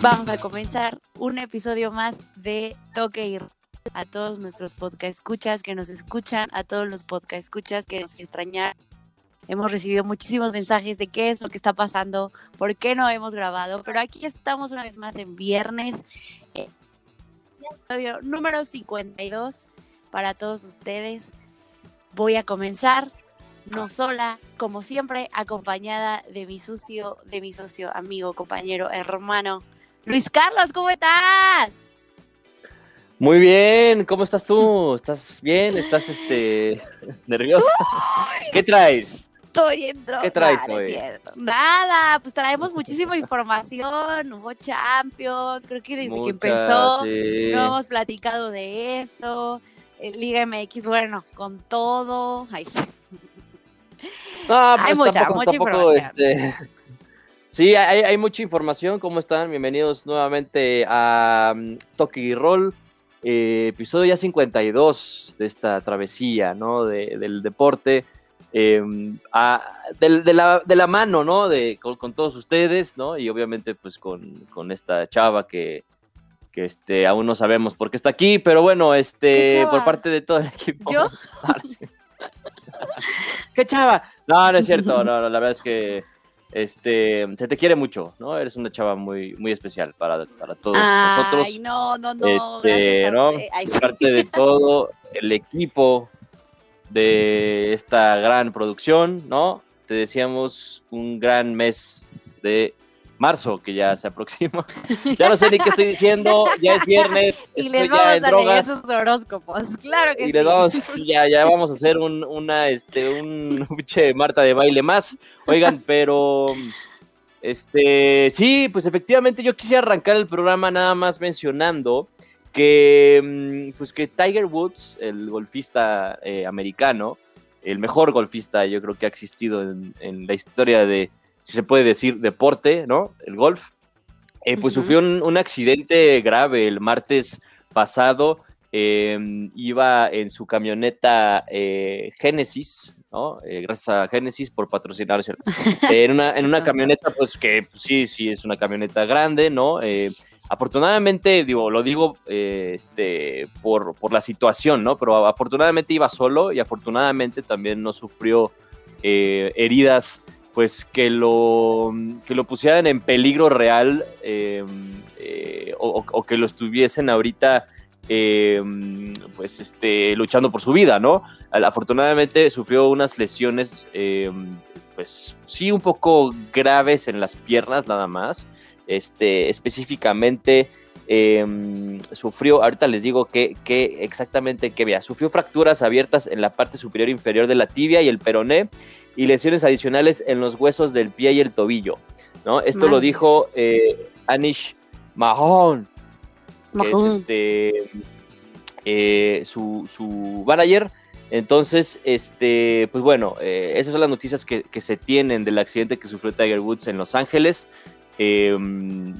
Vamos 0.00 0.28
a 0.28 0.38
comenzar 0.38 0.96
un 1.18 1.38
episodio 1.38 1.90
más 1.90 2.20
de 2.36 2.76
Toque 2.94 3.26
y 3.26 3.38
a 3.92 4.04
todos 4.04 4.38
nuestros 4.38 4.74
podcast 4.74 5.10
escuchas 5.10 5.64
que 5.64 5.74
nos 5.74 5.88
escuchan, 5.88 6.48
a 6.52 6.62
todos 6.62 6.86
los 6.86 7.02
podcast 7.02 7.40
escuchas 7.42 7.84
que 7.84 8.00
nos 8.00 8.20
extrañan. 8.20 8.74
Hemos 9.48 9.72
recibido 9.72 10.04
muchísimos 10.04 10.52
mensajes 10.52 10.98
de 10.98 11.08
qué 11.08 11.30
es 11.30 11.40
lo 11.40 11.48
que 11.48 11.58
está 11.58 11.72
pasando, 11.72 12.30
por 12.58 12.76
qué 12.76 12.94
no 12.94 13.10
hemos 13.10 13.34
grabado, 13.34 13.82
pero 13.82 13.98
aquí 13.98 14.24
estamos 14.24 14.70
una 14.70 14.84
vez 14.84 14.98
más 14.98 15.16
en 15.16 15.34
viernes, 15.34 16.04
eh, 16.54 16.68
episodio 17.68 18.22
número 18.22 18.64
52 18.64 19.66
para 20.12 20.32
todos 20.34 20.62
ustedes. 20.62 21.30
Voy 22.14 22.36
a 22.36 22.44
comenzar, 22.44 23.10
no 23.66 23.88
sola, 23.88 24.38
como 24.58 24.82
siempre, 24.82 25.28
acompañada 25.32 26.22
de 26.32 26.46
mi 26.46 26.60
socio, 26.60 27.16
de 27.24 27.40
mi 27.40 27.50
socio, 27.50 27.90
amigo, 27.96 28.32
compañero, 28.34 28.92
hermano, 28.92 29.64
Luis 30.04 30.30
Carlos, 30.30 30.72
¿cómo 30.72 30.90
estás? 30.90 31.70
Muy 33.18 33.38
bien, 33.38 34.04
¿cómo 34.04 34.22
estás 34.24 34.44
tú? 34.44 34.94
¿Estás 34.94 35.40
bien? 35.42 35.76
¿Estás 35.76 36.08
este 36.08 36.80
nerviosa? 37.26 37.68
¿Qué 38.52 38.62
traes? 38.62 39.26
Estoy 39.44 39.86
en 39.86 40.06
droga, 40.06 40.22
¿Qué 40.22 40.30
traes 40.30 40.60
hoy? 40.68 40.96
Nada, 41.34 42.20
pues 42.20 42.32
traemos 42.32 42.72
muchísima 42.72 43.16
información, 43.16 44.32
hubo 44.34 44.52
Champions, 44.54 45.66
creo 45.66 45.82
que 45.82 45.96
desde 45.96 46.22
que 46.22 46.30
empezó 46.30 47.02
sí. 47.02 47.50
no 47.52 47.66
hemos 47.66 47.86
platicado 47.88 48.50
de 48.52 49.00
eso. 49.00 49.60
eh, 49.98 50.12
Liga 50.12 50.46
MX, 50.46 50.84
bueno, 50.84 51.24
con 51.34 51.58
todo. 51.60 52.46
Ay, 52.52 52.66
No, 54.48 54.72
Hay 54.74 54.94
pues 54.94 54.98
mucha, 54.98 55.12
tampoco, 55.24 55.38
mucha 55.40 55.50
tampoco, 55.52 55.92
información. 55.96 56.14
este, 56.54 56.54
Sí, 57.58 57.74
hay, 57.74 58.02
hay 58.02 58.16
mucha 58.18 58.40
información. 58.40 59.00
¿Cómo 59.00 59.18
están? 59.18 59.50
Bienvenidos 59.50 60.06
nuevamente 60.06 60.86
a 60.88 61.54
um, 61.56 61.76
Toque 61.96 62.20
y 62.20 62.32
Roll, 62.32 62.72
eh, 63.24 63.70
episodio 63.74 64.04
ya 64.04 64.16
52 64.16 65.34
de 65.36 65.44
esta 65.44 65.80
travesía, 65.80 66.54
¿no? 66.54 66.84
De- 66.84 67.18
del 67.18 67.42
deporte. 67.42 68.04
eh, 68.52 68.80
a- 69.32 69.72
de, 69.98 70.32
la, 70.32 70.62
de 70.64 70.76
la 70.76 70.86
mano, 70.86 71.24
¿no? 71.24 71.48
De, 71.48 71.80
con, 71.82 71.96
con 71.96 72.12
todos 72.12 72.36
ustedes, 72.36 72.96
¿no? 72.96 73.18
Y 73.18 73.28
obviamente, 73.28 73.74
pues 73.74 73.98
con, 73.98 74.34
con 74.54 74.70
esta 74.70 75.08
chava 75.08 75.48
que, 75.48 75.82
que 76.52 76.64
este, 76.64 77.08
aún 77.08 77.26
no 77.26 77.34
sabemos 77.34 77.74
por 77.74 77.90
qué 77.90 77.96
está 77.96 78.10
aquí, 78.10 78.38
pero 78.38 78.62
bueno, 78.62 78.92
¿Qué 78.92 79.00
este, 79.00 79.66
por 79.68 79.84
parte 79.84 80.10
de 80.10 80.22
todo 80.22 80.38
el 80.38 80.46
equipo. 80.46 80.92
¿Yo? 80.92 81.08
¿Qué 83.52 83.66
chava? 83.66 84.04
No, 84.28 84.52
no 84.52 84.58
es 84.58 84.66
cierto, 84.66 85.02
no, 85.02 85.20
no, 85.20 85.28
la 85.28 85.40
verdad 85.40 85.50
es 85.50 85.60
que 85.62 86.04
este, 86.52 87.26
se 87.36 87.48
te 87.48 87.56
quiere 87.56 87.74
mucho, 87.74 88.14
¿no? 88.18 88.38
Eres 88.38 88.56
una 88.56 88.70
chava 88.70 88.94
muy, 88.94 89.34
muy 89.36 89.52
especial 89.52 89.94
para, 89.96 90.24
para 90.26 90.54
todos 90.54 90.76
nosotros. 90.78 91.46
Ay, 91.46 91.58
no, 91.58 91.98
no, 91.98 92.14
no, 92.14 92.26
este, 92.26 93.10
¿no? 93.10 93.30
Ay, 93.52 93.66
sí. 93.66 93.78
parte 93.78 94.10
de 94.10 94.24
todo 94.24 94.90
el 95.12 95.32
equipo 95.32 96.08
de 96.90 97.72
esta 97.72 98.16
gran 98.16 98.52
producción, 98.52 99.28
¿no? 99.28 99.62
Te 99.86 99.94
deseamos 99.94 100.82
un 100.90 101.18
gran 101.18 101.54
mes 101.54 102.06
de 102.42 102.74
marzo 103.18 103.60
que 103.62 103.74
ya 103.74 103.96
se 103.96 104.08
aproxima. 104.08 104.64
Ya 105.18 105.28
no 105.28 105.36
sé 105.36 105.50
ni 105.50 105.58
qué 105.58 105.70
estoy 105.70 105.86
diciendo, 105.86 106.46
ya 106.60 106.76
es 106.76 106.86
viernes, 106.86 107.48
Y 107.56 107.68
les 107.68 107.88
ya 107.88 107.96
vamos 107.96 108.16
en 108.16 108.24
a 108.24 108.30
leer 108.30 108.44
drogas 108.44 108.66
sus 108.66 108.88
horóscopos, 108.88 109.76
claro 109.76 110.16
que 110.16 110.24
y 110.24 110.26
sí. 110.26 110.32
les 110.32 110.44
vamos, 110.44 110.72
ya, 111.06 111.28
ya 111.28 111.44
vamos 111.44 111.70
a 111.70 111.72
hacer 111.74 111.98
un, 111.98 112.24
una, 112.24 112.68
este, 112.68 113.20
un 113.20 113.66
pinche 113.76 114.14
Marta 114.14 114.42
de 114.42 114.54
baile 114.54 114.82
más. 114.82 115.18
Oigan, 115.46 115.82
pero, 115.84 116.54
este, 117.42 118.30
sí, 118.30 118.68
pues 118.68 118.86
efectivamente 118.86 119.42
yo 119.42 119.56
quisiera 119.56 119.82
arrancar 119.82 120.16
el 120.16 120.26
programa 120.26 120.70
nada 120.70 120.94
más 120.94 121.20
mencionando 121.20 122.08
que, 122.52 123.20
mm, 123.22 123.78
pues 123.78 123.92
que 123.92 124.06
Tiger 124.06 124.46
Woods, 124.46 124.96
el 125.00 125.30
golfista 125.30 126.18
eh, 126.22 126.46
americano, 126.46 127.18
el 127.62 127.78
mejor 127.78 128.12
golfista 128.12 128.64
yo 128.66 128.80
creo 128.80 128.94
que 128.94 129.06
ha 129.06 129.08
existido 129.08 129.62
en, 129.62 129.94
en 130.00 130.26
la 130.26 130.34
historia 130.34 130.86
de, 130.86 131.10
si 131.48 131.54
se 131.54 131.62
puede 131.62 131.82
decir, 131.82 132.18
deporte, 132.18 132.86
¿no? 132.86 133.14
El 133.26 133.34
golf. 133.34 133.70
eh, 134.44 134.58
pues 134.58 134.74
sufrió 134.74 134.98
un, 134.98 135.22
un 135.22 135.38
accidente 135.38 136.20
grave 136.20 136.68
el 136.68 136.78
martes 136.78 137.40
pasado. 137.72 138.40
eh, 138.70 139.18
iba 139.54 140.10
en 140.10 140.28
su 140.28 140.44
camioneta 140.44 141.46
eh, 141.50 142.10
Genesis, 142.18 142.98
¿no? 143.10 143.38
Eh, 143.46 143.62
gracias 143.62 143.88
a 143.88 144.08
Genesis 144.08 144.50
por 144.50 144.68
patrocinar, 144.68 145.22
en, 145.90 146.10
una, 146.10 146.36
en 146.36 146.44
una 146.44 146.60
camioneta, 146.60 147.14
pues 147.16 147.38
que 147.38 147.62
pues, 147.62 147.82
sí, 147.82 148.06
sí, 148.06 148.28
es 148.28 148.44
una 148.44 148.58
camioneta 148.58 149.06
grande, 149.06 149.48
¿no? 149.48 149.80
Eh, 149.80 150.10
afortunadamente, 150.50 151.44
digo, 151.44 151.70
lo 151.70 151.82
digo 151.82 152.18
este, 152.26 153.46
por, 153.62 153.94
por 153.94 154.12
la 154.12 154.20
situación, 154.20 154.84
¿no? 154.84 154.98
Pero 154.98 155.26
afortunadamente 155.26 155.94
iba 155.94 156.10
solo 156.10 156.52
y 156.52 156.60
afortunadamente 156.60 157.40
también 157.40 157.82
no 157.82 157.94
sufrió 157.94 158.52
heridas 159.02 160.22
pues 160.58 160.84
que 160.84 161.08
lo, 161.08 161.94
que 162.26 162.34
lo 162.34 162.42
pusieran 162.42 162.88
en 162.88 162.98
peligro 162.98 163.48
real 163.48 164.04
eh, 164.24 164.64
eh, 165.16 165.72
o, 165.78 166.24
que 166.24 166.36
lo 166.36 166.46
estuviesen 166.46 167.08
ahorita 167.08 167.68
eh, 168.08 168.60
pues 169.36 169.60
este, 169.60 170.16
luchando 170.16 170.50
por 170.50 170.60
su 170.60 170.72
vida, 170.72 170.98
¿no? 170.98 171.22
Afortunadamente 171.52 172.50
sufrió 172.50 172.88
unas 172.88 173.18
lesiones 173.18 173.86
pues 174.96 175.36
sí 175.44 175.70
un 175.70 175.80
poco 175.80 176.34
graves 176.52 177.06
en 177.06 177.20
las 177.20 177.36
piernas 177.36 177.86
nada 177.86 178.08
más, 178.08 178.44
este, 178.88 179.50
específicamente 179.50 180.68
eh, 181.06 181.46
sufrió, 182.12 182.62
ahorita 182.64 182.86
les 182.86 183.02
digo 183.02 183.24
que, 183.26 183.56
que 183.64 184.04
exactamente 184.04 184.72
qué 184.72 184.84
vea, 184.84 185.00
sufrió 185.02 185.30
fracturas 185.30 185.82
abiertas 185.82 186.26
en 186.26 186.40
la 186.40 186.50
parte 186.50 186.76
superior 186.76 187.08
inferior 187.08 187.46
de 187.46 187.54
la 187.54 187.66
tibia 187.66 188.02
y 188.02 188.08
el 188.08 188.18
peroné 188.18 188.68
y 189.18 189.26
lesiones 189.26 189.64
adicionales 189.64 190.22
en 190.28 190.40
los 190.40 190.54
huesos 190.54 190.92
del 190.92 191.10
pie 191.10 191.32
y 191.32 191.40
el 191.40 191.50
tobillo, 191.50 191.98
¿no? 192.44 192.60
Esto 192.60 192.86
lo 192.86 193.00
dijo 193.00 193.50
eh, 193.56 194.10
Anish 194.28 194.76
Mahon, 195.16 195.88
que 196.72 196.88
es 196.88 196.94
este, 196.94 197.90
eh, 198.84 199.42
su, 199.44 199.88
su 199.92 200.44
manager. 200.46 200.92
Entonces, 201.32 201.98
este, 202.04 202.88
pues 202.92 203.02
bueno, 203.02 203.34
eh, 203.40 203.72
esas 203.74 203.90
son 203.90 204.02
las 204.02 204.08
noticias 204.08 204.44
que, 204.44 204.62
que 204.62 204.80
se 204.80 204.96
tienen 204.96 205.44
del 205.44 205.58
accidente 205.58 205.98
que 205.98 206.06
sufrió 206.06 206.30
Tiger 206.30 206.60
Woods 206.60 206.86
en 206.86 206.96
Los 206.96 207.16
Ángeles. 207.16 207.66
Eh, 208.18 208.56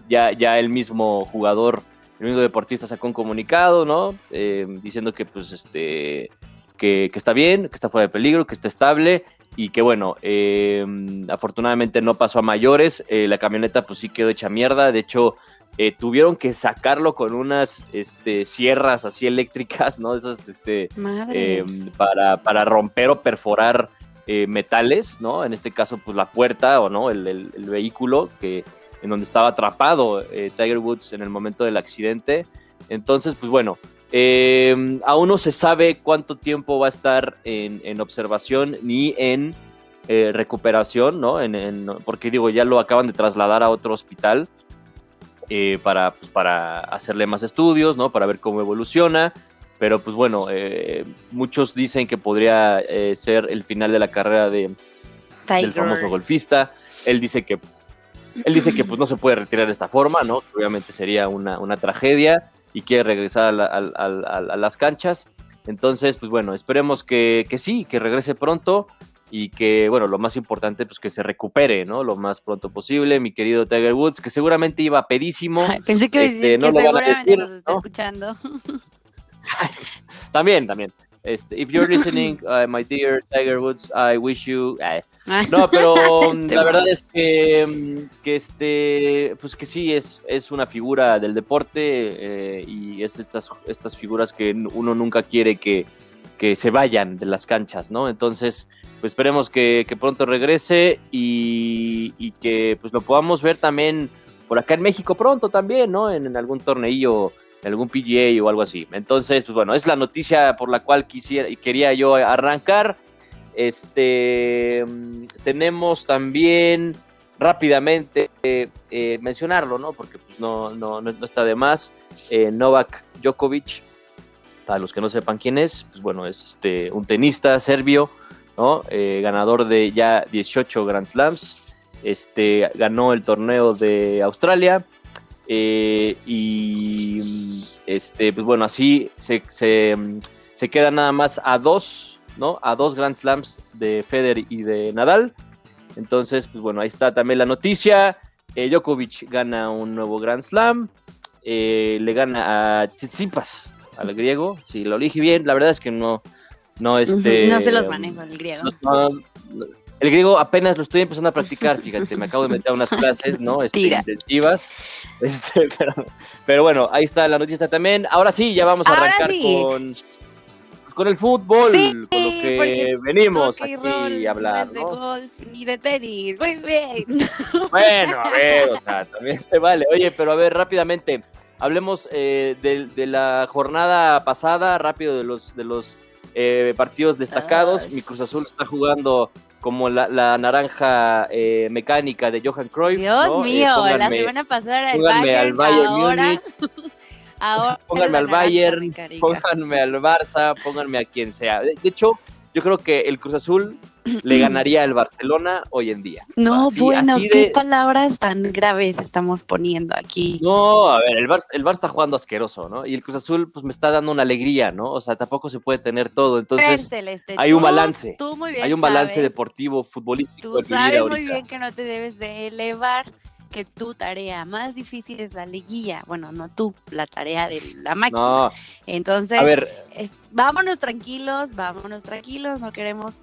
ya, 0.09 0.31
ya 0.31 0.61
el 0.61 0.69
mismo 0.69 1.25
jugador, 1.25 1.83
el 2.21 2.27
mismo 2.27 2.41
deportista 2.41 2.87
sacó 2.87 3.09
un 3.09 3.13
comunicado, 3.13 3.85
¿no? 3.85 4.15
Eh, 4.31 4.65
diciendo 4.81 5.13
que, 5.13 5.27
pues, 5.27 5.51
este, 5.51 6.31
que, 6.77 7.11
que 7.13 7.19
está 7.19 7.33
bien, 7.33 7.69
que 7.69 7.75
está 7.75 7.89
fuera 7.89 8.07
de 8.07 8.13
peligro, 8.13 8.47
que 8.47 8.55
está 8.55 8.69
estable 8.69 9.25
y 9.57 9.71
que, 9.71 9.83
bueno, 9.83 10.17
eh, 10.23 10.85
afortunadamente 11.29 12.01
no 12.01 12.15
pasó 12.15 12.39
a 12.39 12.43
mayores. 12.43 13.05
Eh, 13.09 13.27
la 13.29 13.39
camioneta, 13.39 13.83
pues, 13.87 13.99
sí 13.99 14.09
quedó 14.09 14.29
hecha 14.29 14.49
mierda. 14.49 14.93
De 14.93 15.01
hecho, 15.01 15.37
eh, 15.77 15.93
tuvieron 15.97 16.37
que 16.37 16.53
sacarlo 16.55 17.15
con 17.15 17.35
unas 17.35 17.85
este, 17.93 18.45
sierras 18.45 19.05
así 19.05 19.27
eléctricas, 19.27 19.99
¿no? 19.99 20.15
Esas, 20.15 20.49
este, 20.49 20.89
Madres. 20.97 21.91
para, 21.97 22.37
para 22.43 22.65
romper 22.65 23.11
o 23.11 23.21
perforar 23.21 23.89
eh, 24.27 24.47
metales, 24.49 25.21
¿no? 25.21 25.45
En 25.45 25.53
este 25.53 25.71
caso, 25.71 25.99
pues 26.05 26.17
la 26.17 26.27
puerta 26.27 26.81
o 26.81 26.89
no, 26.91 27.11
el, 27.11 27.27
el- 27.27 27.51
el 27.57 27.65
vehículo 27.71 28.29
que, 28.41 28.63
en 29.03 29.11
donde 29.11 29.25
estaba 29.25 29.49
atrapado 29.49 30.21
eh, 30.33 30.51
Tiger 30.57 30.79
Woods 30.79 31.13
en 31.15 31.23
el 31.23 31.31
momento 31.31 31.65
del 31.65 31.77
accidente. 31.77 32.47
Entonces, 32.89 33.35
pues 33.35 33.51
bueno, 33.51 33.79
eh, 34.13 34.75
aún 35.05 35.29
no 35.29 35.39
se 35.39 35.53
sabe 35.53 35.97
cuánto 36.03 36.37
tiempo 36.37 36.79
va 36.79 36.87
a 36.87 36.89
estar 36.89 37.37
en, 37.45 37.81
en 37.85 38.01
observación 38.01 38.77
ni 38.83 39.15
en 39.19 39.55
eh, 40.09 40.31
recuperación, 40.33 41.21
¿no? 41.21 41.41
En, 41.43 41.55
en- 41.55 41.87
porque 42.05 42.31
digo, 42.31 42.49
ya 42.51 42.65
lo 42.65 42.79
acaban 42.81 43.07
de 43.07 43.13
trasladar 43.13 43.63
a 43.63 43.69
otro 43.71 43.93
hospital 43.93 44.49
eh, 45.51 45.79
para, 45.83 46.13
pues, 46.13 46.31
para 46.31 46.81
hacerle 46.81 47.27
más 47.27 47.43
estudios, 47.43 47.97
¿no? 47.97 48.11
Para 48.11 48.27
ver 48.27 48.41
cómo 48.41 48.61
evoluciona. 48.61 49.33
Pero 49.79 50.01
pues 50.01 50.17
bueno, 50.17 50.47
eh, 50.51 51.05
muchos 51.31 51.73
dicen 51.75 52.09
que 52.09 52.19
podría 52.19 52.83
ser 53.15 53.47
el 53.49 53.63
final 53.63 53.93
de 53.93 53.99
la 54.01 54.09
carrera 54.09 54.51
de, 54.51 54.71
del 55.63 55.73
famoso 55.73 56.09
golfista. 56.09 56.73
Él 57.07 57.21
dice 57.21 57.45
que 57.45 57.61
él 58.45 58.55
dice 58.55 58.73
que 58.75 58.85
pues 58.85 58.99
no 58.99 59.07
se 59.07 59.17
puede 59.17 59.37
retirar 59.37 59.67
de 59.67 59.73
esta 59.73 59.87
forma, 59.89 60.23
¿no? 60.25 60.43
Obviamente 60.57 60.93
sería 60.93 61.29
una, 61.29 61.61
una 61.61 61.77
tragedia 61.77 62.51
y 62.73 62.83
quiere 62.83 63.03
regresar 63.03 63.45
a, 63.45 63.53
la- 63.53 63.67
al- 63.67 63.93
al- 63.97 64.51
a 64.51 64.57
las 64.57 64.77
canchas. 64.77 65.31
Entonces, 65.67 66.17
pues 66.17 66.31
bueno, 66.31 66.55
esperemos 66.55 67.05
que, 67.05 67.47
que 67.49 67.59
sí, 67.59 67.85
que 67.85 67.99
regrese 67.99 68.35
pronto 68.35 68.87
y 69.31 69.51
que, 69.51 69.91
bueno, 69.91 70.07
lo 70.07 70.19
más 70.19 70.37
importante, 70.37 70.87
pues 70.87 70.99
que 70.99 71.11
se 71.11 71.23
recupere, 71.23 71.85
¿no? 71.85 72.03
Lo 72.03 72.17
más 72.17 72.41
pronto 72.41 72.71
posible, 72.71 73.21
mi 73.21 73.33
querido 73.33 73.67
Tiger 73.67 73.93
Woods, 73.93 74.23
que 74.23 74.31
seguramente 74.31 74.83
iba 74.83 75.07
pedísimo. 75.07 75.61
Pensé 75.85 76.11
que, 76.11 76.21
a 76.21 76.23
Este, 76.23 76.59
decir 76.59 76.61
no 76.61 76.73
que 76.73 76.79
a 76.79 76.83
seguramente 76.83 77.19
decir, 77.25 77.39
nos 77.39 77.51
está 77.51 77.73
¿no? 77.73 77.77
escuchando. 77.79 78.37
También, 80.33 80.67
también. 80.67 80.93
Este, 81.29 81.61
if 81.61 81.71
you're 81.71 81.89
listening, 81.89 82.39
uh, 82.47 82.67
my 82.69 82.83
dear 82.85 83.23
Tiger 83.31 83.61
Woods, 83.61 83.93
I 83.95 84.17
wish 84.19 84.47
you. 84.47 84.79
eh, 84.81 85.03
Ah. 85.31 85.43
No, 85.51 85.69
pero 85.71 86.33
Este 86.33 86.55
la 86.55 86.65
verdad 86.65 86.89
es 86.89 87.03
que, 87.03 87.67
mm, 87.67 88.23
que 88.23 88.37
este, 88.37 89.37
pues 89.41 89.57
que 89.57 89.67
sí 89.67 89.93
es, 89.93 90.23
es 90.27 90.51
una 90.51 90.67
figura 90.67 91.19
del 91.19 91.35
deporte 91.35 91.81
eh, 91.83 92.65
y 92.67 93.03
es 93.03 93.19
estas, 93.19 93.51
estas 93.67 93.95
figuras 93.97 94.33
que 94.33 94.53
uno 94.73 94.95
nunca 94.95 95.23
quiere 95.23 95.57
que, 95.57 95.85
que 96.39 96.57
se 96.57 96.71
vayan 96.71 97.19
de 97.19 97.27
las 97.27 97.45
canchas, 97.45 97.91
¿no? 97.91 98.09
Entonces, 98.09 98.69
pues 99.01 99.11
esperemos 99.13 99.51
que, 99.51 99.85
que 99.87 99.97
pronto 99.97 100.25
regrese 100.25 100.99
y, 101.11 102.15
y 102.17 102.31
que 102.33 102.79
pues 102.81 102.93
lo 102.95 103.03
podamos 103.03 103.43
ver 103.43 103.59
también 103.59 104.09
por 104.49 104.59
acá 104.59 104.75
en 104.75 104.81
México 104.83 105.15
pronto 105.15 105.51
también, 105.51 105.93
¿no? 105.93 106.11
En, 106.11 106.25
en 106.25 106.37
algún 106.39 106.59
torneillo, 106.59 107.33
algún 107.65 107.89
PGA 107.89 108.43
o 108.43 108.49
algo 108.49 108.63
así. 108.63 108.87
Entonces, 108.93 109.45
pues 109.45 109.55
bueno, 109.55 109.75
es 109.75 109.87
la 109.87 109.97
noticia 109.97 110.57
por 110.57 110.71
la 110.71 110.81
cual 110.81 111.07
quisiera 111.07 111.49
y 111.49 111.57
quería 111.57 111.93
yo 111.93 112.15
arrancar. 112.15 112.97
Este 113.55 114.85
mm, 114.87 115.27
tenemos 115.43 116.07
también 116.07 116.95
rápidamente 117.39 118.31
eh, 118.43 119.19
mencionarlo, 119.21 119.79
¿no? 119.79 119.93
Porque 119.93 120.19
pues 120.19 120.39
no, 120.41 120.71
no, 120.71 121.01
no, 121.01 121.13
no 121.13 121.25
está 121.25 121.45
de 121.45 121.55
más. 121.55 121.97
Eh, 122.31 122.51
Novak 122.51 123.05
Djokovic, 123.23 123.83
para 124.67 124.81
los 124.81 124.93
que 124.93 125.01
no 125.01 125.09
sepan 125.09 125.39
quién 125.39 125.59
es, 125.59 125.85
pues 125.85 126.03
bueno, 126.03 126.27
es 126.27 126.45
este 126.45 126.91
un 126.91 127.05
tenista 127.05 127.59
serbio, 127.59 128.11
¿no? 128.57 128.83
Eh, 128.91 129.21
ganador 129.23 129.67
de 129.67 129.93
ya 129.93 130.25
18 130.31 130.85
Grand 130.85 131.07
Slams. 131.07 131.77
Este 132.03 132.71
ganó 132.75 133.13
el 133.13 133.23
torneo 133.23 133.75
de 133.75 134.23
Australia. 134.23 134.85
Eh, 135.49 136.17
y 136.27 137.21
este, 137.87 138.33
pues 138.33 138.45
bueno, 138.47 138.65
así 138.65 139.11
se, 139.19 139.43
se, 139.49 139.97
se 140.55 140.69
queda 140.69 140.91
nada 140.91 141.11
más 141.13 141.41
a 141.45 141.59
dos, 141.59 142.21
¿no? 142.37 142.59
A 142.63 142.77
dos 142.77 142.95
Grand 142.95 143.15
Slams 143.15 143.61
de 143.73 144.05
Federer 144.07 144.45
y 144.49 144.63
de 144.63 144.93
Nadal. 144.93 145.35
Entonces, 145.97 146.47
pues 146.47 146.61
bueno, 146.63 146.81
ahí 146.81 146.89
está 146.89 147.13
también 147.15 147.39
la 147.39 147.47
noticia. 147.47 148.19
Eh, 148.55 148.69
Djokovic 148.69 149.29
gana 149.31 149.71
un 149.71 149.95
nuevo 149.95 150.19
Grand 150.21 150.43
Slam. 150.43 150.89
eh, 151.43 151.99
le 152.01 152.13
gana 152.13 152.83
a 152.83 152.89
Tsitsipas, 152.89 153.71
al 153.97 154.15
griego. 154.15 154.59
Si 154.67 154.85
lo 154.85 154.97
elige 154.97 155.21
bien, 155.21 155.47
la 155.47 155.55
verdad 155.55 155.71
es 155.71 155.81
que 155.81 155.91
no, 155.91 156.23
no, 156.79 156.99
este, 156.99 157.47
no 157.49 157.61
se 157.61 157.73
los 157.73 157.89
manejo 157.89 158.21
el 158.23 158.37
griego. 158.37 158.65
no- 158.83 159.11
el 160.01 160.11
griego 160.11 160.39
apenas 160.39 160.77
lo 160.77 160.83
estoy 160.83 161.01
empezando 161.01 161.29
a 161.29 161.33
practicar, 161.33 161.79
fíjate, 161.79 162.17
me 162.17 162.27
acabo 162.27 162.45
de 162.45 162.51
meter 162.51 162.71
a 162.71 162.75
unas 162.75 162.89
clases, 162.89 163.41
¿no? 163.41 163.63
Este, 163.63 163.81
intensivas. 163.81 164.71
Este, 165.21 165.69
pero, 165.79 165.95
pero 166.47 166.63
bueno, 166.63 166.89
ahí 166.93 167.05
está 167.05 167.27
la 167.27 167.39
noticia 167.39 167.69
también. 167.69 168.07
Ahora 168.11 168.31
sí, 168.31 168.55
ya 168.55 168.65
vamos 168.65 168.87
a 168.87 168.91
Ahora 168.91 169.07
arrancar 169.07 169.31
sí. 169.31 169.63
con, 169.67 169.95
con 170.95 171.09
el 171.09 171.17
fútbol, 171.17 171.73
Sí, 171.73 171.93
con 171.93 172.01
lo 172.01 172.09
que 172.11 172.99
venimos 173.01 173.61
aquí 173.61 173.77
roll, 173.77 174.27
a 174.27 174.31
hablar, 174.31 174.55
no 174.55 174.63
es 174.63 174.73
de 174.73 174.81
¿no? 174.81 174.97
golf 174.97 175.33
ni 175.53 175.65
de 175.65 175.79
tenis. 175.79 176.39
Muy 176.39 176.55
bien. 176.57 177.05
Bueno, 177.71 178.21
a 178.21 178.31
ver, 178.31 178.71
o 178.71 178.81
sea, 178.81 179.05
también 179.05 179.41
se 179.41 179.59
vale. 179.59 179.85
Oye, 179.93 180.11
pero 180.13 180.33
a 180.33 180.37
ver, 180.37 180.55
rápidamente, 180.55 181.23
hablemos 181.59 182.09
eh, 182.13 182.57
de, 182.63 182.87
de 182.87 183.07
la 183.07 183.49
jornada 183.51 184.25
pasada, 184.25 184.79
rápido 184.79 185.17
de 185.17 185.25
los, 185.25 185.55
de 185.57 185.65
los 185.65 185.97
eh, 186.35 186.73
partidos 186.77 187.19
destacados. 187.19 187.93
Mi 187.93 188.01
Cruz 188.01 188.21
Azul 188.21 188.45
está 188.47 188.65
jugando 188.65 189.31
como 189.61 189.89
la, 189.89 190.09
la 190.09 190.39
naranja 190.39 191.27
eh, 191.31 191.67
mecánica 191.71 192.31
de 192.31 192.41
Johan 192.45 192.69
Cruyff. 192.69 192.99
Dios 192.99 193.27
¿no? 193.37 193.45
Eh, 193.45 193.49
mío, 193.49 193.67
la 193.67 193.77
pónganme- 194.09 194.17
semana 194.19 194.45
pasada 194.45 194.79
era 194.81 194.93
el 194.93 195.03
Bayern, 195.03 195.47
al 195.47 195.53
Bayern 195.55 195.87
ahora, 195.87 196.25
Múnich, 196.25 196.41
ahora 197.41 197.81
pónganme 197.87 198.13
la 198.13 198.19
al 198.19 198.27
Bayern, 198.29 198.81
mecánica. 198.89 199.21
pónganme 199.21 199.81
al 199.81 199.93
Barça, 199.95 200.55
pónganme 200.63 200.99
a 200.99 201.05
quien 201.05 201.33
sea. 201.33 201.61
De, 201.61 201.75
de 201.81 201.89
hecho, 201.89 202.19
yo 202.55 202.63
creo 202.63 202.79
que 202.79 203.01
el 203.01 203.19
Cruz 203.19 203.35
Azul 203.35 203.77
le 204.05 204.39
ganaría 204.39 204.83
al 204.83 204.95
Barcelona 204.95 205.63
hoy 205.71 205.91
en 205.91 206.03
día. 206.03 206.25
No, 206.37 206.69
Así- 206.69 206.81
bueno, 206.81 207.17
así 207.17 207.29
qué 207.29 207.39
de- 207.47 207.51
palabras 207.51 208.19
tan 208.19 208.53
graves 208.53 208.99
estamos 208.99 209.45
poniendo 209.45 209.95
aquí. 209.97 210.39
No, 210.43 210.89
a 210.91 210.99
ver, 211.01 211.19
el 211.19 211.27
Bar, 211.27 211.41
el 211.53 211.63
Bar 211.65 211.75
está 211.75 211.89
jugando 211.89 212.17
asqueroso, 212.17 212.69
¿no? 212.69 212.87
Y 212.87 212.95
el 212.95 213.03
Cruz 213.03 213.17
Azul, 213.17 213.51
pues 213.51 213.65
me 213.65 213.73
está 213.73 213.91
dando 213.91 214.13
una 214.13 214.23
alegría, 214.23 214.71
¿no? 214.71 214.91
O 214.93 215.01
sea, 215.01 215.17
tampoco 215.17 215.49
se 215.51 215.61
puede 215.61 215.79
tener 215.79 216.09
todo. 216.11 216.39
Entonces, 216.39 216.89
Celeste, 216.89 217.35
hay 217.37 217.53
un 217.53 217.63
balance. 217.63 218.15
Tú 218.19 218.37
muy 218.37 218.53
bien 218.53 218.65
hay 218.65 218.73
un 218.73 218.81
balance 218.81 219.15
sabes, 219.15 219.31
deportivo, 219.31 219.85
futbolístico. 219.85 220.59
Tú 220.59 220.63
sabes 220.63 221.01
muy 221.03 221.11
ahorita. 221.21 221.33
bien 221.35 221.47
que 221.47 221.59
no 221.59 221.73
te 221.73 221.83
debes 221.85 222.19
de 222.19 222.47
elevar, 222.49 223.13
que 223.51 223.65
tu 223.65 223.95
tarea 223.95 224.45
más 224.45 224.75
difícil 224.75 225.21
es 225.21 225.33
la 225.33 225.47
liguilla. 225.47 226.03
Bueno, 226.07 226.33
no 226.33 226.51
tú, 226.51 226.75
la 226.91 227.07
tarea 227.07 227.49
de 227.49 227.63
la 227.83 227.95
máquina. 227.95 228.21
No, 228.21 228.53
Entonces, 228.87 229.39
a 229.39 229.43
ver, 229.43 229.87
es- 229.95 230.15
vámonos 230.33 230.79
tranquilos, 230.79 231.55
vámonos 231.55 232.03
tranquilos, 232.03 232.61
no 232.61 232.73
queremos 232.73 233.19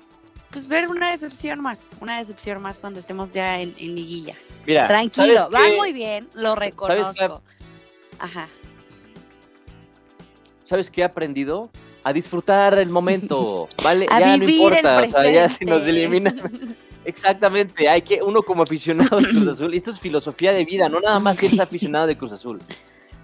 pues 0.55 0.69
ver 0.69 0.87
una 0.87 1.11
decepción 1.11 1.59
más, 1.59 1.81
una 1.99 2.17
decepción 2.17 2.61
más 2.61 2.79
cuando 2.79 2.97
estemos 2.97 3.33
ya 3.33 3.59
en, 3.59 3.75
en 3.77 3.93
liguilla. 3.93 4.35
mira. 4.65 4.87
Tranquilo, 4.87 5.49
¿sabes 5.51 5.53
va 5.53 5.75
muy 5.75 5.91
bien, 5.91 6.29
lo 6.33 6.55
reconozco. 6.55 7.41
Ajá. 8.19 8.47
¿Sabes 10.63 10.89
qué 10.89 11.01
he 11.01 11.03
aprendido? 11.03 11.69
A 12.05 12.13
disfrutar 12.13 12.79
el 12.79 12.87
momento, 12.87 13.67
¿vale? 13.83 14.07
A 14.09 14.21
ya 14.21 14.37
vivir 14.37 14.47
no 14.47 14.65
importa, 14.67 14.99
el 14.99 15.09
o 15.09 15.11
sea, 15.11 15.29
ya 15.29 15.49
si 15.49 15.65
nos 15.65 15.85
eliminan. 15.85 16.41
Exactamente, 17.03 17.89
hay 17.89 18.03
que, 18.03 18.23
uno 18.23 18.41
como 18.41 18.63
aficionado 18.63 19.19
de 19.19 19.27
Cruz 19.27 19.47
Azul, 19.49 19.73
esto 19.73 19.91
es 19.91 19.99
filosofía 19.99 20.53
de 20.53 20.63
vida, 20.63 20.87
no 20.87 21.01
nada 21.01 21.19
más 21.19 21.43
eres 21.43 21.59
aficionado 21.59 22.07
de 22.07 22.15
Cruz 22.15 22.31
Azul. 22.31 22.59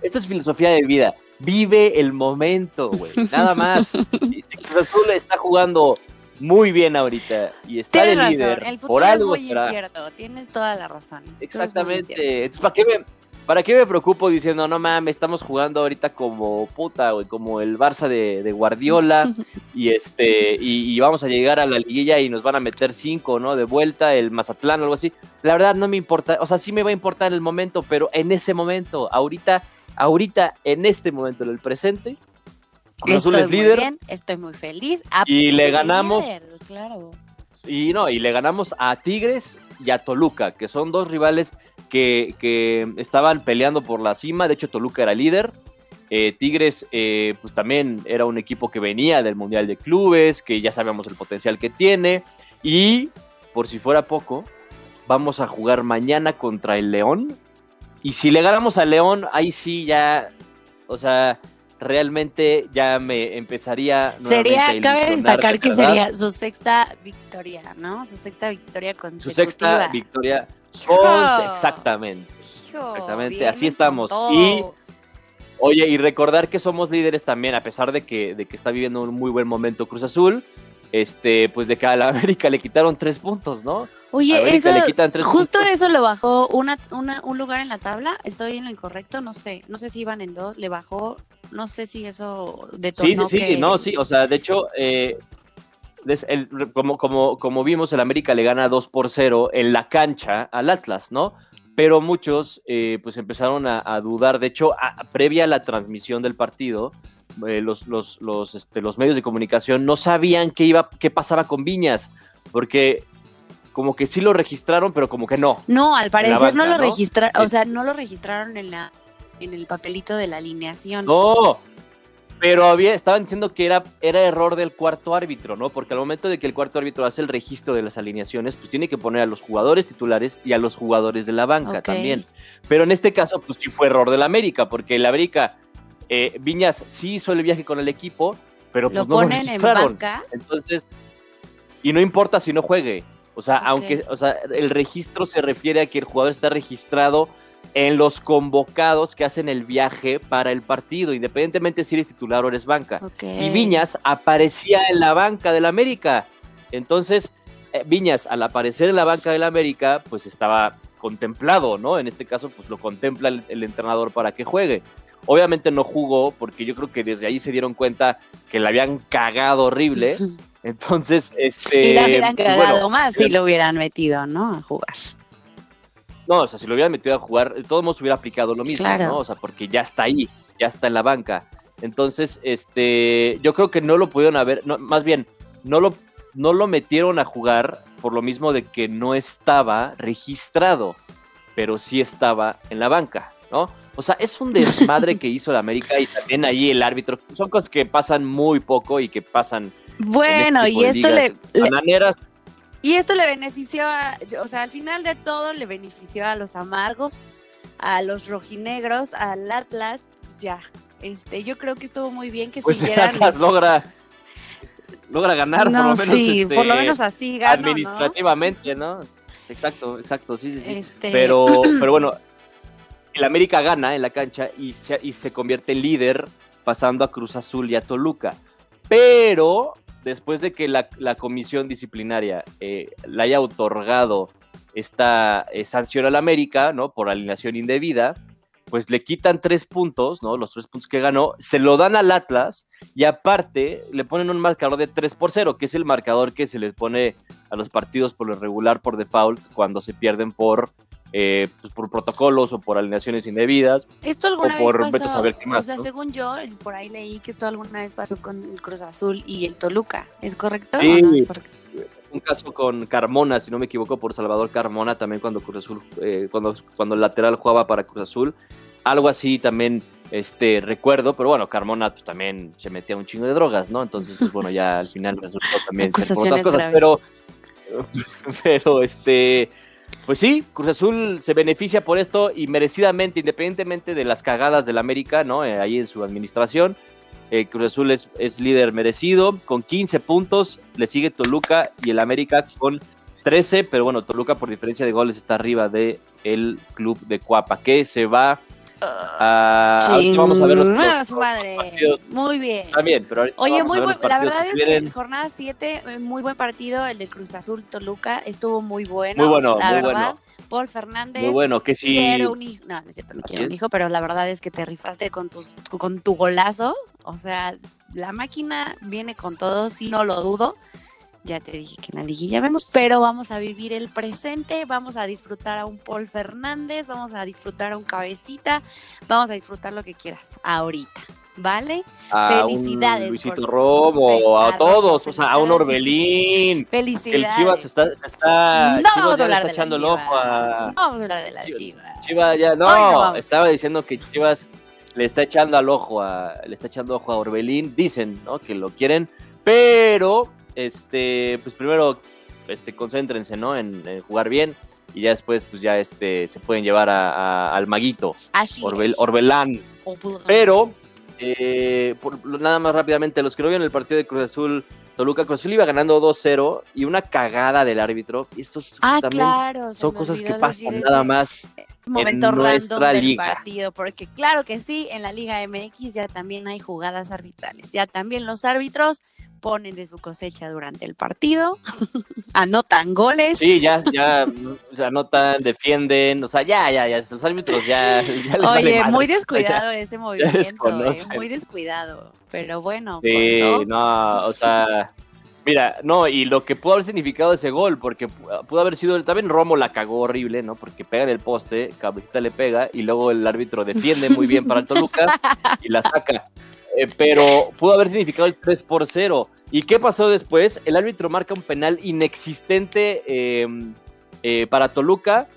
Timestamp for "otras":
276.28-276.44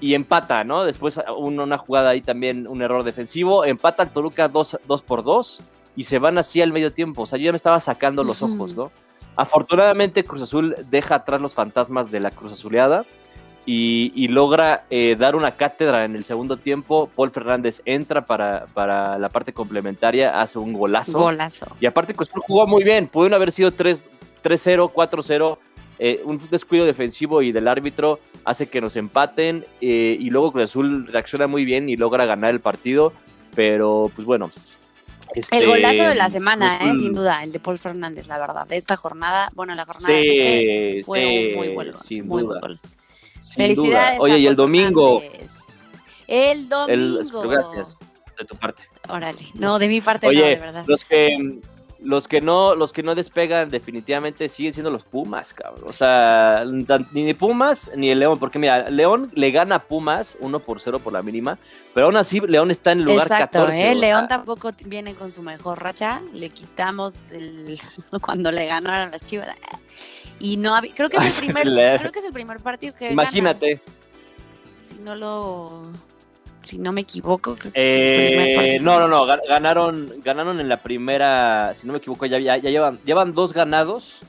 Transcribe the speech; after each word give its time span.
y 0.00 0.14
empata, 0.14 0.62
¿no? 0.64 0.84
Después 0.84 1.20
un- 1.36 1.58
una 1.58 1.78
jugada 1.78 2.10
ahí 2.10 2.20
también, 2.20 2.66
un 2.68 2.82
error 2.82 3.02
defensivo. 3.04 3.64
Empata 3.64 4.04
el 4.04 4.10
Toluca 4.10 4.48
2, 4.48 4.78
por 5.06 5.24
2 5.24 5.62
y 5.96 6.04
se 6.04 6.18
van 6.18 6.38
así 6.38 6.60
al 6.62 6.72
medio 6.72 6.92
tiempo. 6.92 7.22
O 7.22 7.26
sea, 7.26 7.38
yo 7.38 7.46
ya 7.46 7.52
me 7.52 7.56
estaba 7.56 7.80
sacando 7.80 8.22
los 8.22 8.42
ojos, 8.42 8.76
¿no? 8.76 8.92
Afortunadamente, 9.36 10.24
Cruz 10.24 10.42
Azul 10.42 10.76
deja 10.90 11.16
atrás 11.16 11.40
los 11.40 11.54
fantasmas 11.54 12.10
de 12.12 12.20
la 12.20 12.30
Cruz 12.30 12.52
Azuleada 12.52 13.04
y, 13.66 14.12
y 14.14 14.28
logra 14.28 14.84
eh, 14.90 15.16
dar 15.18 15.36
una 15.36 15.52
cátedra 15.56 16.04
en 16.04 16.14
el 16.16 16.24
segundo 16.24 16.56
tiempo. 16.58 17.10
Paul 17.16 17.30
Fernández 17.30 17.80
entra 17.84 18.26
para, 18.26 18.66
para 18.74 19.18
la 19.18 19.28
parte 19.30 19.52
complementaria, 19.52 20.40
hace 20.40 20.58
un 20.58 20.72
golazo. 20.74 21.18
Golazo. 21.18 21.66
Y 21.80 21.86
aparte, 21.86 22.14
Cruz 22.14 22.28
Azul 22.30 22.42
jugó 22.46 22.66
muy 22.66 22.84
bien. 22.84 23.08
Pudieron 23.08 23.34
haber 23.34 23.52
sido 23.52 23.70
3 23.72 24.02
3-0, 24.42 24.92
4-0. 24.92 25.58
eh, 25.98 26.20
un 26.24 26.38
descuido 26.50 26.84
defensivo 26.84 27.40
y 27.40 27.52
del 27.52 27.66
árbitro 27.68 28.18
hace 28.44 28.66
que 28.68 28.80
nos 28.82 28.96
empaten. 28.96 29.64
eh, 29.80 30.16
y 30.20 30.28
luego 30.30 30.52
Cruz 30.52 30.64
Azul 30.64 31.06
reacciona 31.06 31.46
muy 31.46 31.64
bien 31.64 31.88
y 31.88 31.96
logra 31.96 32.26
ganar 32.26 32.50
el 32.50 32.60
partido. 32.60 33.12
Pero, 33.54 34.10
pues 34.14 34.26
bueno. 34.26 34.50
este, 35.34 35.56
El 35.56 35.66
golazo 35.68 36.02
de 36.02 36.14
la 36.16 36.28
semana, 36.28 36.76
¿eh? 36.82 36.90
Azul- 36.90 36.98
sin 36.98 37.14
duda, 37.14 37.42
el 37.44 37.52
de 37.52 37.60
Paul 37.60 37.78
Fernández, 37.78 38.26
la 38.28 38.38
verdad. 38.38 38.66
De 38.66 38.76
esta 38.76 38.96
jornada, 38.96 39.50
bueno, 39.54 39.74
la 39.74 39.84
jornada 39.86 40.14
Sí, 40.20 40.22
siete 40.28 41.02
fue 41.04 41.20
sí, 41.20 41.26
un 41.26 41.54
muy 41.56 41.68
buen 41.68 41.74
gol. 41.92 41.96
sin 41.96 42.26
muy 42.26 42.42
duda. 42.42 42.60
buen 42.60 42.60
gol. 42.60 42.80
Sin 43.44 43.56
Felicidades. 43.56 44.18
duda. 44.18 44.24
Oye, 44.24 44.38
y 44.38 44.46
el 44.46 44.56
domingo. 44.56 45.22
El 46.26 46.60
El, 46.60 46.68
domingo. 46.68 47.42
gracias 47.42 47.98
de 48.38 48.44
tu 48.46 48.56
parte. 48.56 48.82
Órale. 49.08 49.46
No, 49.54 49.78
de 49.78 49.88
mi 49.88 50.00
parte 50.00 50.26
no, 50.26 50.30
Oye, 50.30 50.44
de 50.44 50.56
verdad. 50.56 50.84
los 50.86 51.04
que 51.04 51.60
los 52.04 52.28
que 52.28 52.40
no 52.40 52.74
los 52.74 52.92
que 52.92 53.02
no 53.02 53.14
despegan 53.14 53.70
definitivamente 53.70 54.48
siguen 54.48 54.74
siendo 54.74 54.90
los 54.90 55.04
Pumas, 55.04 55.54
cabrón. 55.54 55.84
O 55.86 55.92
sea, 55.92 56.64
ni 57.12 57.34
Pumas 57.34 57.90
ni 57.96 58.10
el 58.10 58.20
León, 58.20 58.38
porque 58.38 58.58
mira, 58.58 58.90
León 58.90 59.30
le 59.34 59.50
gana 59.50 59.76
a 59.76 59.82
Pumas 59.84 60.36
1 60.40 60.60
por 60.60 60.80
0 60.80 60.98
por 60.98 61.12
la 61.14 61.22
mínima, 61.22 61.58
pero 61.94 62.06
aún 62.06 62.16
así 62.16 62.40
León 62.40 62.70
está 62.70 62.92
en 62.92 63.00
el 63.00 63.04
lugar 63.06 63.22
Exacto, 63.26 63.60
14. 63.60 63.90
¿eh? 63.90 63.94
León 63.94 64.28
tampoco 64.28 64.70
viene 64.84 65.14
con 65.14 65.32
su 65.32 65.42
mejor 65.42 65.82
racha. 65.82 66.20
Le 66.34 66.50
quitamos 66.50 67.20
el, 67.32 67.78
cuando 68.20 68.52
le 68.52 68.66
ganaron 68.66 69.08
a 69.08 69.10
las 69.10 69.24
Chivas. 69.24 69.48
Y 70.38 70.58
no 70.58 70.74
había- 70.74 70.94
creo 70.94 71.08
que 71.08 71.16
es 71.16 71.38
el 71.38 71.44
primer, 71.52 71.64
creo 72.00 72.12
que 72.12 72.18
es 72.18 72.24
el 72.24 72.32
primer 72.32 72.60
partido 72.60 72.94
que 72.94 73.10
Imagínate, 73.10 73.76
gana. 73.76 73.98
Si 74.82 74.94
no 74.96 75.14
lo 75.16 75.88
si 76.64 76.78
no 76.78 76.92
me 76.92 77.02
equivoco, 77.02 77.54
creo 77.56 77.72
que 77.72 78.74
eh, 78.74 78.78
no, 78.80 78.98
no, 78.98 79.06
no, 79.08 79.26
ga- 79.26 79.40
ganaron 79.48 80.10
ganaron 80.22 80.60
en 80.60 80.68
la 80.68 80.82
primera, 80.82 81.72
si 81.74 81.86
no 81.86 81.92
me 81.92 81.98
equivoco, 81.98 82.26
ya, 82.26 82.38
ya, 82.38 82.56
ya 82.56 82.70
llevan 82.70 82.98
llevan 83.04 83.34
dos 83.34 83.52
ganados, 83.52 84.20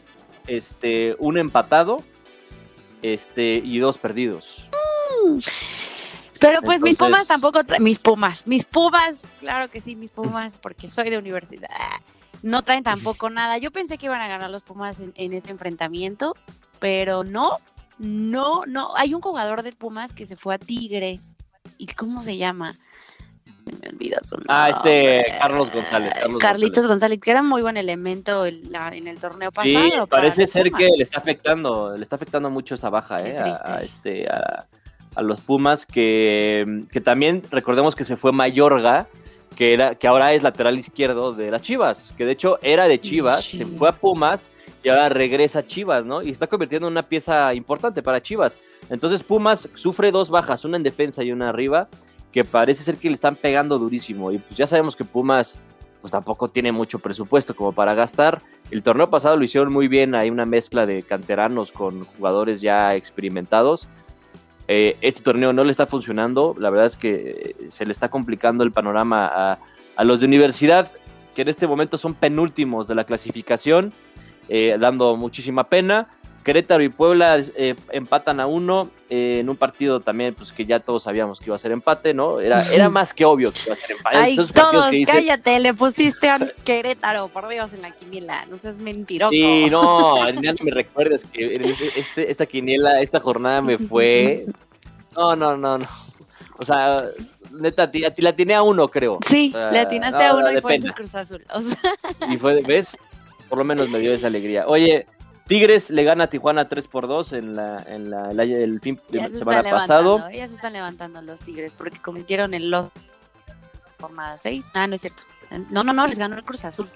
este, 0.47 1.15
un 1.19 1.37
empatado, 1.37 2.03
este 3.01 3.61
y 3.63 3.79
dos 3.79 3.97
perdidos. 3.97 4.69
Pero 6.39 6.61
pues 6.61 6.81
mis 6.81 6.97
Pumas 6.97 7.27
tampoco 7.27 7.63
traen 7.63 7.83
mis 7.83 7.99
Pumas, 7.99 8.45
mis 8.45 8.65
Pumas, 8.65 9.33
claro 9.39 9.69
que 9.69 9.79
sí, 9.79 9.95
mis 9.95 10.11
Pumas, 10.11 10.57
porque 10.61 10.89
soy 10.89 11.09
de 11.09 11.17
universidad. 11.17 11.69
No 12.43 12.61
traen 12.61 12.83
tampoco 12.83 13.29
nada. 13.31 13.57
Yo 13.57 13.71
pensé 13.71 13.97
que 13.97 14.05
iban 14.07 14.21
a 14.21 14.27
ganar 14.27 14.49
los 14.49 14.61
Pumas 14.61 14.99
en, 14.99 15.13
en 15.15 15.33
este 15.33 15.51
enfrentamiento, 15.51 16.35
pero 16.79 17.23
no, 17.23 17.57
no, 17.97 18.65
no. 18.67 18.95
Hay 18.95 19.13
un 19.13 19.21
jugador 19.21 19.63
de 19.63 19.71
Pumas 19.71 20.13
que 20.13 20.27
se 20.27 20.35
fue 20.35 20.55
a 20.55 20.59
Tigres. 20.59 21.35
¿Y 21.77 21.87
cómo 21.87 22.23
se 22.23 22.37
llama? 22.37 22.73
Me 23.65 23.89
olvidó 23.89 24.17
su 24.21 24.35
nombre. 24.35 24.47
Ah, 24.49 24.69
este, 24.69 25.25
Carlos 25.41 25.71
González, 25.73 26.13
Carlos 26.13 26.39
Carlitos 26.39 26.85
González. 26.87 27.19
que 27.19 27.31
era 27.31 27.41
muy 27.41 27.63
buen 27.63 27.77
elemento 27.77 28.45
en, 28.45 28.71
la- 28.71 28.89
en 28.89 29.07
el 29.07 29.17
torneo 29.19 29.51
pasado. 29.51 30.05
parece 30.07 30.45
ser 30.45 30.65
Pumas. 30.69 30.79
que 30.79 30.89
le 30.97 31.03
está 31.03 31.17
afectando, 31.19 31.95
le 31.97 32.03
está 32.03 32.15
afectando 32.15 32.49
mucho 32.51 32.75
esa 32.75 32.89
baja, 32.91 33.17
Qué 33.17 33.29
eh, 33.31 33.53
a, 33.65 33.81
este, 33.81 34.27
a, 34.29 34.67
a 35.15 35.21
los 35.23 35.41
Pumas, 35.41 35.85
que, 35.87 36.83
que 36.91 37.01
también 37.01 37.41
recordemos 37.49 37.95
que 37.95 38.05
se 38.05 38.17
fue 38.17 38.31
Mayorga, 38.31 39.07
que 39.55 39.73
era, 39.73 39.95
que 39.95 40.07
ahora 40.07 40.33
es 40.33 40.43
lateral 40.43 40.77
izquierdo 40.77 41.33
de 41.33 41.49
las 41.49 41.63
Chivas, 41.63 42.13
que 42.17 42.25
de 42.25 42.33
hecho 42.33 42.59
era 42.61 42.87
de 42.87 43.01
Chivas, 43.01 43.43
Sí. 43.43 43.57
se 43.57 43.65
fue 43.65 43.89
a 43.89 43.93
Pumas 43.93 44.51
y 44.85 44.89
ahora 44.89 45.09
regresa 45.09 45.65
Chivas, 45.65 46.05
¿no? 46.05 46.21
Y 46.21 46.29
está 46.29 46.45
convirtiendo 46.45 46.87
en 46.87 46.91
una 46.91 47.01
pieza 47.01 47.51
importante 47.55 48.03
para 48.03 48.21
Chivas. 48.21 48.59
Entonces 48.91 49.23
Pumas 49.23 49.67
sufre 49.73 50.11
dos 50.11 50.29
bajas, 50.29 50.63
una 50.63 50.77
en 50.77 50.83
defensa 50.83 51.23
y 51.23 51.31
una 51.31 51.49
arriba, 51.49 51.89
que 52.31 52.45
parece 52.45 52.83
ser 52.83 52.97
que 52.97 53.09
le 53.09 53.15
están 53.15 53.35
pegando 53.35 53.79
durísimo. 53.79 54.31
Y 54.31 54.37
pues 54.37 54.55
ya 54.55 54.67
sabemos 54.67 54.95
que 54.95 55.03
Pumas 55.03 55.57
pues 56.01 56.11
tampoco 56.11 56.49
tiene 56.49 56.71
mucho 56.71 56.99
presupuesto 56.99 57.55
como 57.55 57.71
para 57.71 57.95
gastar. 57.95 58.43
El 58.69 58.83
torneo 58.83 59.09
pasado 59.09 59.37
lo 59.37 59.43
hicieron 59.43 59.73
muy 59.73 59.87
bien, 59.87 60.13
hay 60.13 60.29
una 60.29 60.45
mezcla 60.45 60.85
de 60.85 61.01
canteranos 61.01 61.71
con 61.71 62.05
jugadores 62.05 62.61
ya 62.61 62.93
experimentados. 62.93 63.87
Eh, 64.67 64.97
este 65.01 65.23
torneo 65.23 65.51
no 65.51 65.63
le 65.63 65.71
está 65.71 65.87
funcionando, 65.87 66.55
la 66.59 66.69
verdad 66.69 66.85
es 66.85 66.95
que 66.95 67.15
eh, 67.31 67.55
se 67.69 67.87
le 67.87 67.91
está 67.91 68.09
complicando 68.09 68.63
el 68.63 68.71
panorama 68.71 69.25
a, 69.25 69.57
a 69.95 70.03
los 70.03 70.19
de 70.19 70.27
universidad, 70.27 70.91
que 71.33 71.41
en 71.41 71.47
este 71.47 71.65
momento 71.65 71.97
son 71.97 72.13
penúltimos 72.13 72.87
de 72.87 72.93
la 72.93 73.03
clasificación, 73.03 73.91
eh, 74.49 74.77
dando 74.79 75.15
muchísima 75.15 75.65
pena. 75.65 76.07
Querétaro 76.43 76.83
y 76.83 76.89
Puebla 76.89 77.39
eh, 77.55 77.73
empatan 77.91 78.39
a 78.39 78.45
uno 78.45 78.87
eh, 79.09 79.39
en 79.39 79.49
un 79.49 79.55
partido 79.55 79.99
también 79.99 80.35
pues 80.35 80.51
que 80.51 80.63
ya 80.63 80.79
todos 80.79 81.01
sabíamos 81.01 81.39
que 81.39 81.47
iba 81.47 81.55
a 81.55 81.59
ser 81.59 81.71
empate, 81.71 82.13
¿no? 82.13 82.39
Era, 82.39 82.71
era 82.71 82.87
más 82.87 83.15
que 83.15 83.25
obvio 83.25 83.51
que 83.51 83.61
iba 83.65 83.73
a 83.73 83.75
ser 83.77 83.91
empate. 83.97 84.15
Ay, 84.17 84.33
Esos 84.33 84.51
todos, 84.51 84.85
que 84.85 84.97
dices, 84.97 85.15
cállate, 85.15 85.59
le 85.59 85.73
pusiste 85.73 86.29
a 86.29 86.37
Querétaro, 86.63 87.29
por 87.29 87.47
Dios, 87.47 87.73
en 87.73 87.81
la 87.81 87.89
quiniela. 87.91 88.45
No 88.45 88.57
seas 88.57 88.77
mentiroso. 88.77 89.31
Sí, 89.31 89.67
no, 89.71 90.29
ya 90.29 90.53
no 90.53 90.59
me 90.63 90.69
recuerdes 90.69 91.25
que 91.25 91.55
este- 91.95 92.29
esta 92.29 92.45
quiniela, 92.45 93.01
esta 93.01 93.19
jornada 93.19 93.61
me 93.61 93.77
fue. 93.79 94.45
No, 95.17 95.33
no, 95.33 95.55
no, 95.55 95.77
no. 95.77 95.85
O 96.57 96.65
sea, 96.65 96.97
neta, 97.53 97.89
la 98.17 98.33
tiene 98.33 98.53
a 98.53 98.63
uno, 98.63 98.89
creo. 98.89 99.19
Sí, 99.25 99.49
O 99.55 99.57
sea, 99.57 99.71
le 99.71 99.79
atinaste 99.79 100.23
no, 100.23 100.29
a 100.29 100.35
uno 100.35 100.51
y 100.51 100.59
fue 100.59 100.75
el. 100.75 100.93
Cruz 100.93 101.15
Azul. 101.15 101.41
O 101.53 101.61
sea, 101.61 101.79
Y 102.29 102.37
fue, 102.37 102.61
¿ves? 102.61 102.97
Por 103.49 103.57
lo 103.57 103.65
menos 103.65 103.89
me 103.89 103.99
dio 103.99 104.13
esa 104.13 104.27
alegría. 104.27 104.65
Oye, 104.67 105.07
Tigres 105.47 105.91
le 105.91 106.03
gana 106.03 106.25
a 106.25 106.27
Tijuana 106.27 106.67
3 106.67 106.87
por 106.87 107.07
2 107.07 107.33
en 107.33 107.55
la, 107.55 107.83
en 107.87 108.09
la, 108.09 108.31
el 108.31 108.79
fin 108.81 108.99
de 109.09 109.19
ya 109.19 109.27
se 109.27 109.37
semana 109.37 109.69
pasado. 109.69 110.29
ya 110.31 110.47
se 110.47 110.55
están 110.55 110.73
levantando 110.73 111.21
los 111.21 111.41
Tigres 111.41 111.73
porque 111.73 111.99
cometieron 111.99 112.53
el 112.53 112.71
los 112.71 112.87
jornada 113.99 114.37
6. 114.37 114.71
Ah, 114.73 114.87
no 114.87 114.95
es 114.95 115.01
cierto. 115.01 115.23
No, 115.69 115.83
no, 115.83 115.93
no, 115.93 116.07
les 116.07 116.17
ganó 116.17 116.35
el 116.35 116.43
Cruz 116.43 116.65
Azul. 116.65 116.89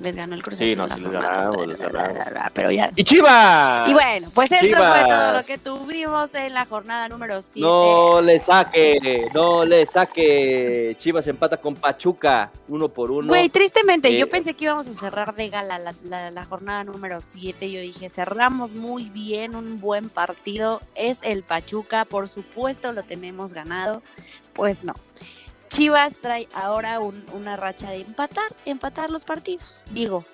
Les 0.00 0.16
ganó 0.16 0.34
el 0.34 0.42
Cruz 0.42 0.58
Sí, 0.58 0.72
Azul. 0.72 0.78
no, 0.88 0.94
sí 0.96 1.00
les 1.02 1.12
ganamos, 1.12 1.66
les 1.66 1.78
ganamos. 1.78 2.50
Pero 2.54 2.70
ya. 2.70 2.90
¡Y 2.96 3.04
Chivas! 3.04 3.88
Y 3.88 3.92
bueno, 3.92 4.28
pues 4.34 4.50
eso 4.50 4.64
Chivas. 4.66 4.98
fue 4.98 5.08
todo 5.14 5.32
lo 5.32 5.42
que 5.44 5.58
tuvimos 5.58 6.34
en 6.34 6.54
la 6.54 6.64
jornada 6.64 7.08
número 7.08 7.42
7. 7.42 7.60
No 7.60 8.20
le 8.22 8.40
saque, 8.40 9.28
no 9.34 9.64
le 9.64 9.84
saque. 9.86 10.96
Chivas 10.98 11.26
empata 11.26 11.58
con 11.58 11.74
Pachuca, 11.74 12.50
uno 12.68 12.88
por 12.88 13.10
uno. 13.10 13.28
Güey, 13.28 13.50
tristemente, 13.50 14.08
Eh, 14.08 14.18
yo 14.18 14.28
pensé 14.28 14.54
que 14.54 14.64
íbamos 14.64 14.88
a 14.88 14.92
cerrar 14.92 15.34
de 15.34 15.48
gala 15.50 15.78
la, 15.78 15.94
la- 16.02 16.30
la 16.30 16.44
jornada 16.46 16.82
número 16.84 17.20
7. 17.20 17.70
Yo 17.70 17.80
dije, 17.80 18.08
cerramos 18.08 18.72
muy 18.74 19.10
bien, 19.10 19.54
un 19.54 19.80
buen 19.80 20.08
partido. 20.08 20.80
Es 20.94 21.20
el 21.22 21.42
Pachuca, 21.42 22.04
por 22.06 22.28
supuesto 22.28 22.92
lo 22.92 23.02
tenemos 23.02 23.52
ganado. 23.52 24.02
Pues 24.54 24.82
no. 24.82 24.94
Chivas 25.70 26.16
trae 26.16 26.48
ahora 26.52 27.00
un- 27.00 27.24
una 27.32 27.56
racha 27.56 27.90
de 27.90 28.02
empatar, 28.02 28.54
empatar 28.66 29.10
los 29.10 29.24
partidos. 29.24 29.84
Digo, 29.92 30.24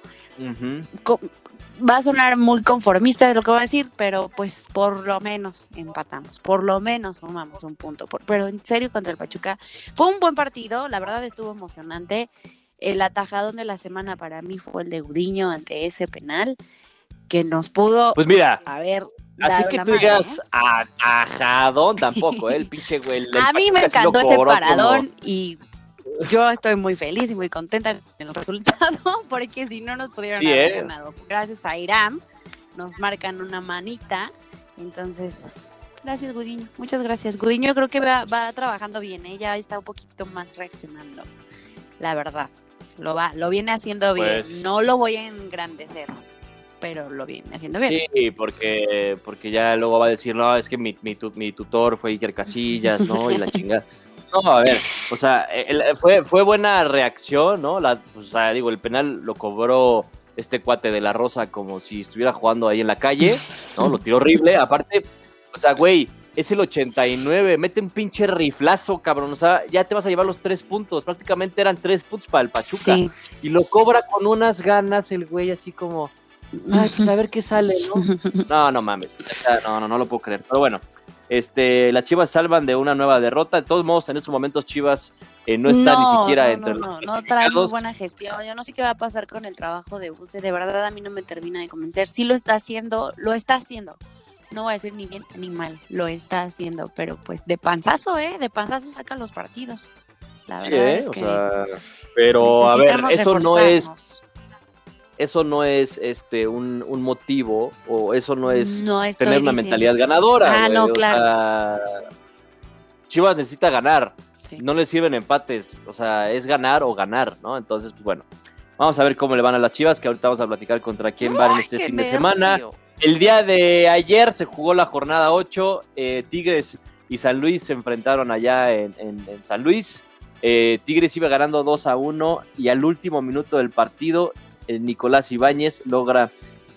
va 1.88 1.98
a 1.98 2.02
sonar 2.02 2.36
muy 2.36 2.62
conformista 2.62 3.28
de 3.28 3.34
lo 3.34 3.42
que 3.42 3.50
voy 3.50 3.58
a 3.58 3.62
decir, 3.62 3.90
pero 3.96 4.30
pues 4.34 4.66
por 4.72 5.06
lo 5.06 5.20
menos 5.20 5.68
empatamos, 5.76 6.40
por 6.40 6.64
lo 6.64 6.80
menos 6.80 7.18
sumamos 7.18 7.62
un 7.64 7.76
punto. 7.76 8.06
Por- 8.06 8.24
pero 8.24 8.48
en 8.48 8.64
serio, 8.64 8.90
contra 8.90 9.10
el 9.12 9.18
Pachuca 9.18 9.58
fue 9.94 10.08
un 10.08 10.18
buen 10.20 10.34
partido, 10.34 10.88
la 10.88 11.00
verdad 11.00 11.22
estuvo 11.24 11.52
emocionante. 11.52 12.30
El 12.78 13.00
atajadón 13.02 13.56
de 13.56 13.64
la 13.64 13.76
semana 13.76 14.16
para 14.16 14.42
mí 14.42 14.58
fue 14.58 14.82
el 14.82 14.90
de 14.90 15.00
Gudiño 15.00 15.50
ante 15.50 15.86
ese 15.86 16.08
penal, 16.08 16.56
que 17.28 17.42
nos 17.44 17.68
pudo 17.68 18.12
Pues 18.14 18.26
mira, 18.26 18.62
haber. 18.66 19.04
Así 19.40 19.64
que 19.70 19.78
tú 19.80 19.92
digas 19.92 20.38
¿eh? 20.38 20.42
a, 20.52 20.86
ajadón 20.98 21.96
tampoco, 21.96 22.50
¿eh? 22.50 22.56
El 22.56 22.66
pinche 22.68 22.98
güey. 22.98 23.18
el 23.24 23.36
A 23.36 23.52
mí 23.52 23.70
me 23.72 23.84
encantó 23.84 24.18
ese 24.20 24.36
cobró 24.36 24.50
como- 24.52 24.60
paradón 24.60 25.12
y 25.22 25.58
yo 26.30 26.48
estoy 26.50 26.76
muy 26.76 26.96
feliz 26.96 27.30
y 27.30 27.34
muy 27.34 27.48
contenta 27.50 27.94
con 27.94 28.02
el 28.28 28.34
resultado, 28.34 29.22
porque 29.28 29.66
si 29.66 29.80
no 29.80 29.96
nos 29.96 30.10
pudieron 30.10 30.40
Sí, 30.40 30.46
haber 30.50 30.70
¿eh? 30.72 30.76
ganado. 30.82 31.14
Gracias 31.28 31.64
a 31.66 31.76
Irán, 31.76 32.20
nos 32.76 32.98
marcan 32.98 33.40
una 33.40 33.60
manita. 33.60 34.30
Entonces, 34.78 35.70
gracias, 36.04 36.32
Gudiño. 36.34 36.68
Muchas 36.78 37.02
gracias. 37.02 37.36
Gudiño 37.38 37.74
creo 37.74 37.88
que 37.88 38.00
va, 38.00 38.24
va 38.26 38.52
trabajando 38.52 39.00
bien, 39.00 39.24
¿eh? 39.26 39.36
ya 39.38 39.56
está 39.56 39.78
un 39.78 39.84
poquito 39.84 40.26
más 40.26 40.56
reaccionando. 40.56 41.22
La 41.98 42.14
verdad. 42.14 42.48
Lo 42.98 43.14
va, 43.14 43.32
lo 43.34 43.50
viene 43.50 43.72
haciendo 43.72 44.14
bien. 44.14 44.42
Pues- 44.42 44.62
No 44.62 44.80
lo 44.80 44.96
voy 44.96 45.16
a 45.16 45.26
engrandecer, 45.26 46.06
pero 46.80 47.08
lo 47.10 47.26
viene 47.26 47.48
haciendo 47.54 47.78
bien. 47.80 48.00
Sí, 48.14 48.30
porque, 48.30 49.16
porque 49.24 49.50
ya 49.50 49.76
luego 49.76 49.98
va 49.98 50.06
a 50.06 50.10
decir, 50.10 50.34
no, 50.34 50.56
es 50.56 50.68
que 50.68 50.76
mi, 50.76 50.96
mi, 51.02 51.14
tu- 51.14 51.32
mi 51.34 51.52
tutor 51.52 51.96
fue 51.98 52.10
Iker 52.10 52.34
Casillas, 52.34 53.00
¿no? 53.00 53.30
Y 53.30 53.38
la 53.38 53.46
chingada. 53.50 53.84
No, 54.32 54.50
a 54.50 54.62
ver, 54.62 54.78
o 55.10 55.16
sea, 55.16 55.42
el- 55.42 55.82
fue, 56.00 56.24
fue 56.24 56.42
buena 56.42 56.84
reacción, 56.84 57.62
¿no? 57.62 57.80
La, 57.80 58.00
o 58.16 58.22
sea, 58.22 58.52
digo, 58.52 58.70
el 58.70 58.78
penal 58.78 59.22
lo 59.24 59.34
cobró 59.34 60.04
este 60.36 60.60
cuate 60.60 60.90
de 60.90 61.00
la 61.00 61.12
Rosa 61.12 61.50
como 61.50 61.80
si 61.80 62.02
estuviera 62.02 62.32
jugando 62.32 62.68
ahí 62.68 62.80
en 62.80 62.86
la 62.88 62.96
calle, 62.96 63.38
¿no? 63.78 63.88
Lo 63.88 63.98
tiró 63.98 64.16
horrible. 64.18 64.56
Aparte, 64.56 65.02
o 65.54 65.58
sea, 65.58 65.72
güey, 65.72 66.08
es 66.34 66.50
el 66.50 66.60
89. 66.60 67.56
Mete 67.56 67.80
un 67.80 67.88
pinche 67.88 68.26
riflazo, 68.26 68.98
cabrón. 68.98 69.32
O 69.32 69.36
sea, 69.36 69.62
ya 69.70 69.84
te 69.84 69.94
vas 69.94 70.04
a 70.04 70.10
llevar 70.10 70.26
los 70.26 70.36
tres 70.36 70.62
puntos. 70.62 71.04
Prácticamente 71.04 71.62
eran 71.62 71.76
tres 71.78 72.02
puntos 72.02 72.28
para 72.28 72.42
el 72.42 72.50
Pachuca. 72.50 72.82
Sí. 72.96 73.10
Y 73.40 73.48
lo 73.48 73.64
cobra 73.64 74.00
con 74.02 74.26
unas 74.26 74.60
ganas 74.60 75.10
el 75.12 75.24
güey, 75.24 75.50
así 75.50 75.72
como, 75.72 76.10
ay, 76.72 76.90
pues 76.96 77.08
a 77.08 77.14
ver 77.14 77.30
qué 77.30 77.42
sale, 77.42 77.74
¿no? 77.94 78.18
No, 78.48 78.72
no 78.72 78.82
mames. 78.82 79.16
No, 79.64 79.80
no, 79.80 79.88
no 79.88 79.98
lo 79.98 80.06
puedo 80.06 80.20
creer. 80.20 80.42
Pero 80.48 80.60
bueno, 80.60 80.80
este, 81.28 81.92
las 81.92 82.04
Chivas 82.04 82.30
salvan 82.30 82.66
de 82.66 82.76
una 82.76 82.94
nueva 82.94 83.20
derrota. 83.20 83.60
De 83.60 83.66
todos 83.66 83.84
modos, 83.84 84.08
en 84.08 84.16
estos 84.16 84.32
momentos 84.32 84.64
Chivas 84.66 85.12
eh, 85.46 85.58
no 85.58 85.70
está 85.70 85.98
ni 85.98 86.06
siquiera 86.20 86.46
no, 86.46 86.50
entre 86.52 86.74
no, 86.74 86.78
los 86.78 87.02
no, 87.02 87.16
no 87.16 87.22
trae 87.22 87.50
muy 87.50 87.66
buena 87.68 87.92
gestión. 87.92 88.42
Yo 88.44 88.54
no 88.54 88.64
sé 88.64 88.72
qué 88.72 88.82
va 88.82 88.90
a 88.90 88.96
pasar 88.96 89.26
con 89.26 89.44
el 89.44 89.56
trabajo 89.56 89.98
de 89.98 90.10
Buse. 90.10 90.40
De 90.40 90.52
verdad, 90.52 90.84
a 90.84 90.90
mí 90.90 91.00
no 91.00 91.10
me 91.10 91.22
termina 91.22 91.60
de 91.60 91.68
convencer. 91.68 92.08
Sí 92.08 92.24
lo 92.24 92.34
está 92.34 92.54
haciendo, 92.54 93.12
lo 93.16 93.32
está 93.32 93.54
haciendo. 93.54 93.96
No 94.52 94.62
voy 94.62 94.70
a 94.70 94.72
decir 94.74 94.94
ni 94.94 95.06
bien 95.06 95.24
ni 95.34 95.50
mal, 95.50 95.80
lo 95.88 96.06
está 96.06 96.42
haciendo, 96.42 96.90
pero 96.94 97.16
pues 97.16 97.44
de 97.46 97.58
panzazo, 97.58 98.16
¿eh? 98.16 98.38
De 98.38 98.48
panzazo 98.48 98.92
saca 98.92 99.16
los 99.16 99.32
partidos. 99.32 99.90
La 100.46 100.60
verdad 100.60 100.88
¿eh? 100.88 100.98
es 100.98 101.08
O 101.08 101.10
que 101.10 101.20
sea, 101.20 101.64
pero 102.14 102.68
a 102.68 102.76
ver, 102.76 103.04
eso 103.10 103.40
no 103.40 103.58
es. 103.58 104.22
Eso 105.18 105.44
no 105.44 105.64
es 105.64 105.98
este 105.98 106.46
un, 106.46 106.84
un 106.86 107.02
motivo 107.02 107.72
o 107.88 108.14
eso 108.14 108.36
no 108.36 108.50
es 108.50 108.82
No 108.82 109.00
tener 109.18 109.42
una 109.42 109.52
mentalidad 109.52 109.96
ganadora. 109.96 110.64
Ah, 110.64 110.68
no, 110.68 110.84
o 110.84 110.88
claro. 110.88 111.18
sea, 111.18 111.80
Chivas 113.08 113.36
necesita 113.36 113.70
ganar, 113.70 114.14
Sí. 114.36 114.58
no 114.60 114.74
le 114.74 114.86
sirven 114.86 115.14
empates, 115.14 115.78
o 115.86 115.92
sea, 115.92 116.30
es 116.30 116.46
ganar 116.46 116.82
o 116.82 116.94
ganar, 116.94 117.34
¿no? 117.42 117.56
Entonces, 117.56 117.92
pues 117.92 118.04
bueno, 118.04 118.24
vamos 118.78 118.98
a 118.98 119.04
ver 119.04 119.16
cómo 119.16 119.34
le 119.36 119.42
van 119.42 119.54
a 119.54 119.58
las 119.58 119.72
Chivas, 119.72 119.98
que 120.00 120.08
ahorita 120.08 120.28
vamos 120.28 120.40
a 120.40 120.46
platicar 120.46 120.80
contra 120.80 121.10
quién 121.12 121.34
van 121.34 121.52
en 121.52 121.58
este 121.60 121.78
fin 121.86 121.96
de 121.96 122.04
semana. 122.04 122.60
El 123.00 123.18
día 123.18 123.42
de 123.42 123.88
ayer 123.88 124.32
se 124.32 124.44
jugó 124.44 124.72
la 124.74 124.86
jornada 124.86 125.32
8. 125.32 125.82
eh, 125.96 126.24
Tigres 126.28 126.78
y 127.08 127.18
San 127.18 127.40
Luis 127.40 127.62
se 127.62 127.72
enfrentaron 127.72 128.30
allá 128.30 128.72
en, 128.72 128.94
en- 128.98 129.24
en 129.28 129.44
San 129.44 129.62
Luis. 129.62 130.02
Eh, 130.42 130.78
Tigres 130.84 131.16
iba 131.16 131.28
ganando 131.28 131.62
2 131.64 131.86
a 131.86 131.96
1 131.96 132.40
y 132.58 132.68
al 132.68 132.84
último 132.84 133.22
minuto 133.22 133.56
del 133.58 133.70
partido, 133.70 134.32
Nicolás 134.68 135.32
Ibáñez 135.32 135.82
logra 135.86 136.30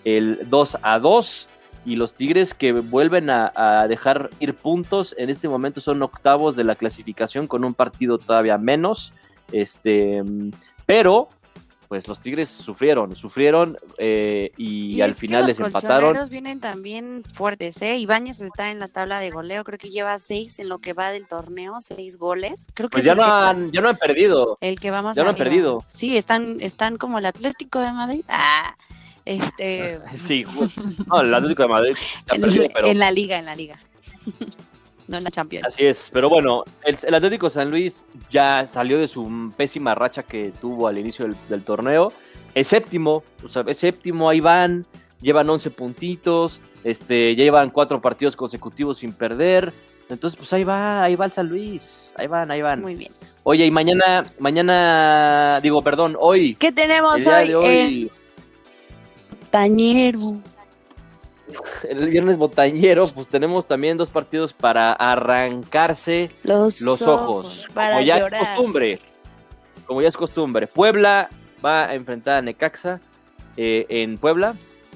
el 0.04 0.48
2 0.48 0.78
a 0.82 0.98
2. 0.98 1.48
Y 1.86 1.96
los 1.96 2.12
Tigres 2.12 2.52
que 2.52 2.72
vuelven 2.72 3.30
a, 3.30 3.52
a 3.54 3.88
dejar 3.88 4.28
ir 4.38 4.54
puntos, 4.54 5.14
en 5.16 5.30
este 5.30 5.48
momento 5.48 5.80
son 5.80 6.02
octavos 6.02 6.54
de 6.54 6.64
la 6.64 6.74
clasificación 6.74 7.46
con 7.46 7.64
un 7.64 7.72
partido 7.72 8.18
todavía 8.18 8.58
menos. 8.58 9.14
Este, 9.50 10.22
pero, 10.84 11.30
pues 11.90 12.06
los 12.06 12.20
Tigres 12.20 12.48
sufrieron, 12.48 13.16
sufrieron 13.16 13.76
eh, 13.98 14.52
y, 14.56 14.94
Y 14.94 15.02
al 15.02 15.12
final 15.12 15.40
los 15.40 15.48
les 15.48 15.58
empataron. 15.58 16.00
colchoneros 16.02 16.30
vienen 16.30 16.60
también 16.60 17.24
fuertes, 17.34 17.82
¿eh? 17.82 17.98
Ibáñez 17.98 18.40
está 18.42 18.70
en 18.70 18.78
la 18.78 18.86
tabla 18.86 19.18
de 19.18 19.30
goleo, 19.30 19.64
creo 19.64 19.76
que 19.76 19.90
lleva 19.90 20.16
seis 20.18 20.60
en 20.60 20.68
lo 20.68 20.78
que 20.78 20.92
va 20.92 21.10
del 21.10 21.26
torneo, 21.26 21.80
seis 21.80 22.16
goles. 22.16 22.68
Creo 22.74 22.88
que 22.88 22.92
Pues 22.92 23.02
es 23.02 23.06
ya 23.06 23.16
no, 23.16 23.22
está- 23.22 23.50
han, 23.50 23.72
ya 23.72 23.80
no 23.80 23.88
han 23.88 23.96
perdido. 23.96 24.56
el 24.60 24.78
que 24.78 24.92
va 24.92 25.02
más 25.02 25.16
ya 25.16 25.24
no 25.24 25.30
han 25.30 25.36
perdido. 25.36 25.82
Sí, 25.88 26.16
están, 26.16 26.58
están 26.60 26.96
como 26.96 27.18
el 27.18 27.26
Atlético 27.26 27.80
de 27.80 27.90
Madrid. 27.92 28.24
Ah, 28.28 28.76
este, 29.24 29.98
Sí. 30.16 30.44
No, 31.08 31.20
el 31.22 31.34
Atlético 31.34 31.64
de 31.64 31.68
Madrid 31.70 31.96
pero 32.72 32.86
en 32.86 32.98
la 33.00 33.10
liga, 33.10 33.36
en 33.36 33.46
la 33.46 33.56
liga. 33.56 33.80
No 35.10 35.18
en 35.18 35.24
la 35.24 35.30
Champions. 35.30 35.66
así 35.66 35.84
es. 35.84 36.10
Pero 36.12 36.28
bueno, 36.28 36.62
el, 36.84 36.96
el 37.02 37.14
Atlético 37.14 37.50
San 37.50 37.70
Luis 37.70 38.04
ya 38.30 38.66
salió 38.66 38.98
de 38.98 39.08
su 39.08 39.52
pésima 39.56 39.94
racha 39.94 40.22
que 40.22 40.52
tuvo 40.60 40.86
al 40.86 40.98
inicio 40.98 41.26
del, 41.26 41.36
del 41.48 41.62
torneo. 41.62 42.12
Es 42.54 42.68
séptimo, 42.68 43.22
o 43.44 43.48
sea, 43.48 43.64
es 43.66 43.78
séptimo, 43.78 44.28
ahí 44.28 44.40
van, 44.40 44.86
llevan 45.20 45.48
11 45.48 45.70
puntitos, 45.70 46.60
este, 46.82 47.36
ya 47.36 47.44
llevan 47.44 47.70
cuatro 47.70 48.00
partidos 48.00 48.36
consecutivos 48.36 48.98
sin 48.98 49.12
perder. 49.12 49.72
Entonces, 50.08 50.36
pues 50.36 50.52
ahí 50.52 50.64
va, 50.64 51.04
ahí 51.04 51.14
va 51.14 51.26
el 51.26 51.30
San 51.30 51.48
Luis. 51.48 52.12
Ahí 52.16 52.26
van, 52.26 52.50
ahí 52.50 52.62
van. 52.62 52.80
Muy 52.80 52.96
bien. 52.96 53.12
Oye, 53.44 53.64
y 53.66 53.70
mañana, 53.70 54.24
mañana, 54.40 55.60
digo, 55.62 55.82
perdón, 55.82 56.16
hoy. 56.18 56.56
¿Qué 56.56 56.72
tenemos 56.72 57.24
hoy, 57.26 57.54
hoy, 57.54 58.10
Tañero? 59.50 60.40
el 61.88 62.08
viernes 62.08 62.36
botañero, 62.36 63.06
pues 63.08 63.28
tenemos 63.28 63.66
también 63.66 63.96
dos 63.96 64.10
partidos 64.10 64.52
para 64.52 64.92
arrancarse 64.92 66.28
Los, 66.42 66.80
los 66.82 67.02
ojos. 67.02 67.68
para 67.74 67.94
Como 67.96 68.06
ya 68.06 68.18
llorar. 68.18 68.42
es 68.42 68.48
costumbre. 68.48 69.00
Como 69.86 70.02
ya 70.02 70.08
es 70.08 70.16
costumbre. 70.16 70.66
Puebla 70.66 71.28
va 71.64 71.84
a 71.88 71.94
enfrentar 71.94 72.38
a 72.38 72.42
Necaxa 72.42 73.00
eh, 73.56 73.86
en 73.88 74.18
Puebla, 74.18 74.54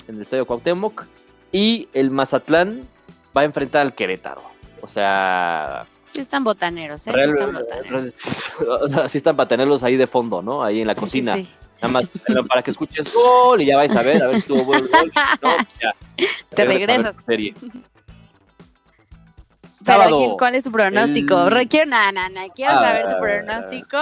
en 0.08 0.16
el 0.16 0.22
Estadio 0.22 0.46
Cuauhtémoc. 0.46 1.04
Y 1.52 1.88
el 1.92 2.10
Mazatlán 2.10 2.88
va 3.36 3.42
a 3.42 3.44
enfrentar 3.44 3.82
al 3.82 3.94
Querétaro. 3.94 4.42
O 4.80 4.88
sea, 4.88 5.86
Sí 6.06 6.20
están 6.20 6.44
botaneros, 6.44 7.06
¿eh? 7.06 7.12
Sí 7.14 7.20
están 7.20 7.52
botaneros. 7.52 8.06
o 8.82 8.88
sea, 8.88 9.08
sí 9.08 9.18
están 9.18 9.34
para 9.36 9.48
tenerlos 9.48 9.82
ahí 9.82 9.96
de 9.96 10.06
fondo, 10.06 10.42
¿no? 10.42 10.62
Ahí 10.62 10.80
en 10.82 10.86
la 10.86 10.94
Sí, 10.94 11.00
sí, 11.00 11.04
cocina. 11.06 11.34
sí. 11.36 11.48
Nada 11.88 11.92
más 11.92 12.08
para 12.48 12.62
que 12.62 12.70
escuches 12.70 13.12
gol 13.12 13.62
y 13.62 13.66
ya 13.66 13.76
vais 13.76 13.94
a 13.94 14.02
ver, 14.02 14.22
a 14.22 14.26
ver 14.26 14.34
si 14.36 14.40
estuvo 14.40 14.64
bueno 14.64 14.86
el 14.86 14.90
gol. 14.90 15.12
No, 15.42 15.56
ya. 15.80 15.94
Te 16.50 16.64
regresas 16.64 17.14
serie. 17.26 17.54
Pero 17.60 17.72
Sábado, 19.84 20.16
¿quién- 20.18 20.36
¿cuál 20.38 20.54
es 20.54 20.64
tu 20.64 20.72
pronóstico? 20.72 21.46
el- 21.48 21.68
Quiero, 21.68 21.86
na, 21.90 22.10
na, 22.10 22.28
na, 22.30 22.48
quiero 22.48 22.72
Ah. 22.72 22.80
saber 22.82 23.06
tu 23.08 23.18
pronóstico 23.20 23.98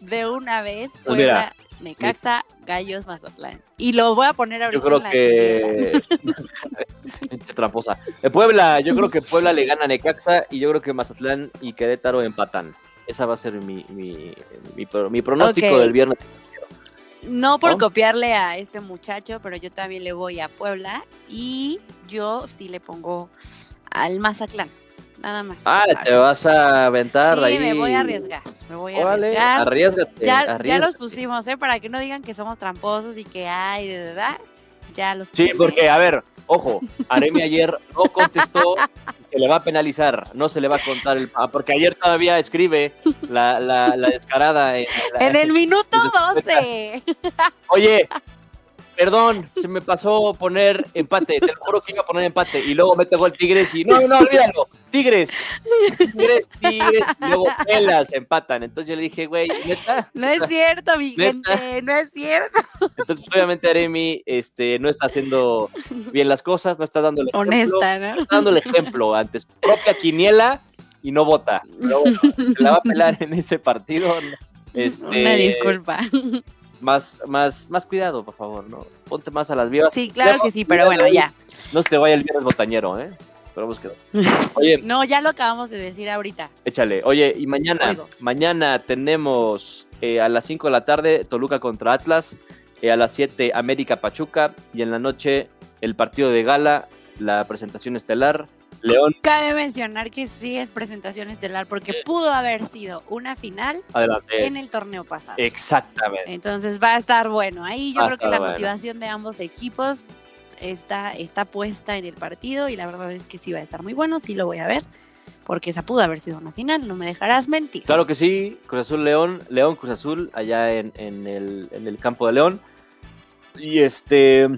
de 0.00 0.26
una 0.28 0.62
vez. 0.62 0.92
Pues 1.04 1.04
Puebla, 1.04 1.54
Necaxa, 1.80 2.44
Gallos, 2.66 3.06
Mazatlán. 3.06 3.60
Y 3.76 3.92
lo 3.92 4.14
voy 4.14 4.26
a 4.26 4.32
poner 4.32 4.62
ahorita 4.62 4.80
Yo 4.80 4.86
creo 4.86 4.96
en 4.98 5.02
la 5.02 5.10
que. 5.10 6.02
Tramposa. 7.54 7.98
Puebla, 8.32 8.80
yo 8.80 8.96
creo 8.96 9.10
que 9.10 9.20
Puebla 9.20 9.52
le 9.52 9.66
gana 9.66 9.84
a 9.84 9.88
Necaxa 9.88 10.46
y 10.50 10.58
yo 10.58 10.70
creo 10.70 10.80
que 10.80 10.92
Mazatlán 10.94 11.50
y 11.60 11.74
Querétaro 11.74 12.22
empatan. 12.22 12.74
Esa 13.06 13.26
va 13.26 13.34
a 13.34 13.36
ser 13.36 13.54
mi, 13.54 13.84
mi, 13.90 14.32
mi, 14.76 14.86
pro- 14.86 15.10
mi 15.10 15.20
pronóstico 15.20 15.78
del 15.78 15.92
viernes. 15.92 16.16
No 17.22 17.58
por 17.58 17.78
copiarle 17.78 18.32
a 18.34 18.56
este 18.56 18.80
muchacho, 18.80 19.40
pero 19.42 19.56
yo 19.56 19.70
también 19.70 20.04
le 20.04 20.12
voy 20.12 20.40
a 20.40 20.48
Puebla 20.48 21.04
y 21.28 21.78
yo 22.08 22.46
sí 22.46 22.68
le 22.68 22.80
pongo 22.80 23.28
al 23.90 24.20
Mazatlán. 24.20 24.70
Nada 25.18 25.42
más. 25.42 25.62
Ah, 25.66 25.84
te 26.02 26.12
vas 26.12 26.46
a 26.46 26.86
aventar 26.86 27.36
Sí, 27.38 27.44
ahí. 27.44 27.58
me 27.58 27.74
voy 27.74 27.92
a 27.92 28.00
arriesgar. 28.00 28.42
Me 28.70 28.76
voy 28.76 28.94
a 28.94 29.00
Órale, 29.00 29.36
arriesgar. 29.36 29.60
arriesgate. 29.60 30.26
Ya, 30.26 30.58
ya 30.62 30.78
los 30.78 30.96
pusimos, 30.96 31.46
¿eh? 31.46 31.58
Para 31.58 31.78
que 31.78 31.90
no 31.90 31.98
digan 32.00 32.22
que 32.22 32.32
somos 32.32 32.56
tramposos 32.56 33.18
y 33.18 33.24
que 33.24 33.46
hay 33.46 33.86
de 33.86 33.98
verdad. 33.98 34.38
Ya 34.94 35.14
los 35.14 35.28
Sí, 35.32 35.46
puse. 35.48 35.56
porque, 35.58 35.88
a 35.88 35.98
ver, 35.98 36.22
ojo, 36.46 36.80
Aremi 37.08 37.42
ayer 37.42 37.76
no 37.94 38.02
contestó, 38.04 38.74
se 39.30 39.38
le 39.38 39.48
va 39.48 39.56
a 39.56 39.64
penalizar, 39.64 40.24
no 40.34 40.48
se 40.48 40.60
le 40.60 40.68
va 40.68 40.76
a 40.76 40.80
contar 40.80 41.16
el... 41.16 41.30
Porque 41.52 41.72
ayer 41.74 41.94
todavía 41.94 42.38
escribe 42.38 42.92
la, 43.28 43.60
la, 43.60 43.96
la 43.96 44.08
descarada 44.08 44.76
en, 44.78 44.86
la- 45.18 45.26
En 45.26 45.36
el 45.36 45.52
minuto 45.52 45.96
Después- 46.34 46.44
12. 46.44 47.02
Oye, 47.68 48.08
perdón, 49.00 49.48
se 49.58 49.66
me 49.66 49.80
pasó 49.80 50.34
poner 50.34 50.86
empate. 50.92 51.40
Te 51.40 51.46
lo 51.46 51.58
juro 51.58 51.80
que 51.80 51.92
iba 51.92 52.02
a 52.02 52.04
poner 52.04 52.24
empate. 52.24 52.62
Y 52.62 52.74
luego 52.74 52.94
mete 52.96 53.16
gol 53.16 53.32
Tigres 53.32 53.74
y 53.74 53.82
no, 53.82 53.98
no, 54.06 54.18
olvídalo. 54.18 54.68
Tigres, 54.90 55.30
Tigres, 55.96 56.50
Tigres. 56.60 57.04
Y 57.18 57.26
luego 57.26 57.46
Pelas 57.66 58.12
empatan. 58.12 58.62
Entonces 58.62 58.90
yo 58.90 58.96
le 58.96 59.02
dije, 59.02 59.24
güey, 59.24 59.48
neta. 59.66 60.10
No 60.12 60.26
es 60.26 60.42
cierto, 60.46 60.98
mi 60.98 61.14
¿Neta? 61.16 61.56
gente, 61.56 61.82
no 61.82 61.92
es 61.96 62.10
cierto. 62.10 62.58
Entonces, 62.98 63.24
pues, 63.24 63.28
obviamente, 63.32 63.70
Aremi 63.70 64.22
este, 64.26 64.78
no 64.78 64.90
está 64.90 65.06
haciendo 65.06 65.70
bien 66.12 66.28
las 66.28 66.42
cosas, 66.42 66.78
no 66.78 66.84
está 66.84 67.00
dando 67.00 67.22
el 67.22 67.28
ejemplo. 67.28 67.40
Honesta, 67.40 67.98
¿no? 67.98 68.20
Está 68.20 68.34
dando 68.36 68.50
el 68.50 68.58
ejemplo 68.58 69.14
ante 69.14 69.40
su 69.40 69.48
propia 69.60 69.94
quiniela 69.94 70.60
y 71.02 71.10
no 71.10 71.24
vota. 71.24 71.62
Pero 71.80 72.02
bueno, 72.02 72.18
se 72.36 72.62
la 72.62 72.72
va 72.72 72.76
a 72.76 72.82
pelar 72.82 73.16
en 73.20 73.32
ese 73.32 73.58
partido. 73.58 74.14
Este, 74.74 75.06
Una 75.06 75.34
disculpa. 75.36 76.00
Más, 76.80 77.20
más, 77.26 77.68
más 77.70 77.84
cuidado, 77.86 78.24
por 78.24 78.34
favor, 78.34 78.68
¿no? 78.68 78.86
Ponte 79.08 79.30
más 79.30 79.50
a 79.50 79.54
las 79.54 79.68
vivas. 79.70 79.92
Sí, 79.92 80.10
claro 80.10 80.38
que 80.42 80.50
sí, 80.50 80.64
pero 80.64 80.86
bueno, 80.86 81.06
ya. 81.08 81.32
No 81.72 81.82
se 81.82 81.90
te 81.90 81.98
vaya 81.98 82.14
el 82.14 82.22
viernes 82.22 82.42
botañero, 82.44 82.98
¿eh? 82.98 83.10
Esperamos 83.46 83.78
que 83.78 83.88
no. 83.88 83.94
Oye, 84.54 84.78
No, 84.82 85.04
ya 85.04 85.20
lo 85.20 85.28
acabamos 85.30 85.70
de 85.70 85.78
decir 85.78 86.08
ahorita. 86.08 86.48
échale. 86.64 87.02
Oye, 87.04 87.34
y 87.36 87.46
mañana, 87.46 87.96
mañana 88.18 88.78
tenemos 88.78 89.86
eh, 90.00 90.20
a 90.20 90.28
las 90.28 90.44
5 90.46 90.68
de 90.68 90.70
la 90.70 90.84
tarde 90.84 91.24
Toluca 91.24 91.58
contra 91.58 91.92
Atlas, 91.92 92.36
eh, 92.80 92.90
a 92.90 92.96
las 92.96 93.12
7 93.12 93.52
América 93.54 93.96
Pachuca 93.96 94.54
y 94.72 94.82
en 94.82 94.90
la 94.90 94.98
noche 94.98 95.48
el 95.80 95.94
partido 95.96 96.30
de 96.30 96.42
gala, 96.44 96.88
la 97.18 97.44
presentación 97.46 97.96
estelar, 97.96 98.46
León, 98.82 99.14
Cabe 99.22 99.54
mencionar 99.54 100.10
que 100.10 100.26
sí 100.26 100.56
es 100.56 100.70
presentación 100.70 101.28
estelar 101.30 101.66
porque 101.66 101.94
pudo 102.04 102.32
haber 102.32 102.66
sido 102.66 103.02
una 103.08 103.36
final 103.36 103.82
adelante. 103.92 104.46
en 104.46 104.56
el 104.56 104.70
torneo 104.70 105.04
pasado. 105.04 105.36
Exactamente. 105.38 106.32
Entonces 106.32 106.80
va 106.82 106.94
a 106.94 106.98
estar 106.98 107.28
bueno. 107.28 107.64
Ahí 107.64 107.92
yo 107.94 108.00
Va 108.00 108.06
creo 108.06 108.18
que 108.18 108.26
la 108.26 108.38
bueno. 108.38 108.52
motivación 108.52 109.00
de 109.00 109.06
ambos 109.08 109.40
equipos 109.40 110.06
está, 110.60 111.12
está 111.12 111.44
puesta 111.44 111.96
en 111.96 112.04
el 112.04 112.14
partido 112.14 112.68
y 112.68 112.76
la 112.76 112.86
verdad 112.86 113.12
es 113.12 113.24
que 113.24 113.38
sí 113.38 113.52
va 113.52 113.58
a 113.60 113.62
estar 113.62 113.82
muy 113.82 113.92
bueno, 113.94 114.20
sí 114.20 114.34
lo 114.34 114.46
voy 114.46 114.58
a 114.58 114.66
ver, 114.66 114.82
porque 115.46 115.70
esa 115.70 115.82
pudo 115.86 116.00
haber 116.02 116.20
sido 116.20 116.38
una 116.38 116.52
final, 116.52 116.86
no 116.86 116.94
me 116.96 117.06
dejarás 117.06 117.48
mentir. 117.48 117.82
Claro 117.84 118.06
que 118.06 118.14
sí, 118.14 118.58
Cruz 118.66 118.82
Azul 118.82 119.04
León, 119.04 119.40
León 119.48 119.76
Cruz 119.76 119.92
Azul, 119.92 120.30
allá 120.34 120.72
en, 120.74 120.92
en 120.96 121.26
el, 121.26 121.68
en 121.72 121.86
el 121.86 121.96
campo 121.98 122.26
de 122.26 122.32
León. 122.34 122.60
Y 123.58 123.80
este, 123.80 124.48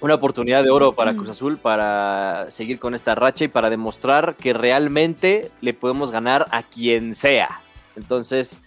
una 0.00 0.14
oportunidad 0.14 0.62
de 0.62 0.70
oro 0.70 0.92
para 0.92 1.14
Cruz 1.14 1.28
Azul 1.28 1.58
para 1.58 2.50
seguir 2.50 2.78
con 2.78 2.94
esta 2.94 3.14
racha 3.14 3.44
y 3.44 3.48
para 3.48 3.70
demostrar 3.70 4.34
que 4.36 4.52
realmente 4.52 5.50
le 5.60 5.74
podemos 5.74 6.10
ganar 6.10 6.46
a 6.50 6.62
quien 6.62 7.14
sea. 7.14 7.60
Entonces, 7.96 8.60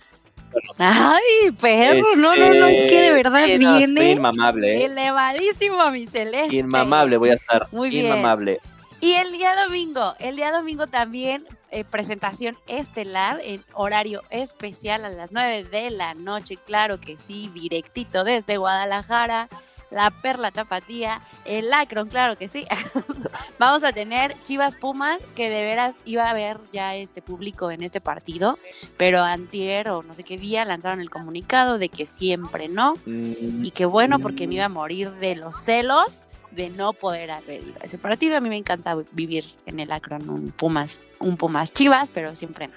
Ay, 0.77 1.51
perro, 1.59 2.15
no, 2.15 2.35
no, 2.35 2.53
no, 2.53 2.67
es 2.67 2.89
que 2.89 2.95
de 2.95 3.07
este, 3.07 3.11
verdad 3.11 3.45
sí, 3.45 3.57
no, 3.59 3.77
viene 3.77 4.11
inmamable, 4.11 4.77
¿eh? 4.77 4.85
elevadísimo 4.85 5.81
a 5.81 5.91
mi 5.91 6.07
celeste. 6.07 6.55
Inmamable 6.55 7.17
voy 7.17 7.29
a 7.29 7.33
estar. 7.33 7.67
Muy 7.71 7.89
bien. 7.89 8.07
Inmamable. 8.07 8.59
Y 8.99 9.13
el 9.13 9.31
día 9.31 9.53
domingo, 9.63 10.15
el 10.19 10.35
día 10.35 10.51
domingo 10.51 10.87
también 10.87 11.45
eh, 11.69 11.83
presentación 11.83 12.57
estelar 12.67 13.39
en 13.43 13.61
horario 13.73 14.23
especial 14.29 15.05
a 15.05 15.09
las 15.09 15.31
9 15.31 15.65
de 15.65 15.91
la 15.91 16.13
noche, 16.13 16.57
claro 16.65 16.99
que 16.99 17.17
sí, 17.17 17.51
directito 17.53 18.23
desde 18.23 18.57
Guadalajara, 18.57 19.49
la 19.89 20.11
Perla 20.11 20.51
Tapatía, 20.51 21.21
el 21.45 21.69
Lacron, 21.69 22.09
claro 22.09 22.37
que 22.37 22.47
sí. 22.47 22.65
Vamos 23.59 23.83
a 23.83 23.93
tener 23.93 24.35
Chivas 24.43 24.75
Pumas, 24.75 25.33
que 25.33 25.49
de 25.49 25.63
veras 25.63 25.97
iba 26.05 26.25
a 26.25 26.31
haber 26.31 26.59
ya 26.71 26.95
este 26.95 27.21
público 27.21 27.71
en 27.71 27.83
este 27.83 28.01
partido, 28.01 28.59
pero 28.97 29.21
antier 29.21 29.89
o 29.89 30.03
no 30.03 30.13
sé 30.13 30.23
qué 30.23 30.37
día 30.37 30.65
lanzaron 30.65 30.99
el 30.99 31.09
comunicado 31.09 31.77
de 31.77 31.89
que 31.89 32.05
siempre 32.05 32.67
no. 32.67 32.95
Mm, 33.05 33.65
Y 33.65 33.71
qué 33.71 33.85
bueno 33.85 34.19
porque 34.19 34.47
me 34.47 34.55
iba 34.55 34.65
a 34.65 34.69
morir 34.69 35.11
de 35.11 35.35
los 35.35 35.55
celos 35.63 36.27
de 36.51 36.69
no 36.69 36.93
poder 36.93 37.31
haber 37.31 37.63
ido 37.63 37.75
a 37.81 37.85
ese 37.85 37.97
partido. 37.97 38.35
A 38.35 38.39
mí 38.39 38.49
me 38.49 38.57
encanta 38.57 38.95
vivir 39.11 39.45
en 39.65 39.79
el 39.79 39.91
Akron 39.91 40.27
un 40.29 40.51
Pumas, 40.51 41.01
un 41.19 41.37
Pumas 41.37 41.71
Chivas, 41.71 42.09
pero 42.13 42.35
siempre 42.35 42.67
no. 42.67 42.73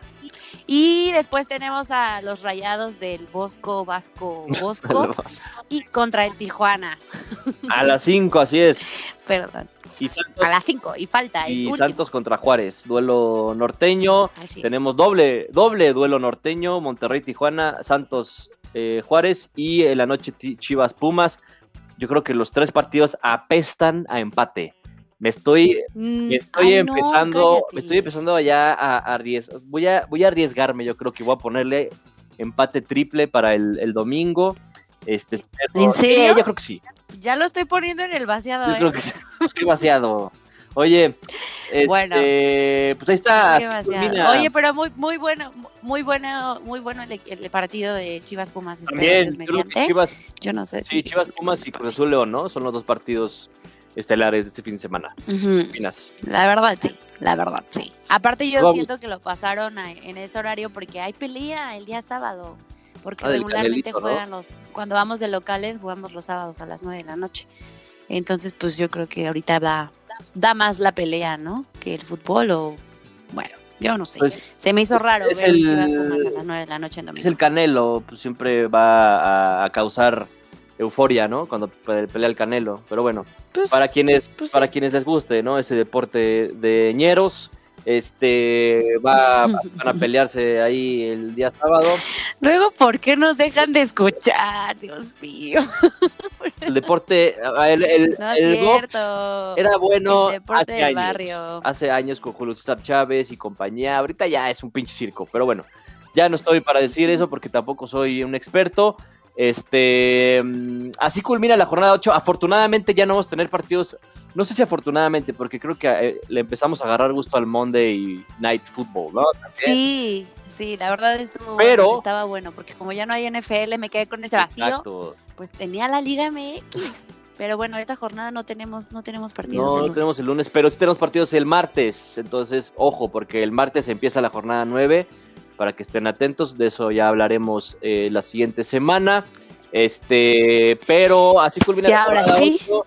Y 0.66 1.12
después 1.12 1.48
tenemos 1.48 1.90
a 1.90 2.22
los 2.22 2.42
rayados 2.42 3.00
del 3.00 3.26
Bosco 3.26 3.84
Vasco 3.84 4.46
Bosco 4.60 5.14
y 5.68 5.82
contra 5.82 6.26
el 6.26 6.36
Tijuana. 6.36 6.98
A 7.68 7.84
las 7.84 8.02
5, 8.02 8.40
así 8.40 8.58
es. 8.58 8.80
Perdón. 9.26 9.68
Y 9.98 10.08
Santos, 10.08 10.42
A 10.42 10.48
las 10.48 10.64
5 10.64 10.94
y 10.96 11.06
falta 11.06 11.46
el 11.46 11.52
y 11.52 11.66
último. 11.66 11.76
Santos 11.76 12.10
contra 12.10 12.38
Juárez, 12.38 12.84
duelo 12.86 13.54
norteño. 13.54 14.30
Así 14.36 14.60
es. 14.60 14.62
Tenemos 14.62 14.96
doble, 14.96 15.48
doble 15.52 15.92
duelo 15.92 16.18
norteño, 16.18 16.80
Monterrey, 16.80 17.20
Tijuana, 17.20 17.82
Santos, 17.82 18.50
eh, 18.72 19.02
Juárez 19.04 19.50
y 19.54 19.82
en 19.82 19.98
la 19.98 20.06
noche 20.06 20.32
Chivas, 20.32 20.94
Pumas. 20.94 21.40
Yo 21.98 22.08
creo 22.08 22.24
que 22.24 22.32
los 22.32 22.50
tres 22.50 22.72
partidos 22.72 23.18
apestan 23.20 24.06
a 24.08 24.20
empate. 24.20 24.74
Me 25.20 25.28
estoy, 25.28 25.82
Mm, 25.94 26.28
me 26.28 26.34
estoy 26.36 26.74
ay, 26.74 26.82
no, 26.84 26.96
empezando, 26.96 27.52
cállate. 27.52 27.74
me 27.74 27.80
estoy 27.80 27.98
empezando 27.98 28.40
ya 28.40 28.72
a, 28.74 28.98
a 28.98 29.14
arriesgar. 29.14 29.60
Voy 29.66 29.86
a, 29.86 30.06
voy 30.08 30.24
a 30.24 30.28
arriesgarme, 30.28 30.84
yo 30.84 30.96
creo 30.96 31.12
que 31.12 31.22
voy 31.22 31.34
a 31.34 31.38
ponerle 31.38 31.90
empate 32.38 32.80
triple 32.82 33.28
para 33.28 33.54
el, 33.54 33.78
el 33.78 33.92
domingo. 33.92 34.54
Este, 35.06 35.36
espero- 35.36 35.72
¿En 35.74 35.92
Sí, 35.92 36.00
serio? 36.00 36.36
yo 36.36 36.42
creo 36.42 36.54
que 36.54 36.62
sí. 36.62 36.82
Ya 37.20 37.36
lo 37.36 37.44
estoy 37.44 37.64
poniendo 37.66 38.02
en 38.02 38.12
el 38.14 38.26
vaciado. 38.26 38.66
Yo 38.66 38.72
¿eh? 38.72 38.78
creo 38.78 38.92
que. 38.92 38.98
Estoy 39.44 39.64
vaciado. 39.64 40.32
Oye, 40.74 41.16
este, 41.72 41.86
Bueno. 41.86 42.14
pues 42.16 43.08
ahí 43.08 43.14
está. 43.16 43.58
Oye, 44.30 44.50
pero 44.52 44.72
muy, 44.72 44.90
muy 44.94 45.16
bueno, 45.16 45.52
muy 45.82 46.02
bueno, 46.02 46.60
muy 46.64 46.78
bueno 46.80 47.02
el, 47.02 47.20
el 47.26 47.50
partido 47.50 47.94
de 47.94 48.22
Chivas 48.24 48.50
Pumas. 48.50 48.84
También, 48.84 49.34
creo 49.34 49.64
que. 49.64 49.86
Chivas, 49.86 50.14
Yo 50.40 50.52
no 50.52 50.64
sé 50.66 50.84
sí, 50.84 50.96
si. 50.98 51.02
Chivas, 51.02 51.28
Pumas 51.30 51.66
y 51.66 51.72
Cruz 51.72 51.88
Azul 51.88 52.10
León, 52.10 52.30
¿no? 52.30 52.48
Son 52.48 52.62
los 52.62 52.72
dos 52.72 52.84
partidos 52.84 53.50
estelares 54.00 54.44
de 54.46 54.48
este 54.48 54.62
fin 54.62 54.74
de 54.74 54.80
semana. 54.80 55.14
Ujú. 55.26 55.38
¿Qué 55.38 55.66
opinas? 55.70 56.12
La 56.26 56.46
verdad, 56.46 56.76
sí. 56.80 56.94
La 57.20 57.36
verdad, 57.36 57.62
sí. 57.68 57.92
Aparte, 58.08 58.50
yo 58.50 58.58
Vamos. 58.60 58.74
siento 58.74 58.98
que 58.98 59.06
lo 59.06 59.18
pasaron 59.20 59.78
a- 59.78 59.92
en 59.92 60.16
ese 60.16 60.38
horario 60.38 60.70
porque 60.70 61.00
hay 61.00 61.12
pelea 61.12 61.76
el 61.76 61.84
día 61.86 62.00
sábado. 62.02 62.56
Porque 63.02 63.24
Ah, 63.24 63.28
regularmente 63.28 63.92
juegan 63.92 64.30
los. 64.30 64.48
Cuando 64.72 64.94
vamos 64.94 65.20
de 65.20 65.28
locales, 65.28 65.78
jugamos 65.80 66.12
los 66.12 66.26
sábados 66.26 66.60
a 66.60 66.66
las 66.66 66.82
9 66.82 66.98
de 67.02 67.04
la 67.08 67.16
noche. 67.16 67.46
Entonces, 68.08 68.52
pues 68.56 68.76
yo 68.76 68.90
creo 68.90 69.06
que 69.08 69.26
ahorita 69.26 69.60
da, 69.60 69.92
da 70.34 70.52
más 70.54 70.80
la 70.80 70.92
pelea, 70.92 71.36
¿no? 71.36 71.64
Que 71.78 71.94
el 71.94 72.00
fútbol 72.02 72.50
o. 72.50 72.76
Bueno, 73.32 73.54
yo 73.78 73.96
no 73.96 74.04
sé. 74.04 74.18
Pues 74.18 74.42
Se 74.56 74.72
me 74.72 74.82
hizo 74.82 74.98
raro 74.98 75.26
es 75.30 75.38
ver 75.38 75.48
el- 75.50 75.56
Chivas 75.56 75.90
Pumas 75.92 76.24
a 76.26 76.30
las 76.30 76.44
9 76.44 76.60
de 76.60 76.66
la 76.66 76.78
noche 76.78 77.00
en 77.00 77.06
domingo. 77.06 77.20
es 77.20 77.26
el 77.26 77.36
Canelo, 77.38 78.02
pues 78.06 78.20
siempre 78.20 78.66
va 78.66 79.60
a, 79.62 79.64
a 79.64 79.70
causar 79.70 80.26
euforia, 80.80 81.28
¿no? 81.28 81.46
Cuando 81.46 81.68
pe- 81.68 82.08
pelea 82.08 82.28
el 82.28 82.36
Canelo. 82.36 82.80
Pero 82.88 83.02
bueno, 83.02 83.24
Pues, 83.52 83.70
para 83.70 83.86
quienes, 83.88 84.28
pues 84.28 84.50
para 84.50 84.68
quienes 84.68 84.92
les 84.92 85.04
guste, 85.04 85.42
¿no? 85.42 85.58
Ese 85.58 85.74
deporte 85.74 86.50
de 86.54 86.92
ñeros. 86.94 87.50
Este 87.86 88.96
va 89.04 89.46
van 89.76 89.88
a 89.88 89.94
pelearse 89.94 90.60
ahí 90.60 91.02
el 91.04 91.34
día 91.34 91.50
sábado. 91.50 91.88
Luego, 92.40 92.70
¿por 92.72 92.98
qué 92.98 93.16
nos 93.16 93.36
dejan 93.38 93.72
de 93.72 93.80
escuchar? 93.80 94.78
Dios 94.78 95.12
mío. 95.22 95.62
El 96.60 96.74
deporte, 96.74 97.36
el, 97.68 97.84
el, 97.84 98.16
No 98.18 98.32
el 98.34 98.56
box 98.64 98.94
era 99.56 99.76
bueno 99.78 100.30
El 100.30 100.42
hace 100.48 100.72
del 100.72 100.84
años. 100.84 100.94
barrio. 100.94 101.60
Hace 101.64 101.90
años 101.90 102.20
con 102.20 102.34
Julio 102.34 102.54
César 102.54 102.82
Chávez 102.82 103.30
y 103.32 103.36
compañía. 103.38 103.96
Ahorita 103.98 104.26
ya 104.26 104.50
es 104.50 104.62
un 104.62 104.70
pinche 104.70 104.92
circo, 104.92 105.26
pero 105.32 105.46
bueno, 105.46 105.64
ya 106.14 106.28
no 106.28 106.36
estoy 106.36 106.60
para 106.60 106.80
decir 106.80 107.08
eso 107.08 107.30
porque 107.30 107.48
tampoco 107.48 107.86
soy 107.86 108.22
un 108.24 108.34
experto. 108.34 108.96
Este, 109.36 110.40
mm, 110.44 110.90
así 110.98 111.20
culmina 111.22 111.56
la 111.56 111.66
jornada 111.66 111.92
8. 111.94 112.12
Afortunadamente 112.12 112.94
ya 112.94 113.06
no 113.06 113.14
vamos 113.14 113.26
a 113.26 113.30
tener 113.30 113.48
partidos. 113.48 113.96
No 114.34 114.44
sé 114.44 114.54
si 114.54 114.62
afortunadamente, 114.62 115.32
porque 115.34 115.58
creo 115.58 115.76
que 115.76 115.88
eh, 115.88 116.20
le 116.28 116.40
empezamos 116.40 116.80
a 116.80 116.84
agarrar 116.84 117.12
gusto 117.12 117.36
al 117.36 117.46
Monday 117.46 118.24
Night 118.38 118.62
Football, 118.62 119.12
¿no? 119.14 119.24
Sí, 119.50 120.26
sí, 120.48 120.76
la 120.76 120.88
verdad 120.90 121.16
estuvo 121.20 121.56
Pero- 121.56 121.84
bueno, 121.86 121.98
estaba 121.98 122.24
bueno, 122.24 122.52
porque 122.52 122.74
como 122.74 122.92
ya 122.92 123.06
no 123.06 123.12
hay 123.12 123.26
NFL, 123.28 123.76
me 123.78 123.88
quedé 123.88 124.06
con 124.06 124.22
ese 124.22 124.36
vacío, 124.36 124.66
Exacto. 124.66 125.16
pues 125.36 125.50
tenía 125.50 125.88
la 125.88 126.00
Liga 126.00 126.30
MX. 126.30 127.08
Pero 127.36 127.56
bueno, 127.56 127.78
esta 127.78 127.96
jornada 127.96 128.30
no 128.30 128.44
tenemos, 128.44 128.92
no 128.92 129.02
tenemos 129.02 129.32
partidos. 129.32 129.64
No, 129.66 129.70
el 129.70 129.74
no 129.76 129.80
lunes. 129.80 129.94
tenemos 129.94 130.18
el 130.20 130.26
lunes, 130.26 130.50
pero 130.50 130.68
sí 130.70 130.76
tenemos 130.76 130.98
partidos 130.98 131.32
el 131.32 131.46
martes. 131.46 132.18
Entonces, 132.18 132.70
ojo, 132.76 133.08
porque 133.08 133.42
el 133.42 133.50
martes 133.50 133.88
empieza 133.88 134.20
la 134.20 134.28
jornada 134.28 134.66
9 134.66 135.08
para 135.60 135.74
que 135.74 135.82
estén 135.82 136.06
atentos. 136.06 136.56
De 136.56 136.68
eso 136.68 136.90
ya 136.90 137.08
hablaremos 137.08 137.76
eh, 137.82 138.08
la 138.10 138.22
siguiente 138.22 138.64
semana. 138.64 139.26
Este, 139.72 140.80
pero 140.86 141.38
así 141.38 141.60
culmina 141.60 141.90
Y 141.90 141.92
ahora 141.92 142.22
jornada 142.22 142.38
sí. 142.38 142.58
8. 142.64 142.86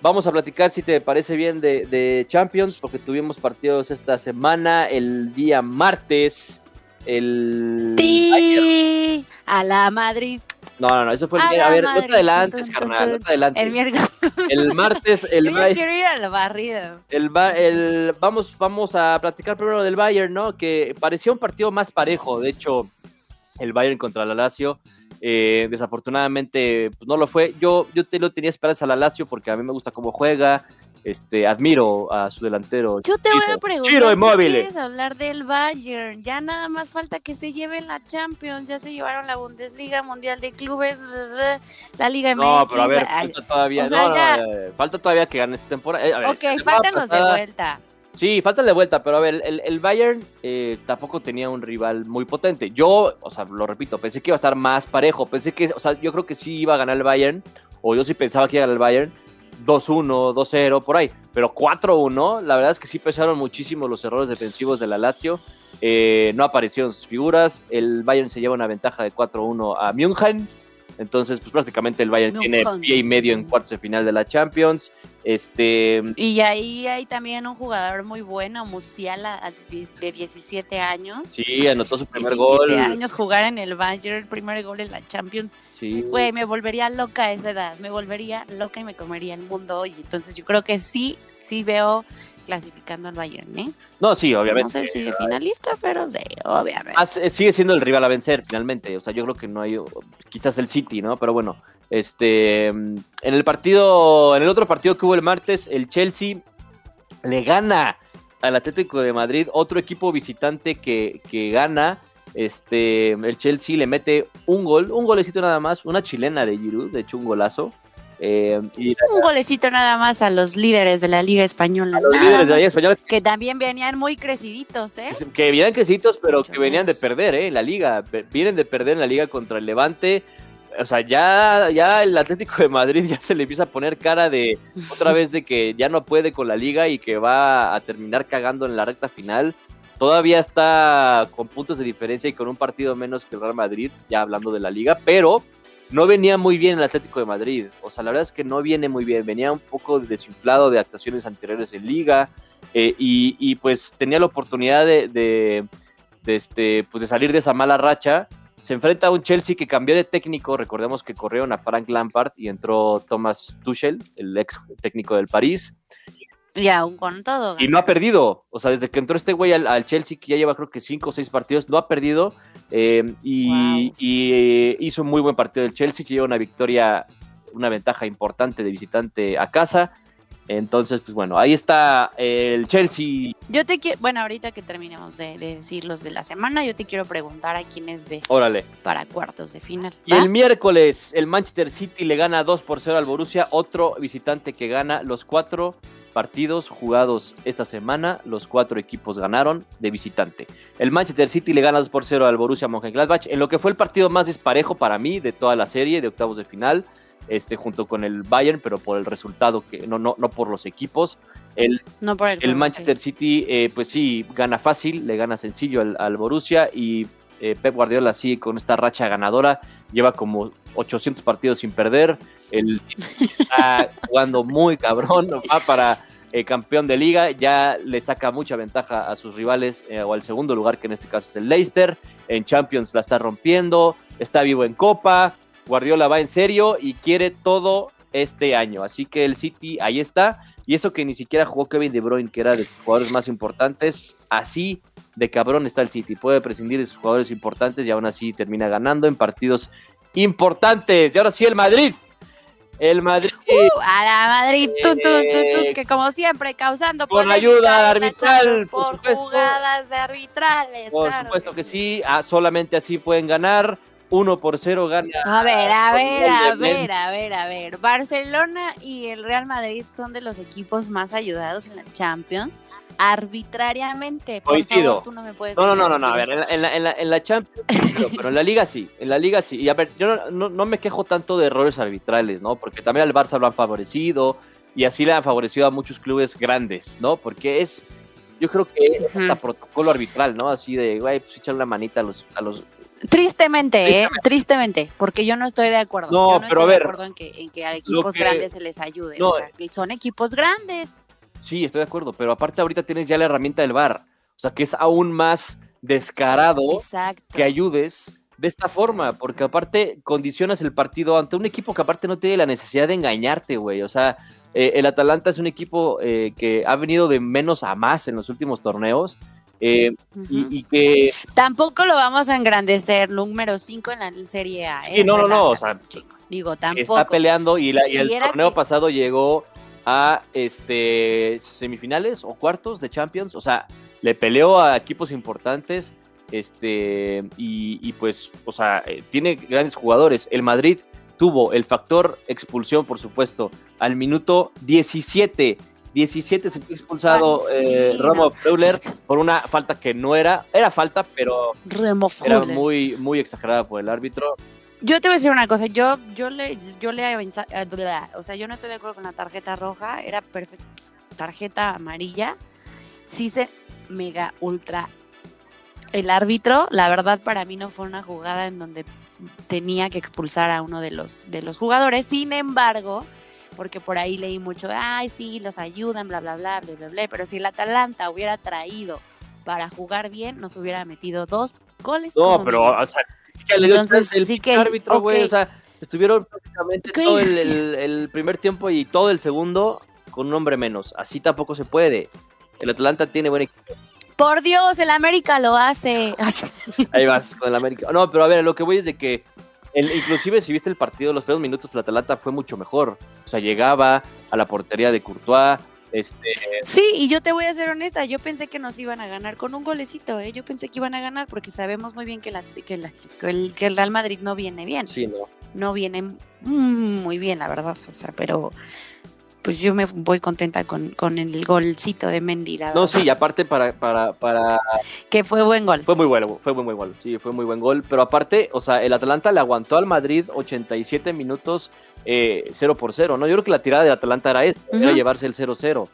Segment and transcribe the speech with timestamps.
[0.00, 4.86] Vamos a platicar, si te parece bien, de, de Champions, porque tuvimos partidos esta semana,
[4.86, 6.62] el día martes,
[7.04, 7.94] el...
[7.98, 10.40] Sí, a la Madrid.
[10.78, 11.44] No, no, no, eso fue el...
[11.44, 12.06] A A la ver, no Madrid.
[12.08, 13.22] te adelantes, carnal, no tun.
[13.22, 13.62] te adelantes.
[13.62, 14.10] El miércoles.
[14.48, 15.44] El martes, el...
[15.46, 17.00] Yo quiero ir al barrido.
[17.10, 20.56] El, Ba- el- vamos, vamos a platicar primero del Bayern, ¿no?
[20.56, 22.40] Que parecía un partido más parejo.
[22.40, 22.82] De hecho,
[23.60, 24.80] el Bayern contra la Lazio,
[25.20, 27.54] eh, desafortunadamente pues, no lo fue.
[27.60, 30.10] Yo, yo te lo tenía esperanza a la Lazio porque a mí me gusta cómo
[30.12, 30.64] juega.
[31.04, 33.00] Este, admiro a su delantero.
[33.02, 34.50] Yo te voy a preguntar, Chiro ¿qué Immobile.
[34.60, 36.22] quieres hablar del Bayern?
[36.22, 40.40] Ya nada más falta que se lleven la Champions, ya se llevaron la Bundesliga, Mundial
[40.40, 41.00] de Clubes,
[41.98, 42.44] la Liga MX.
[42.46, 45.26] No, pero a ver, la- falta todavía, o sea, no, ya- no, eh, falta todavía
[45.26, 46.06] que gane esta temporada.
[46.06, 47.80] Eh, a ver, Ok, faltan los de vuelta.
[48.14, 52.04] Sí, falta de vuelta, pero a ver, el, el Bayern eh, tampoco tenía un rival
[52.06, 52.70] muy potente.
[52.70, 55.26] Yo, o sea, lo repito, pensé que iba a estar más parejo.
[55.26, 57.42] Pensé que, o sea, yo creo que sí iba a ganar el Bayern,
[57.82, 59.12] o yo sí pensaba que iba a ganar el Bayern
[59.64, 61.10] 2-1, 2-0, por ahí.
[61.32, 65.40] Pero 4-1, la verdad es que sí pesaron muchísimo los errores defensivos de la Lazio.
[65.80, 67.64] Eh, no aparecieron sus figuras.
[67.70, 70.48] El Bayern se lleva una ventaja de 4-1 a München.
[70.98, 74.24] Entonces, pues prácticamente el Bayern tiene pie y medio en cuartos de final de la
[74.24, 74.92] Champions.
[75.24, 81.28] Este, Y ahí hay también un jugador muy bueno, Musiala, de de 17 años.
[81.28, 82.78] sí, anotó su primer 17 gol.
[82.78, 85.54] años jugar en el Bayern, primer gol en la Champions.
[85.78, 86.02] Sí.
[86.02, 89.86] Güey, me volvería loca a esa edad, me volvería loca y me comería el mundo.
[89.86, 92.04] Y entonces yo creo que sí, sí veo
[92.44, 93.70] clasificando al Bayern, ¿eh?
[94.00, 94.64] No, sí, obviamente.
[94.64, 96.92] No sé si de finalista, pero sí, obviamente.
[96.96, 98.94] Ah, sigue siendo el rival a vencer finalmente.
[98.96, 99.78] O sea, yo creo que no hay,
[100.28, 101.16] quizás el City, ¿no?
[101.16, 101.56] Pero bueno,
[101.94, 106.38] Este, en el partido, en el otro partido que hubo el martes, el Chelsea
[107.22, 107.98] le gana
[108.42, 111.98] al Atlético de Madrid, otro equipo visitante que, que gana.
[112.34, 116.90] Este, el Chelsea le mete un gol, un golecito nada más, una chilena de Giroud,
[116.90, 117.70] de hecho un golazo.
[118.18, 122.00] Eh, y Un golecito nada más a los líderes de la Liga Española.
[122.00, 122.68] los líderes de la Liga.
[122.68, 125.10] Española Que también venían muy creciditos, ¿eh?
[125.32, 127.46] que venían crecitos, pero Mucho que venían de perder, ¿eh?
[127.46, 128.02] En la liga.
[128.32, 130.22] Vienen de perder en la liga contra el Levante.
[130.78, 134.30] O sea, ya, ya el Atlético de Madrid ya se le empieza a poner cara
[134.30, 134.58] de
[134.90, 138.26] otra vez de que ya no puede con la liga y que va a terminar
[138.26, 139.54] cagando en la recta final.
[139.98, 143.90] Todavía está con puntos de diferencia y con un partido menos que el Real Madrid,
[144.08, 145.42] ya hablando de la liga, pero
[145.90, 147.66] no venía muy bien el Atlético de Madrid.
[147.80, 149.24] O sea, la verdad es que no viene muy bien.
[149.24, 152.30] Venía un poco desinflado de actuaciones anteriores en liga
[152.72, 157.76] eh, y, pues tenía la oportunidad de, de, este, pues de salir de esa mala
[157.76, 158.26] racha.
[158.64, 160.56] Se enfrenta a un Chelsea que cambió de técnico.
[160.56, 165.76] Recordemos que corrieron a Frank Lampard y entró Thomas Tuchel, el ex técnico del París.
[166.54, 167.56] Y aún con todo.
[167.60, 168.46] Y no ha perdido.
[168.48, 170.80] O sea, desde que entró este güey al, al Chelsea, que ya lleva creo que
[170.80, 172.32] cinco o seis partidos, no ha perdido.
[172.70, 173.92] eh, y, Wow.
[173.98, 177.04] y, eh, hizo un muy buen partido el Chelsea, que lleva una victoria,
[177.52, 179.92] una ventaja importante de visitante a casa.
[180.48, 183.32] Entonces, pues bueno, ahí está el Chelsea.
[183.48, 186.74] Yo te quiero, bueno, ahorita que terminemos de, de decir los de la semana, yo
[186.74, 188.64] te quiero preguntar a quiénes ves Órale.
[188.82, 189.94] para cuartos de final.
[190.04, 194.52] Y el miércoles, el Manchester City le gana 2 por 0 al Borussia, otro visitante
[194.52, 195.74] que gana los cuatro
[196.14, 200.46] partidos jugados esta semana, los cuatro equipos ganaron de visitante.
[200.78, 203.72] El Manchester City le gana 2 por 0 al Borussia Mönchengladbach, en lo que fue
[203.72, 206.84] el partido más disparejo para mí de toda la serie de octavos de final,
[207.28, 210.66] este junto con el Bayern, pero por el resultado que no no no por los
[210.66, 211.18] equipos.
[211.56, 212.98] El No por el, Manchester.
[212.98, 217.06] City, eh, pues sí, gana fácil, le gana sencillo al, al Borussia y
[217.40, 219.60] eh, Pep Guardiola sí, con esta racha ganadora,
[219.92, 222.16] lleva como 800 partidos sin perder,
[222.50, 222.80] el
[223.20, 229.10] está jugando muy cabrón, va para eh, campeón de liga, ya le saca mucha ventaja
[229.10, 231.98] a sus rivales eh, o al segundo lugar, que en este caso es el Leicester,
[232.28, 235.34] en Champions la está rompiendo, está vivo en Copa,
[235.66, 240.40] Guardiola va en serio y quiere todo este año, así que el City ahí está,
[240.66, 243.28] y eso que ni siquiera jugó Kevin De Bruyne, que era de los jugadores más
[243.28, 244.80] importantes, así
[245.16, 246.16] de cabrón está el City.
[246.16, 249.68] Puede prescindir de sus jugadores importantes y aún así termina ganando en partidos
[250.14, 251.14] importantes.
[251.14, 251.94] Y ahora sí, el Madrid.
[252.78, 253.30] El Madrid.
[253.46, 257.90] Uh, a la Madrid, tú, tú, tú, tú, Eh, que como siempre causando con ayuda
[257.90, 259.22] arbitral, por por, supuesto.
[259.22, 260.90] jugadas de arbitrales.
[260.90, 262.02] por claro supuesto que sí.
[262.04, 263.78] Ah, solamente así pueden ganar.
[264.14, 265.08] 1 por 0 gana.
[265.24, 267.78] A ver, a ver, a ver, a ver, a ver.
[267.78, 272.62] Barcelona y el Real Madrid son de los equipos más ayudados en la Champions
[272.96, 274.40] arbitrariamente.
[274.40, 274.96] Por Coincido.
[274.96, 276.62] favor, tú no me puedes No, no, no, no, no, a ver, en la, en
[276.62, 277.66] la- en la- en la Champions,
[278.16, 279.56] pero, en la Liga sí, en la Liga sí.
[279.56, 282.56] Y a ver, yo no, no- no me quejo tanto de errores arbitrales, ¿no?
[282.56, 284.38] Porque también al Barça lo han favorecido
[284.76, 287.16] y así le han favorecido a muchos clubes grandes, ¿no?
[287.16, 287.84] Porque es,
[288.40, 290.48] yo creo que es hasta protocolo arbitral, ¿no?
[290.48, 292.62] Así de, güey, pues echarle una manita a los, a los...
[293.04, 293.10] eso.
[293.10, 294.08] Tristemente, ¿eh?
[294.22, 296.10] Tristemente, porque yo no estoy de acuerdo.
[296.10, 298.20] No, Yo pero estoy a de ver, acuerdo en que, en que a equipos que-
[298.20, 299.18] grandes se les ayude.
[299.18, 300.98] no, o sea, que son equipos grandes.
[301.40, 304.52] Sí, estoy de acuerdo, pero aparte ahorita tienes ya la herramienta del VAR, o sea,
[304.52, 306.62] que es aún más descarado.
[306.72, 307.22] Exacto.
[307.34, 312.08] que ayudes de esta forma, porque aparte condicionas el partido ante un equipo que aparte
[312.08, 313.82] no tiene la necesidad de engañarte, güey.
[313.82, 314.16] O sea,
[314.54, 318.16] eh, el Atalanta es un equipo eh, que ha venido de menos a más en
[318.16, 319.16] los últimos torneos
[319.66, 319.94] eh,
[320.30, 321.12] y, y que...
[321.34, 324.82] Tampoco lo vamos a engrandecer, número 5 en la Serie A.
[324.88, 325.02] ¿eh?
[325.04, 325.80] No, no, no, o sea.
[326.28, 326.98] Digo, tampoco.
[326.98, 329.44] está peleando y, la- y Si el torneo que- pasado llegó
[329.86, 333.66] a este semifinales o cuartos de Champions, o sea,
[334.00, 335.92] le peleó a equipos importantes
[336.32, 340.28] este y, y pues, o sea, eh, tiene grandes jugadores.
[340.30, 340.80] El Madrid
[341.18, 345.58] tuvo el factor expulsión, por supuesto, al minuto 17.
[345.94, 348.04] 17 se fue expulsado eh, no.
[348.04, 353.20] Ramo Freuler por una falta que no era, era falta, pero Remo era muy, muy
[353.20, 354.34] exagerada por el árbitro.
[354.80, 357.30] Yo te voy a decir una cosa, yo, yo le, yo le eh,
[358.16, 360.64] o sea, yo no estoy de acuerdo con la tarjeta roja, era perfecta,
[361.16, 362.36] tarjeta amarilla,
[363.06, 363.48] sí se
[363.88, 364.88] mega ultra.
[365.92, 368.84] El árbitro, la verdad para mí no fue una jugada en donde
[369.46, 373.06] tenía que expulsar a uno de los, de los jugadores, sin embargo,
[373.54, 377.08] porque por ahí leí mucho, ay sí, los ayudan, bla, bla, bla, bla, bla, bla,
[377.08, 379.00] pero si el Atalanta hubiera traído
[379.44, 382.16] para jugar bien, nos hubiera metido dos goles.
[382.16, 383.02] No, pero, o sea,
[383.48, 385.24] ya le dio Entonces, el sí que- árbitro, güey, ok.
[385.26, 387.48] o sea, estuvieron prácticamente todo el, sí.
[387.50, 390.94] el- el primer tiempo y todo el segundo con un hombre menos.
[390.96, 392.08] Así tampoco se puede.
[392.60, 393.74] El Atlanta tiene buen equipo.
[394.16, 396.14] Por Dios, el América lo hace.
[396.92, 397.90] Ahí vas con el América.
[397.92, 399.24] No, pero a ver, lo que voy es de que
[399.74, 402.98] inclusive si viste el partido, los primeros minutos el Atalanta fue mucho mejor.
[403.24, 405.60] O sea, llegaba a la portería de Courtois.
[405.92, 406.32] Este...
[406.64, 409.36] Sí, y yo te voy a ser honesta, yo pensé que nos iban a ganar
[409.36, 410.32] con un golecito, ¿eh?
[410.32, 412.74] yo pensé que iban a ganar porque sabemos muy bien que, la, que,
[413.20, 414.88] el, que el Real Madrid no viene bien.
[414.88, 415.28] Sí, no.
[415.54, 418.50] No viene muy bien, la verdad, o sea, pero
[419.44, 422.58] pues yo me voy contenta con, con el golcito de Mendy.
[422.74, 424.58] no, sí, y aparte para, para, para...
[425.10, 425.82] Que fue buen gol.
[425.84, 427.84] Fue muy bueno, fue muy buen gol, sí, fue muy buen gol.
[427.86, 431.70] Pero aparte, o sea, el Atalanta le aguantó al Madrid 87 minutos
[432.06, 433.26] eh, 0 por 0, ¿no?
[433.26, 435.88] Yo creo que la tirada del Atalanta era eso, era llevarse el 0-0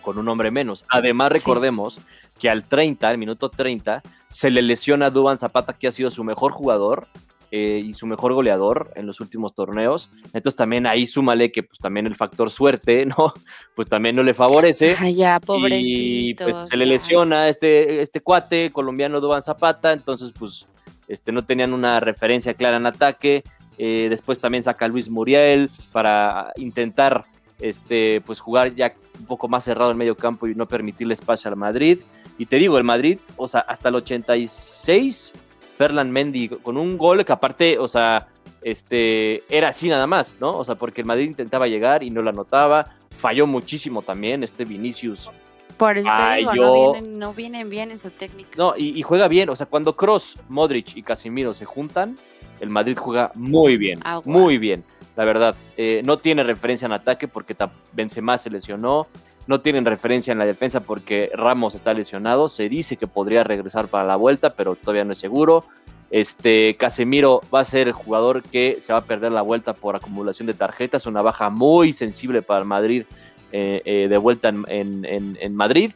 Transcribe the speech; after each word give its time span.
con 0.00 0.16
un 0.16 0.26
hombre 0.28 0.50
menos. 0.50 0.86
Además, 0.88 1.30
recordemos 1.30 2.00
que 2.38 2.48
al 2.48 2.64
30, 2.64 3.06
al 3.06 3.18
minuto 3.18 3.50
30, 3.50 4.02
se 4.30 4.50
le 4.50 4.62
lesiona 4.62 5.06
a 5.06 5.10
Duban 5.10 5.38
Zapata, 5.38 5.74
que 5.74 5.88
ha 5.88 5.92
sido 5.92 6.10
su 6.10 6.24
mejor 6.24 6.52
jugador, 6.52 7.06
eh, 7.54 7.82
y 7.84 7.92
su 7.92 8.06
mejor 8.06 8.32
goleador 8.32 8.90
en 8.96 9.06
los 9.06 9.20
últimos 9.20 9.54
torneos. 9.54 10.08
Entonces 10.32 10.56
también 10.56 10.86
ahí 10.86 11.06
súmale 11.06 11.52
que 11.52 11.62
pues 11.62 11.78
también 11.78 12.06
el 12.06 12.14
factor 12.14 12.48
suerte, 12.48 13.04
¿no? 13.18 13.34
Pues 13.76 13.88
también 13.88 14.16
no 14.16 14.22
le 14.22 14.32
favorece. 14.32 14.96
Ay, 14.98 15.16
ya, 15.16 15.38
pobrecito. 15.38 16.48
Y 16.48 16.52
pues 16.52 16.70
se 16.70 16.78
le 16.78 16.86
lesiona 16.86 17.50
este, 17.50 18.00
este 18.00 18.22
cuate 18.22 18.72
colombiano 18.72 19.20
Duban 19.20 19.42
Zapata, 19.42 19.92
entonces 19.92 20.32
pues 20.32 20.66
este, 21.08 21.30
no 21.30 21.44
tenían 21.44 21.74
una 21.74 22.00
referencia 22.00 22.54
clara 22.54 22.78
en 22.78 22.86
ataque. 22.86 23.42
Eh, 23.76 24.06
después 24.08 24.38
también 24.38 24.64
saca 24.64 24.86
a 24.86 24.88
Luis 24.88 25.10
Muriel 25.10 25.68
para 25.92 26.52
intentar 26.56 27.26
este, 27.60 28.22
pues 28.22 28.40
jugar 28.40 28.74
ya 28.74 28.94
un 29.20 29.26
poco 29.26 29.46
más 29.48 29.64
cerrado 29.64 29.90
en 29.90 29.98
medio 29.98 30.16
campo 30.16 30.46
y 30.46 30.54
no 30.54 30.66
permitirle 30.66 31.12
espacio 31.12 31.50
al 31.50 31.56
Madrid. 31.56 32.00
Y 32.38 32.46
te 32.46 32.56
digo, 32.56 32.78
el 32.78 32.84
Madrid, 32.84 33.18
o 33.36 33.46
sea, 33.46 33.60
hasta 33.60 33.90
el 33.90 33.96
86 33.96 35.34
Ferland 35.76 36.10
Mendy 36.10 36.48
con 36.48 36.76
un 36.76 36.96
gol 36.96 37.24
que 37.24 37.32
aparte, 37.32 37.78
o 37.78 37.88
sea, 37.88 38.28
este, 38.62 39.42
era 39.54 39.68
así 39.68 39.88
nada 39.88 40.06
más, 40.06 40.38
¿no? 40.40 40.50
O 40.50 40.64
sea, 40.64 40.76
porque 40.76 41.00
el 41.00 41.06
Madrid 41.06 41.26
intentaba 41.26 41.66
llegar 41.66 42.02
y 42.02 42.10
no 42.10 42.22
la 42.22 42.30
anotaba, 42.30 42.96
falló 43.16 43.46
muchísimo 43.46 44.02
también 44.02 44.42
este 44.42 44.64
Vinicius. 44.64 45.30
Por 45.76 45.96
eso 45.96 46.10
te 46.16 46.36
digo, 46.36 46.54
no 46.54 46.72
vienen, 46.72 47.18
no 47.18 47.34
vienen, 47.34 47.70
bien 47.70 47.90
en 47.90 47.98
su 47.98 48.10
técnica. 48.10 48.50
No, 48.56 48.74
y, 48.76 49.00
juega 49.02 49.26
bien, 49.26 49.48
o 49.48 49.56
sea, 49.56 49.66
cuando 49.66 49.96
Cross, 49.96 50.38
Modric 50.48 50.96
y 50.96 51.02
Casemiro 51.02 51.54
se 51.54 51.64
juntan, 51.64 52.16
el 52.60 52.70
Madrid 52.70 52.96
juega 52.96 53.32
muy 53.34 53.76
bien, 53.76 53.98
muy 54.24 54.58
bien, 54.58 54.84
la 55.16 55.24
verdad. 55.24 55.56
Eh, 55.76 56.02
no 56.04 56.18
tiene 56.18 56.44
referencia 56.44 56.86
en 56.86 56.92
ataque 56.92 57.26
porque 57.26 57.56
Benzema 57.92 58.38
se 58.38 58.50
lesionó, 58.50 59.08
no 59.46 59.60
tienen 59.60 59.84
referencia 59.84 60.32
en 60.32 60.38
la 60.38 60.46
defensa 60.46 60.80
porque 60.80 61.30
Ramos 61.34 61.74
está 61.74 61.94
lesionado. 61.94 62.48
Se 62.48 62.68
dice 62.68 62.96
que 62.96 63.06
podría 63.06 63.44
regresar 63.44 63.88
para 63.88 64.04
la 64.04 64.16
vuelta, 64.16 64.54
pero 64.54 64.76
todavía 64.76 65.04
no 65.04 65.12
es 65.12 65.18
seguro. 65.18 65.64
Este 66.10 66.76
Casemiro 66.76 67.40
va 67.52 67.60
a 67.60 67.64
ser 67.64 67.88
el 67.88 67.94
jugador 67.94 68.42
que 68.42 68.80
se 68.80 68.92
va 68.92 68.98
a 68.98 69.04
perder 69.04 69.32
la 69.32 69.40
vuelta 69.40 69.72
por 69.72 69.96
acumulación 69.96 70.46
de 70.46 70.52
tarjetas, 70.54 71.06
una 71.06 71.22
baja 71.22 71.48
muy 71.48 71.94
sensible 71.94 72.42
para 72.42 72.60
el 72.60 72.66
Madrid 72.66 73.04
eh, 73.50 73.82
eh, 73.84 74.08
de 74.08 74.18
vuelta 74.18 74.50
en, 74.68 75.54
Madrid. 75.54 75.92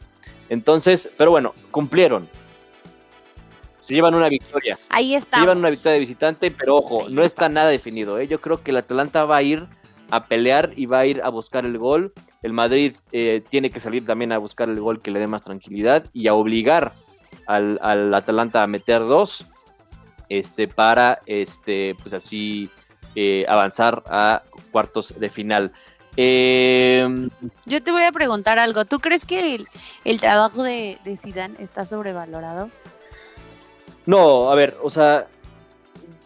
Entonces, 0.49 1.09
pero 1.17 1.31
bueno, 1.31 1.53
cumplieron. 1.71 2.27
Se 3.81 3.93
llevan 3.93 4.15
una 4.15 4.27
victoria. 4.27 4.77
Ahí 4.89 5.13
está. 5.15 5.37
Se 5.37 5.41
llevan 5.41 5.59
una 5.59 5.69
victoria 5.69 5.93
de 5.93 5.99
visitante, 5.99 6.51
pero 6.51 6.77
ojo, 6.77 7.05
no 7.09 7.21
está. 7.21 7.47
nada 7.47 7.69
definido. 7.69 8.19
¿eh? 8.19 8.27
Yo 8.27 8.41
creo 8.41 8.61
que 8.61 8.71
el 8.71 8.77
Atlanta 8.77 9.23
va 9.25 9.37
a 9.37 9.43
ir 9.43 9.67
a 10.09 10.25
pelear 10.25 10.71
y 10.75 10.87
va 10.87 10.99
a 10.99 11.05
ir 11.05 11.21
a 11.23 11.29
buscar 11.29 11.65
el 11.65 11.77
gol. 11.77 12.13
El 12.47 12.53
Madrid 12.53 12.95
eh, 13.11 13.43
tiene 13.49 13.69
que 13.69 13.81
salir 13.81 14.05
también 14.05 14.31
a 14.31 14.37
buscar 14.37 14.69
el 14.69 14.79
gol 14.79 15.01
que 15.01 15.11
le 15.11 15.19
dé 15.19 15.27
más 15.27 15.41
tranquilidad 15.41 16.05
y 16.13 16.29
a 16.29 16.33
obligar 16.33 16.93
al, 17.45 18.13
Atalanta 18.13 18.63
a 18.63 18.67
meter 18.67 19.01
dos 19.01 19.45
este, 20.29 20.69
para 20.69 21.19
este, 21.25 21.93
pues 22.01 22.13
así 22.13 22.69
eh, 23.15 23.43
avanzar 23.49 24.01
a 24.07 24.43
cuartos 24.71 25.19
de 25.19 25.29
final. 25.29 25.73
Em, 26.15 27.29
Yo 27.65 27.83
te 27.83 27.91
voy 27.91 28.03
a 28.03 28.13
preguntar 28.13 28.59
algo. 28.59 28.85
¿Tú 28.85 28.99
crees 28.99 29.25
que 29.25 29.65
el, 30.05 30.19
trabajo 30.21 30.63
de, 30.63 30.99
de 31.03 31.17
Zidane 31.17 31.55
está 31.59 31.83
sobrevalorado? 31.83 32.69
No, 34.05 34.49
a 34.49 34.55
ver, 34.55 34.77
o 34.81 34.89
sea, 34.89 35.27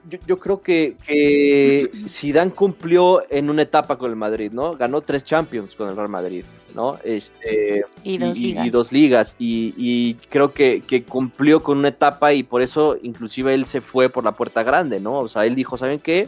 yo, 0.10 0.40
creo 0.40 0.62
que, 0.62 0.96
que 1.06 1.92
Zidane 2.08 2.52
cumplió 2.52 3.24
en 3.30 3.50
una 3.50 3.62
etapa 3.62 3.98
con 3.98 4.10
el 4.10 4.16
Madrid, 4.16 4.52
¿no? 4.52 4.74
Ganó 4.74 5.02
tres 5.02 5.24
Champions 5.24 5.76
con 5.76 5.90
el 5.90 5.96
Real 5.96 6.10
Madrid, 6.10 6.44
¿no? 6.74 6.98
Este, 7.04 7.86
y 8.04 8.18
dos 8.18 8.38
ligas. 8.38 8.66
Y, 8.66 8.70
dos 8.70 8.92
ligas. 8.92 9.36
Y, 9.38 10.14
creo 10.30 10.54
que, 10.54 10.82
que, 10.88 11.04
cumplió 11.04 11.62
con 11.62 11.78
una 11.78 11.90
etapa 11.90 12.34
y 12.34 12.44
por 12.44 12.62
eso 12.62 12.98
inclusive 13.02 13.54
él 13.54 13.66
se 13.66 13.82
fue 13.82 14.10
por 14.10 14.24
la 14.24 14.32
puerta 14.34 14.64
grande, 14.64 15.00
¿no? 15.00 15.20
O 15.20 15.30
sea, 15.30 15.46
él 15.46 15.56
dijo, 15.56 15.78
¿saben 15.78 16.00
qué? 16.00 16.28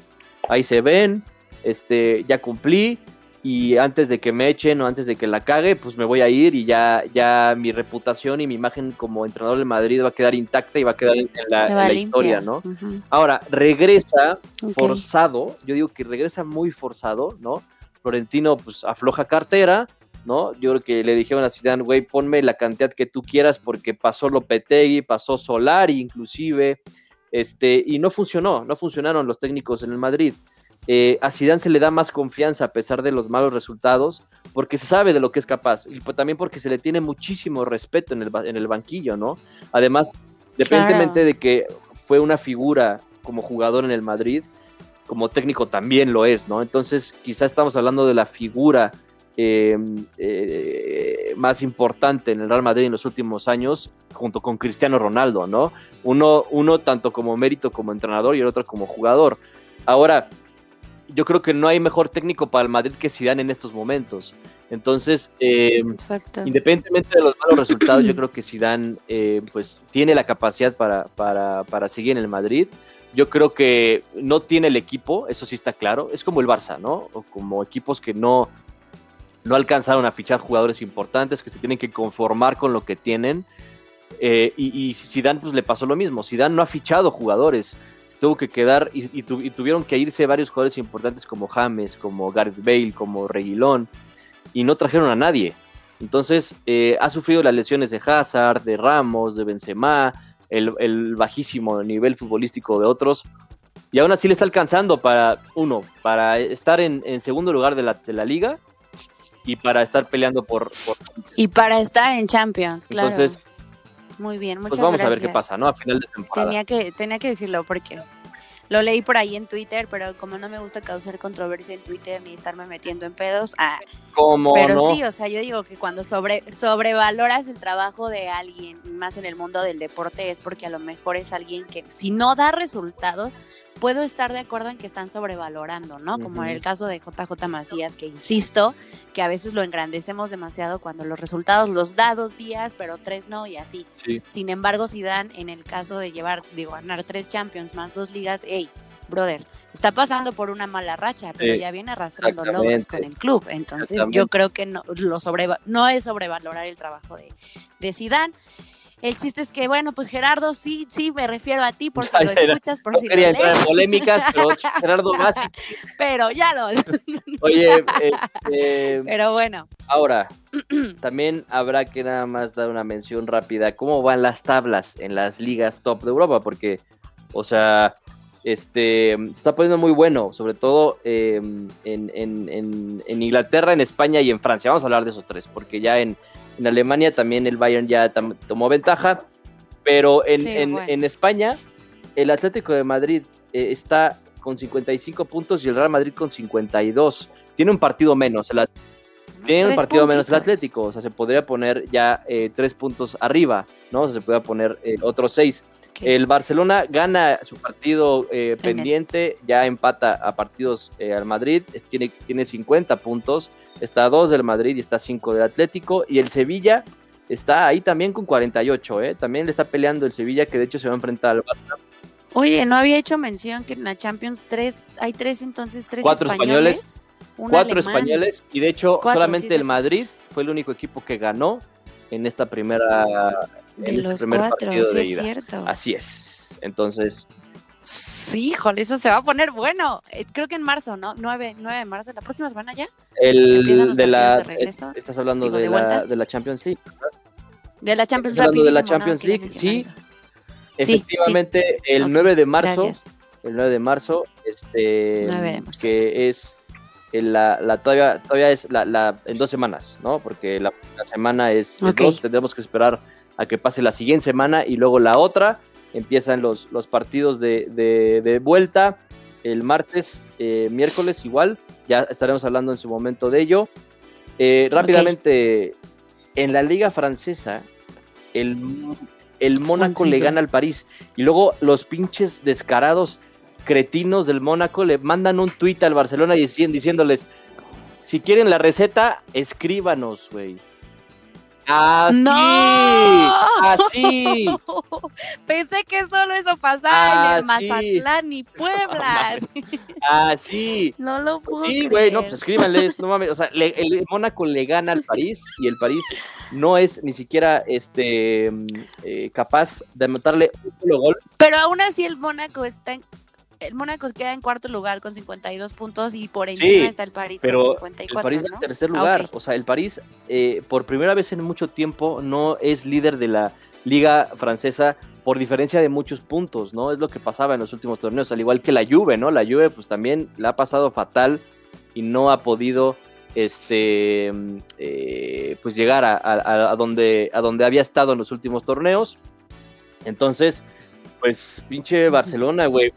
Ahí 0.49 0.63
se 0.63 0.81
ven, 0.81 1.23
este, 1.63 2.25
ya 2.27 2.39
cumplí, 2.39 2.99
y 3.43 3.75
antes 3.75 4.07
de 4.07 4.21
que 4.21 4.31
me 4.31 4.47
echen 4.47 4.79
o 4.79 4.87
antes 4.87 5.05
de 5.05 5.17
que 5.17 5.27
la 5.27 5.41
cague, 5.41 5.75
pues 5.75 5.97
me 5.97 6.05
voy 6.05 6.21
a 6.21 6.29
ir 6.29 6.55
y 6.55 6.63
ya, 6.63 7.03
ya 7.13 7.53
mi 7.57 7.73
reputación 7.73 8.39
y 8.39 8.47
mi 8.47 8.55
imagen 8.55 8.93
como 8.93 9.25
entrenador 9.25 9.57
del 9.57 9.65
Madrid 9.65 10.01
va 10.01 10.07
a 10.07 10.11
quedar 10.11 10.33
intacta 10.33 10.79
y 10.79 10.83
va 10.83 10.91
a 10.91 10.95
quedar 10.95 11.17
en 11.17 11.29
la, 11.49 11.91
historia, 11.91 12.39
¿no? 12.39 12.63
Ahora, 13.09 13.41
regresa 13.49 14.39
forzado, 14.73 15.57
yo 15.65 15.75
digo 15.75 15.89
que 15.89 16.05
regresa 16.05 16.45
muy 16.45 16.71
forzado, 16.71 17.37
¿no? 17.41 17.61
Florentino 18.01 18.55
pues 18.55 18.85
afloja 18.85 19.25
cartera, 19.25 19.87
¿no? 20.23 20.53
Yo 20.53 20.71
creo 20.71 20.81
que 20.81 21.03
le 21.03 21.13
dijeron 21.13 21.43
a 21.43 21.49
Zidane, 21.49 21.83
güey, 21.83 22.01
ponme 22.01 22.41
la 22.41 22.53
cantidad 22.53 22.93
que 22.93 23.07
tú 23.07 23.21
quieras 23.21 23.59
porque 23.59 23.93
pasó 23.93 24.29
Lopetegui, 24.29 25.01
pasó 25.01 25.37
Solari 25.37 25.99
inclusive, 25.99 26.81
este, 27.29 27.83
y 27.85 27.99
no 27.99 28.09
funcionó, 28.09 28.63
no 28.63 28.77
funcionaron 28.77 29.27
los 29.27 29.37
técnicos 29.37 29.83
en 29.83 29.91
el 29.91 29.97
Madrid. 29.97 30.33
Eh, 30.87 31.17
a 31.21 31.31
Zidane 31.31 31.59
se 31.59 31.69
le 31.69 31.79
da 31.79 31.91
más 31.91 32.11
confianza 32.11 32.65
a 32.65 32.67
pesar 32.69 33.01
de 33.01 33.11
los 33.11 33.29
malos 33.29 33.53
resultados, 33.53 34.23
porque 34.53 34.77
se 34.77 34.85
sabe 34.85 35.13
de 35.13 35.19
lo 35.19 35.31
que 35.31 35.39
es 35.39 35.45
capaz, 35.45 35.85
y 35.87 35.99
también 36.01 36.37
porque 36.37 36.59
se 36.59 36.69
le 36.69 36.77
tiene 36.77 37.01
muchísimo 37.01 37.65
respeto 37.65 38.13
en 38.13 38.23
el, 38.23 38.31
en 38.45 38.57
el 38.57 38.67
banquillo, 38.67 39.15
¿no? 39.15 39.37
Además, 39.71 40.11
independientemente 40.51 41.23
de 41.23 41.35
que 41.35 41.67
fue 42.05 42.19
una 42.19 42.37
figura 42.37 42.99
como 43.23 43.41
jugador 43.41 43.85
en 43.85 43.91
el 43.91 44.01
Madrid, 44.01 44.43
como 45.07 45.29
técnico 45.29 45.67
también 45.67 46.13
lo 46.13 46.25
es, 46.25 46.47
¿no? 46.47 46.61
Entonces, 46.61 47.13
quizá 47.23 47.45
estamos 47.45 47.75
hablando 47.75 48.05
de 48.05 48.13
la 48.13 48.25
figura 48.25 48.91
eh, 49.35 49.77
eh, 50.17 51.33
más 51.35 51.61
importante 51.61 52.31
en 52.31 52.41
el 52.41 52.49
Real 52.49 52.61
Madrid 52.61 52.85
en 52.85 52.91
los 52.91 53.05
últimos 53.05 53.47
años, 53.47 53.89
junto 54.13 54.41
con 54.41 54.57
Cristiano 54.57 54.99
Ronaldo, 54.99 55.47
¿no? 55.47 55.73
Uno, 56.03 56.43
uno 56.51 56.79
tanto 56.79 57.11
como 57.11 57.35
mérito 57.37 57.71
como 57.71 57.91
entrenador 57.91 58.35
y 58.35 58.41
el 58.41 58.47
otro 58.47 58.65
como 58.65 58.85
jugador. 58.85 59.37
Ahora, 59.85 60.29
yo 61.13 61.25
creo 61.25 61.41
que 61.41 61.53
no 61.53 61.67
hay 61.67 61.79
mejor 61.79 62.09
técnico 62.09 62.47
para 62.47 62.63
el 62.63 62.69
Madrid 62.69 62.93
que 62.93 63.09
Zidane 63.09 63.41
en 63.41 63.49
estos 63.49 63.73
momentos. 63.73 64.33
Entonces, 64.69 65.33
eh, 65.39 65.81
independientemente 66.45 67.17
de 67.17 67.23
los 67.23 67.35
malos 67.39 67.59
resultados, 67.59 68.03
yo 68.03 68.15
creo 68.15 68.31
que 68.31 68.41
Zidane 68.41 68.95
eh, 69.07 69.41
pues 69.51 69.81
tiene 69.91 70.15
la 70.15 70.25
capacidad 70.25 70.75
para, 70.75 71.05
para, 71.05 71.89
seguir 71.89 72.13
en 72.13 72.17
el 72.17 72.27
Madrid. 72.27 72.67
Yo 73.13 73.29
creo 73.29 73.53
que 73.53 74.03
no 74.15 74.41
tiene 74.41 74.67
el 74.67 74.75
equipo, 74.75 75.27
eso 75.27 75.45
sí 75.45 75.53
está 75.53 75.73
claro. 75.73 76.09
Es 76.11 76.23
como 76.23 76.41
el 76.41 76.47
Barça, 76.47 76.79
¿no? 76.79 77.09
O 77.13 77.21
como 77.21 77.61
equipos 77.61 78.01
que 78.01 78.15
no, 78.15 78.49
no 79.43 79.55
alcanzaron 79.55 80.05
a 80.07 80.11
fichar 80.11 80.39
jugadores 80.39 80.81
importantes, 80.81 81.43
que 81.43 81.51
se 81.51 81.59
tienen 81.59 81.77
que 81.77 81.91
conformar 81.91 82.57
con 82.57 82.73
lo 82.73 82.83
que 82.83 82.95
tienen. 82.95 83.45
Eh, 84.19 84.53
y, 84.57 84.89
y 84.89 84.93
Zidane 84.95 85.39
pues 85.39 85.53
le 85.53 85.61
pasó 85.61 85.85
lo 85.85 85.95
mismo. 85.95 86.23
Zidane 86.23 86.55
no 86.55 86.63
ha 86.63 86.65
fichado 86.65 87.11
jugadores 87.11 87.75
tuvo 88.23 88.37
que 88.37 88.47
quedar 88.47 88.89
y, 88.93 89.21
tuvieron 89.21 89.83
que 89.83 89.97
irse 89.97 90.25
varios 90.25 90.49
jugadores 90.49 90.77
importantes 90.77 91.25
como 91.25 91.49
James, 91.49 91.97
como 91.97 92.31
Gareth 92.31 92.55
Bale, 92.63 92.93
como 92.93 93.27
Reguilón, 93.27 93.89
y 94.53 94.63
no 94.63 94.77
trajeron 94.77 95.09
a 95.09 95.15
nadie. 95.17 95.53
Entonces, 95.99 96.55
eh, 96.65 96.97
ha 97.01 97.09
sufrido 97.09 97.43
las 97.43 97.53
lesiones 97.53 97.89
de 97.91 97.99
Hazard, 98.03 98.61
de 98.61 98.77
Ramos, 98.77 99.35
de 99.35 99.43
Benzema, 99.43 100.13
el, 100.49 101.15
bajísimo 101.17 101.83
nivel 101.83 102.15
futbolístico 102.15 102.79
de 102.79 102.85
otros, 102.85 103.25
y 103.91 103.99
aún 103.99 104.13
así 104.13 104.29
le 104.29 104.35
está 104.35 104.45
alcanzando 104.45 105.01
para, 105.01 105.39
uno, 105.55 105.81
para 106.01 106.39
estar 106.39 106.79
en, 106.79 107.19
segundo 107.19 107.51
lugar 107.51 107.75
de 107.75 107.83
la, 107.83 107.93
de 107.93 108.13
la, 108.13 108.23
liga 108.23 108.57
y 109.43 109.57
para 109.57 109.81
estar 109.81 110.07
peleando 110.07 110.45
por, 110.45 110.71
Y 111.35 111.49
para 111.49 111.81
estar 111.81 112.13
en 112.13 112.27
Champions, 112.27 112.87
claro. 112.87 113.09
Entonces, 113.09 113.37
muy 114.19 114.37
bien, 114.37 114.59
muchas 114.59 114.79
pues 114.79 114.81
vamos 114.81 115.01
a 115.01 115.09
ver 115.09 115.21
qué 115.21 115.29
pasa, 115.29 115.57
¿no? 115.57 115.67
A 115.67 115.73
final 115.73 115.99
de 115.99 116.07
temporada. 116.07 116.49
Tenía 116.49 116.65
que, 116.65 116.91
tenía 116.91 117.19
que 117.19 117.29
decirlo 117.29 117.63
porque 117.63 118.01
Lo 118.69 118.81
leí 118.81 119.01
por 119.01 119.17
ahí 119.17 119.35
en 119.35 119.45
Twitter, 119.45 119.87
pero 119.89 120.17
como 120.17 120.37
no 120.37 120.49
me 120.49 120.59
gusta 120.59 120.81
causar 120.81 121.19
controversia 121.19 121.75
en 121.75 121.83
Twitter 121.83 122.21
ni 122.21 122.33
estarme 122.33 122.65
metiendo 122.65 123.05
en 123.05 123.13
pedos, 123.13 123.53
ah, 123.57 123.79
¿Cómo 124.13 124.53
pero 124.53 124.75
no? 124.75 124.93
sí, 124.93 125.03
o 125.03 125.11
sea, 125.11 125.27
yo 125.27 125.39
digo 125.39 125.63
que 125.63 125.75
cuando 125.75 126.03
sobre, 126.03 126.49
sobrevaloras 126.51 127.47
el 127.47 127.59
trabajo 127.59 128.09
de 128.09 128.29
alguien, 128.29 128.79
más 128.97 129.17
en 129.17 129.25
el 129.25 129.35
mundo 129.35 129.61
del 129.61 129.79
deporte, 129.79 130.31
es 130.31 130.39
porque 130.39 130.65
a 130.65 130.69
lo 130.69 130.79
mejor 130.79 131.17
es 131.17 131.33
alguien 131.33 131.65
que 131.65 131.83
si 131.87 132.11
no 132.11 132.35
da 132.35 132.51
resultados, 132.51 133.39
puedo 133.79 134.03
estar 134.03 134.31
de 134.31 134.39
acuerdo 134.39 134.69
en 134.69 134.77
que 134.77 134.87
están 134.87 135.09
sobrevalorando, 135.09 135.99
¿no? 135.99 136.17
Como 136.19 136.43
en 136.43 136.49
el 136.49 136.61
caso 136.61 136.85
de 136.85 136.99
JJ 136.99 137.47
Macías, 137.47 137.95
que 137.95 138.07
insisto, 138.07 138.73
que 139.13 139.21
a 139.21 139.27
veces 139.27 139.53
lo 139.53 139.61
engrandecemos 139.63 140.29
demasiado 140.29 140.79
cuando 140.79 141.03
los 141.05 141.19
resultados 141.19 141.69
los 141.69 141.95
da 141.95 142.15
dos 142.15 142.37
días, 142.37 142.75
pero 142.77 142.97
tres 142.97 143.27
no, 143.29 143.45
y 143.47 143.57
así. 143.57 143.85
Sí. 144.05 144.21
Sin 144.27 144.49
embargo, 144.49 144.87
si 144.87 145.01
dan 145.01 145.31
en 145.35 145.49
el 145.49 145.63
caso 145.63 145.97
de 145.99 146.11
llevar, 146.11 146.43
de 146.55 146.65
ganar 146.65 147.03
tres 147.03 147.29
Champions 147.29 147.75
más 147.75 147.93
dos 147.93 148.11
ligas, 148.11 148.45
hey, 148.47 148.69
brother, 149.09 149.45
está 149.73 149.91
pasando 149.91 150.31
por 150.31 150.49
una 150.49 150.65
mala 150.65 150.95
racha, 150.95 151.31
pero 151.37 151.53
Sí, 151.53 151.59
ya 151.59 151.71
viene 151.71 151.91
arrastrando 151.91 152.45
logros 152.45 152.87
con 152.87 153.03
el 153.03 153.15
club. 153.17 153.45
Entonces, 153.49 153.97
yo 154.11 154.27
creo 154.27 154.49
que 154.49 154.65
no, 154.65 154.83
lo 154.95 155.19
sobreva- 155.19 155.59
no 155.65 155.87
es 155.89 156.05
sobrevalorar 156.05 156.65
el 156.67 156.77
trabajo 156.77 157.17
de, 157.17 157.33
de 157.79 157.93
Zidane. 157.93 158.33
El 159.03 159.17
chiste 159.17 159.41
es 159.41 159.51
que, 159.51 159.67
bueno, 159.67 159.91
pues 159.91 160.07
Gerardo, 160.07 160.53
sí, 160.53 160.85
sí, 160.87 161.11
me 161.11 161.27
refiero 161.27 161.61
a 161.61 161.73
ti 161.73 161.89
por 161.91 162.05
si 162.05 162.11
Ay, 162.17 162.25
lo 162.25 162.31
escuchas, 162.31 162.79
por 162.79 162.93
No 162.93 162.99
si 162.99 163.05
lo 163.05 163.09
quería 163.09 163.29
entrar 163.31 163.57
en 163.57 163.65
polémicas, 163.65 164.23
pero 164.33 164.47
Gerardo 164.79 165.13
Masi. 165.13 165.41
pero 165.97 166.31
ya 166.31 166.53
lo. 166.55 166.67
Oye, 167.41 167.83
este, 168.01 169.03
Pero 169.03 169.33
bueno, 169.33 169.67
ahora, 169.87 170.29
también 171.01 171.43
habrá 171.49 171.83
que 171.83 172.01
nada 172.05 172.25
más 172.25 172.55
dar 172.55 172.69
una 172.69 172.85
mención 172.85 173.27
rápida. 173.27 173.75
¿Cómo 173.75 174.01
van 174.03 174.21
las 174.21 174.41
tablas 174.41 174.97
en 174.97 175.15
las 175.15 175.41
ligas 175.41 175.83
top 175.83 176.01
de 176.03 176.09
Europa? 176.09 176.39
Porque, 176.39 176.79
o 177.33 177.43
sea, 177.43 177.95
este, 178.45 179.17
se 179.17 179.31
está 179.31 179.53
poniendo 179.53 179.77
muy 179.77 179.91
bueno, 179.91 180.31
sobre 180.31 180.53
todo 180.53 180.99
eh, 181.03 181.41
en, 181.83 182.11
en- 182.15 182.47
en- 182.49 183.03
en 183.05 183.21
Inglaterra, 183.21 183.73
en 183.73 183.81
España 183.81 184.21
y 184.21 184.29
en 184.31 184.39
Francia. 184.39 184.71
Vamos 184.71 184.83
a 184.83 184.87
hablar 184.87 185.03
de 185.03 185.11
esos 185.11 185.25
tres, 185.25 185.49
porque 185.49 185.81
ya 185.81 185.99
en, 185.99 186.15
en 186.57 186.67
Alemania 186.67 187.13
también 187.13 187.47
el 187.47 187.57
Bayern 187.57 187.87
ya 187.87 188.11
tomó 188.47 188.69
ventaja, 188.69 189.23
pero 189.83 190.25
en, 190.25 190.41
Sí, 190.41 190.49
en- 190.49 190.71
bueno. 190.73 190.87
en 190.89 191.03
España 191.03 191.55
el 192.15 192.29
Atlético 192.29 192.73
de 192.73 192.83
Madrid 192.83 193.23
eh, 193.53 193.71
está 193.71 194.19
con 194.39 194.57
55 194.57 195.25
puntos 195.25 195.63
y 195.65 195.69
el 195.69 195.75
Real 195.75 195.89
Madrid 195.89 196.13
con 196.13 196.29
52. 196.29 197.29
Tiene 197.55 197.71
un 197.71 197.77
partido 197.79 198.15
menos. 198.15 198.49
El 198.51 198.67
tiene 199.45 199.67
un 199.69 199.75
partido 199.75 200.05
menos 200.07 200.27
el. 200.29 200.35
Atlético, 200.35 200.83
o 200.83 200.91
sea, 200.91 201.01
se 201.01 201.09
podría 201.11 201.45
poner 201.45 201.85
ya 201.91 202.23
eh, 202.27 202.49
tres 202.55 202.73
puntos 202.73 203.17
arriba, 203.19 203.65
¿no? 203.91 204.03
O 204.03 204.07
sea, 204.07 204.13
se 204.13 204.21
podría 204.21 204.41
poner 204.43 204.79
eh, 204.83 204.95
otros 205.01 205.33
seis. 205.33 205.63
El 206.01 206.25
Barcelona 206.25 206.85
gana 206.89 207.39
su 207.43 207.55
partido 207.57 208.27
pendiente, 208.61 209.37
ya 209.45 209.65
empata 209.65 210.13
a 210.15 210.35
partidos 210.35 210.91
al 211.15 211.25
Madrid, 211.25 211.63
es- 211.73 211.83
tiene, 211.83 212.11
tiene 212.25 212.45
50 212.45 212.95
puntos, 212.97 213.49
está 213.81 214.05
a 214.05 214.09
2 214.09 214.29
del 214.29 214.43
Madrid 214.43 214.75
y 214.75 214.79
está 214.79 214.97
a 214.97 214.99
5 214.99 215.33
del 215.33 215.43
Atlético, 215.43 216.05
y 216.07 216.19
el 216.19 216.27
Sevilla 216.27 216.83
está 217.29 217.67
ahí 217.67 217.81
también 217.81 218.13
con 218.13 218.25
48, 218.25 219.01
¿eh? 219.01 219.15
También 219.15 219.45
le 219.45 219.51
está 219.51 219.63
peleando 219.65 220.05
el 220.05 220.11
Sevilla, 220.11 220.45
que 220.45 220.57
de 220.57 220.65
hecho 220.65 220.79
se 220.79 220.87
va 220.87 220.93
a 220.93 220.95
enfrentar 220.95 221.31
al 221.31 221.43
Barça. 221.43 221.77
Oye, 222.33 222.65
no 222.65 222.75
había 222.75 222.97
hecho 222.97 223.17
mención 223.17 223.63
que 223.63 223.73
en 223.73 223.83
la 223.83 223.95
Champions 223.95 224.45
tres, 224.47 224.85
hay 224.99 225.13
tres 225.13 225.41
entonces, 225.41 225.87
tres 225.87 226.01
Cuatro 226.03 226.31
españoles. 226.31 227.01
cuatro 227.37 227.73
alemán. 227.73 227.95
españoles, 227.95 228.43
y 228.51 228.59
de 228.59 228.69
hecho 228.69 228.99
Cuatro, 229.01 229.21
solamente 229.21 229.49
sí, 229.49 229.53
el. 229.55 229.63
Madrid 229.63 230.07
fue 230.31 230.43
el 230.43 230.49
único 230.49 230.71
equipo 230.71 231.03
que 231.05 231.17
ganó 231.17 231.59
en 232.09 232.25
esta 232.25 232.45
primera 232.47 233.05
De 233.77 233.89
en 233.89 233.95
este 233.97 234.01
los 234.01 234.19
primer 234.21 234.39
cuatro, 234.39 234.57
partido 234.67 234.85
sí 234.85 234.95
de 234.95 235.01
es 235.03 235.19
cierto. 235.19 235.63
Así 235.67 235.93
es. 235.93 236.57
Entonces, 236.61 237.27
Sí, 237.83 238.49
híjole, 238.51 238.81
eso 238.81 238.97
se 238.97 239.09
va 239.09 239.17
a 239.17 239.21
poner 239.23 239.51
bueno. 239.51 240.01
Eh, 240.09 240.25
creo 240.31 240.47
que 240.47 240.55
en 240.55 240.63
marzo, 240.63 240.95
¿no? 240.97 241.13
9, 241.17 241.55
9 241.59 241.77
de 241.79 241.85
marzo, 241.85 242.11
la 242.13 242.21
próxima 242.21 242.49
semana 242.49 242.73
ya. 242.73 242.87
El 243.19 243.63
de 243.95 244.07
la 244.07 244.19
partidos 244.37 244.47
de 244.47 244.55
regreso, 244.55 244.89
eh, 244.89 244.93
estás 244.95 245.17
hablando 245.17 245.45
digo, 245.45 245.57
de, 245.57 245.63
de 245.63 245.69
la, 245.69 246.05
de 246.05 246.15
la 246.15 246.25
Champions 246.25 246.65
League. 246.65 246.79
De 247.81 247.95
la 247.95 248.07
Champions 248.07 248.39
hablando 248.39 248.63
de 248.63 248.71
la 248.71 248.83
Champions 248.83 249.23
League, 249.25 249.49
sí. 249.49 249.79
eso. 249.79 249.89
Sí, 250.79 250.93
Efectivamente, 250.95 251.77
el 251.85 252.03
Ok, 252.03 252.09
9 252.11 252.35
de 252.35 252.45
marzo, 252.45 252.85
Gracias. 252.85 253.05
el 253.43 253.53
9 253.55 253.69
de 253.69 253.79
marzo, 253.79 254.23
este 254.45 255.25
9 255.27 255.51
de 255.51 255.61
marzo. 255.61 255.81
que 255.81 256.29
es 256.29 256.55
en 257.11 257.31
la, 257.33 257.59
la 257.61 257.77
todavía 257.77 258.23
todavía 258.23 258.49
es 258.49 258.71
la, 258.71 258.85
la- 258.85 259.19
en 259.25 259.37
dos 259.37 259.49
semanas, 259.51 259.99
¿no? 260.01 260.19
Porque 260.19 260.59
la, 260.59 260.71
la 260.97 261.05
semana 261.05 261.51
es, 261.51 261.75
es 261.75 261.83
Ok. 261.83 262.01
dos, 262.01 262.21
tendremos 262.21 262.55
que 262.55 262.61
esperar 262.61 263.01
a 263.37 263.45
que 263.45 263.57
pase 263.59 263.81
la 263.83 263.91
siguiente 263.91 264.23
semana 264.23 264.65
y 264.65 264.77
luego 264.77 264.99
la 264.99 265.17
otra. 265.17 265.59
Empiezan 265.93 266.41
los, 266.41 266.67
los 266.71 266.87
partidos 266.87 267.39
de, 267.39 267.67
de- 267.69 268.21
de 268.23 268.39
vuelta 268.39 268.97
el 269.43 269.61
martes, 269.63 270.21
eh, 270.39 270.69
miércoles 270.71 271.25
igual, 271.25 271.57
ya 271.87 272.03
estaremos 272.03 272.45
hablando 272.45 272.71
en 272.71 272.77
su 272.77 272.87
momento 272.87 273.29
de 273.29 273.41
ello. 273.41 273.67
Eh, 274.39 274.69
rápidamente, 274.71 275.75
en 276.35 276.53
la 276.53 276.63
liga 276.63 276.91
francesa, 276.91 277.61
el, 278.33 278.57
el 279.39 279.59
Mónaco 279.59 280.05
le 280.05 280.17
gana 280.23 280.39
al 280.39 280.47
París 280.49 280.85
y 281.17 281.23
luego 281.23 281.53
los 281.61 281.83
pinches 281.83 282.43
descarados 282.43 283.19
cretinos 283.65 284.25
del 284.27 284.41
Mónaco 284.41 284.85
le 284.85 284.97
mandan 284.97 285.39
un 285.39 285.49
tuit 285.49 285.83
al 285.83 285.93
Barcelona 285.93 286.35
y 286.37 286.47
siguen 286.47 286.71
diciéndoles, 286.71 287.27
si 288.01 288.19
quieren 288.21 288.49
la 288.49 288.57
receta, 288.57 289.21
escríbanos, 289.33 290.29
güey. 290.31 290.55
Así, 291.65 292.17
¡No! 292.17 293.33
así. 293.61 294.45
Pensé 295.47 295.83
que 295.85 296.01
solo 296.07 296.33
eso 296.33 296.57
pasaba 296.57 297.37
en 297.37 297.43
el 297.43 297.49
Ah, 297.49 297.57
sí. 297.59 297.67
Mazatlán 297.67 298.33
y 298.33 298.43
Puebla. 298.57 299.37
Así. 300.01 300.93
no 300.97 301.19
lo 301.21 301.39
puedo 301.39 301.65
Sí, 301.65 301.87
güey, 301.87 302.11
no, 302.11 302.21
pues 302.21 302.33
escríbanles, 302.33 302.99
no 302.99 303.07
mames, 303.07 303.29
o 303.31 303.35
sea, 303.35 303.49
le- 303.53 303.73
el 303.79 304.03
Mónaco 304.09 304.45
le 304.45 304.65
gana 304.65 304.91
al 304.91 305.03
París 305.03 305.43
y 305.59 305.67
el 305.67 305.77
París 305.77 306.03
no 306.51 306.77
es 306.77 307.03
ni 307.03 307.13
siquiera 307.13 307.63
este 307.67 308.51
eh, 309.03 309.29
capaz 309.33 309.81
de 309.93 310.05
anotarle 310.05 310.51
un 310.63 310.71
solo 310.81 310.99
gol. 310.99 311.15
Pero 311.37 311.57
aún 311.57 311.81
así 311.81 312.05
el 312.05 312.17
Mónaco 312.17 312.65
está 312.65 312.93
en, 312.93 313.03
el 313.67 313.73
Mónaco 313.75 314.07
queda 314.13 314.33
en 314.33 314.41
cuarto 314.41 314.67
lugar 314.67 315.01
con 315.01 315.13
52 315.13 315.73
puntos 315.73 316.13
y 316.13 316.27
por 316.27 316.49
encima 316.49 316.67
Sí, 316.69 316.85
está 316.85 317.03
el 317.03 317.11
París 317.11 317.39
Pero 317.41 317.75
con 317.75 317.91
el 317.91 317.97
54, 317.97 318.21
París 318.23 318.43
va 318.43 318.47
¿no? 318.49 318.53
en 318.55 318.59
tercer 318.59 318.89
Ah, 318.93 318.97
lugar, 318.97 319.29
o 319.31 319.39
sea, 319.39 319.55
el 319.55 319.63
París 319.63 320.01
eh, 320.29 320.61
por 320.67 320.85
primera 320.85 321.13
vez 321.13 321.31
en 321.33 321.43
mucho 321.43 321.67
tiempo 321.67 322.21
no 322.21 322.57
es 322.61 322.85
líder 322.85 323.17
de 323.17 323.27
la 323.27 323.51
liga 323.85 324.29
francesa 324.37 324.95
por 325.23 325.39
diferencia 325.39 325.81
de 325.81 325.89
muchos 325.89 326.19
puntos, 326.19 326.73
¿no? 326.73 326.91
Es 326.91 326.99
lo 326.99 327.07
que 327.07 327.19
pasaba 327.19 327.53
en 327.53 327.59
los 327.61 327.71
últimos 327.73 327.99
torneos, 327.99 328.31
al 328.31 328.39
igual 328.41 328.61
que 328.61 328.71
la 328.73 328.85
Juve, 328.85 329.17
¿no? 329.17 329.31
La 329.31 329.43
Juve 329.45 329.69
pues 329.69 329.87
también 329.87 330.29
la 330.37 330.49
ha 330.49 330.55
pasado 330.55 330.91
fatal 330.91 331.39
y 331.93 332.01
no 332.01 332.29
ha 332.31 332.43
podido 332.43 332.97
este 333.35 334.31
eh, 334.77 335.57
pues 335.61 335.75
llegar 335.75 336.03
a, 336.05 336.15
a- 336.17 336.71
a 336.71 336.75
donde 336.75 337.29
a 337.33 337.41
donde 337.41 337.65
había 337.65 337.81
estado 337.81 338.11
en 338.13 338.17
los 338.19 338.31
últimos 338.31 338.63
torneos. 338.65 339.17
Entonces, 340.05 340.63
pues 341.19 341.63
pinche 341.69 342.09
Barcelona, 342.09 342.67
güey. 342.67 342.93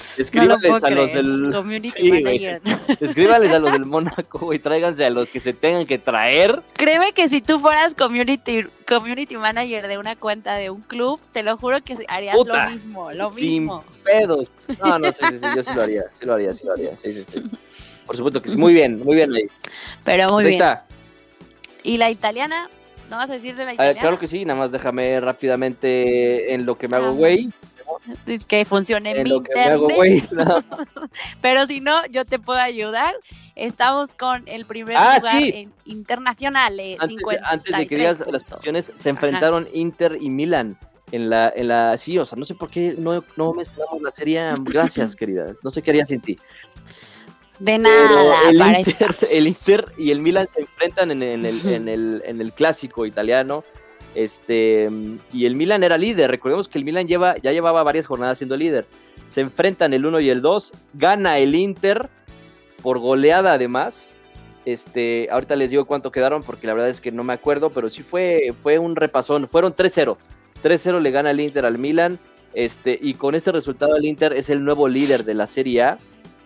No 0.00 0.44
lo 0.44 0.56
Escríbanles 0.56 0.70
puedo 0.70 0.86
a 0.86 0.90
los 0.90 1.12
del 1.12 1.50
Community 1.52 1.90
Sí, 1.90 2.08
güey, 2.08 3.32
a 3.32 3.58
los 3.58 3.72
del 3.72 3.84
Mónaco, 3.86 4.38
güey, 4.40 4.58
tráiganse 4.58 5.04
a 5.04 5.10
los 5.10 5.28
que 5.28 5.40
se 5.40 5.52
tengan 5.52 5.86
que 5.86 5.98
traer. 5.98 6.62
Créeme 6.74 7.12
que 7.12 7.28
si 7.28 7.40
tú 7.40 7.58
fueras 7.58 7.94
community, 7.94 8.66
community 8.86 9.36
manager 9.36 9.86
de 9.88 9.98
una 9.98 10.16
cuenta 10.16 10.54
de 10.54 10.70
un 10.70 10.82
club, 10.82 11.20
te 11.32 11.42
lo 11.42 11.56
juro 11.56 11.82
que 11.82 11.96
harías 12.08 12.36
Puta, 12.36 12.64
lo 12.66 12.70
mismo, 12.70 13.12
lo 13.12 13.30
sin 13.30 13.48
mismo. 13.62 13.84
pedos. 14.04 14.50
No, 14.82 14.98
no, 14.98 15.12
sí, 15.12 15.18
sí, 15.30 15.38
sí, 15.38 15.46
yo 15.54 15.62
sí 15.62 15.70
lo 15.74 15.82
haría, 15.82 16.04
sí 16.18 16.26
lo 16.26 16.34
haría, 16.34 16.54
sí 16.54 16.64
lo 16.66 16.72
haría, 16.72 16.96
sí, 16.96 17.12
sí, 17.14 17.24
sí. 17.24 17.42
Por 18.04 18.16
supuesto 18.16 18.42
que 18.42 18.50
sí, 18.50 18.56
muy 18.56 18.74
bien, 18.74 18.98
muy 19.04 19.14
bien 19.16 19.32
ahí. 19.34 19.46
Pero 20.04 20.28
muy 20.30 20.44
Ahí 20.44 20.50
bien. 20.50 20.62
está. 20.62 20.84
¿Y 21.82 21.96
la 21.96 22.10
italiana? 22.10 22.68
¿No 23.08 23.16
vas 23.16 23.30
a 23.30 23.34
decir 23.34 23.56
de 23.56 23.64
la 23.64 23.70
A 23.70 23.72
ver, 23.72 23.74
italiana? 23.74 24.00
claro 24.00 24.18
que 24.18 24.28
sí, 24.28 24.44
nada 24.44 24.58
más 24.58 24.70
déjame 24.72 25.20
rápidamente 25.20 26.52
en 26.54 26.66
lo 26.66 26.76
que 26.76 26.88
me 26.88 26.96
hago 26.96 27.12
güey, 27.14 27.50
que 28.48 28.64
funcione 28.64 29.10
en 29.12 29.22
mi 29.24 29.30
lo 29.30 29.42
que 29.42 29.54
me 29.54 29.60
internet. 29.60 29.72
hago 29.72 29.88
güey. 29.96 30.22
No. 30.32 30.64
Pero 31.40 31.66
si 31.66 31.80
no, 31.80 32.04
yo 32.10 32.24
te 32.24 32.38
puedo 32.38 32.58
ayudar. 32.60 33.14
Estamos 33.56 34.14
con 34.14 34.42
el 34.46 34.64
primer 34.64 34.96
Ah, 34.96 35.18
lugar 35.18 35.36
sí. 35.38 35.52
en 35.54 35.72
internacionales. 35.84 36.98
Antes, 37.00 37.16
de- 37.16 37.20
53 37.20 37.52
antes 37.52 37.76
de 37.76 37.86
que 37.86 37.96
digas 37.96 38.18
las 38.30 38.44
posiciones, 38.44 38.84
se 38.86 38.92
Ajá. 39.00 39.10
enfrentaron 39.10 39.68
Inter 39.72 40.16
y 40.20 40.30
Milan. 40.30 40.78
En 41.12 41.28
la, 41.28 41.52
en 41.56 41.66
la, 41.68 41.96
sí, 41.98 42.16
o 42.18 42.24
sea, 42.24 42.38
no 42.38 42.44
sé 42.44 42.54
por 42.54 42.70
qué 42.70 42.94
no, 42.96 43.24
no 43.36 43.52
mezclamos 43.52 44.00
la 44.00 44.10
serie. 44.12 44.48
Gracias, 44.60 45.16
querida. 45.16 45.54
No 45.62 45.70
sé 45.70 45.82
qué 45.82 45.90
haría 45.90 46.06
sin 46.06 46.20
ti. 46.20 46.38
De 47.58 47.76
nada, 47.76 48.48
el, 48.48 48.56
para 48.58 48.78
Inter, 48.78 48.92
estamos. 49.10 49.32
el 49.32 49.46
Inter 49.48 49.84
y 49.98 50.10
el 50.12 50.20
Milan 50.20 50.48
se 50.50 50.62
enfrentan 50.62 51.10
en, 51.10 51.22
en 51.22 51.44
el, 51.44 51.66
en, 51.68 51.88
el, 51.88 52.22
en 52.24 52.40
el 52.40 52.52
clásico 52.54 53.04
italiano. 53.04 53.64
Este, 54.14 54.90
y 55.32 55.46
el 55.46 55.56
Milan 55.56 55.82
era 55.82 55.98
líder. 55.98 56.30
Recordemos 56.30 56.68
que 56.68 56.78
el 56.78 56.84
Milan 56.84 57.06
lleva, 57.06 57.36
ya 57.38 57.52
llevaba 57.52 57.82
varias 57.82 58.06
jornadas 58.06 58.38
siendo 58.38 58.56
líder. 58.56 58.86
Se 59.26 59.40
enfrentan 59.40 59.92
el 59.92 60.04
1 60.04 60.20
y 60.20 60.30
el 60.30 60.42
2. 60.42 60.72
Gana 60.94 61.38
el 61.38 61.54
Inter 61.54 62.08
por 62.82 62.98
goleada 62.98 63.52
además. 63.52 64.12
Este, 64.64 65.28
ahorita 65.30 65.56
les 65.56 65.70
digo 65.70 65.86
cuánto 65.86 66.12
quedaron 66.12 66.42
porque 66.42 66.66
la 66.66 66.74
verdad 66.74 66.90
es 66.90 67.00
que 67.00 67.12
no 67.12 67.24
me 67.24 67.32
acuerdo, 67.32 67.70
pero 67.70 67.88
sí 67.88 68.02
fue, 68.02 68.52
fue 68.62 68.78
un 68.78 68.96
repasón. 68.96 69.48
Fueron 69.48 69.74
3-0. 69.74 70.16
3-0 70.62 71.00
le 71.00 71.10
gana 71.10 71.30
el 71.30 71.40
Inter 71.40 71.64
al 71.64 71.78
Milan. 71.78 72.18
Este, 72.52 72.98
y 73.00 73.14
con 73.14 73.34
este 73.34 73.52
resultado 73.52 73.96
el 73.96 74.04
Inter 74.04 74.32
es 74.32 74.50
el 74.50 74.64
nuevo 74.64 74.88
líder 74.88 75.24
de 75.24 75.34
la 75.34 75.46
Serie 75.46 75.82
A 75.82 75.98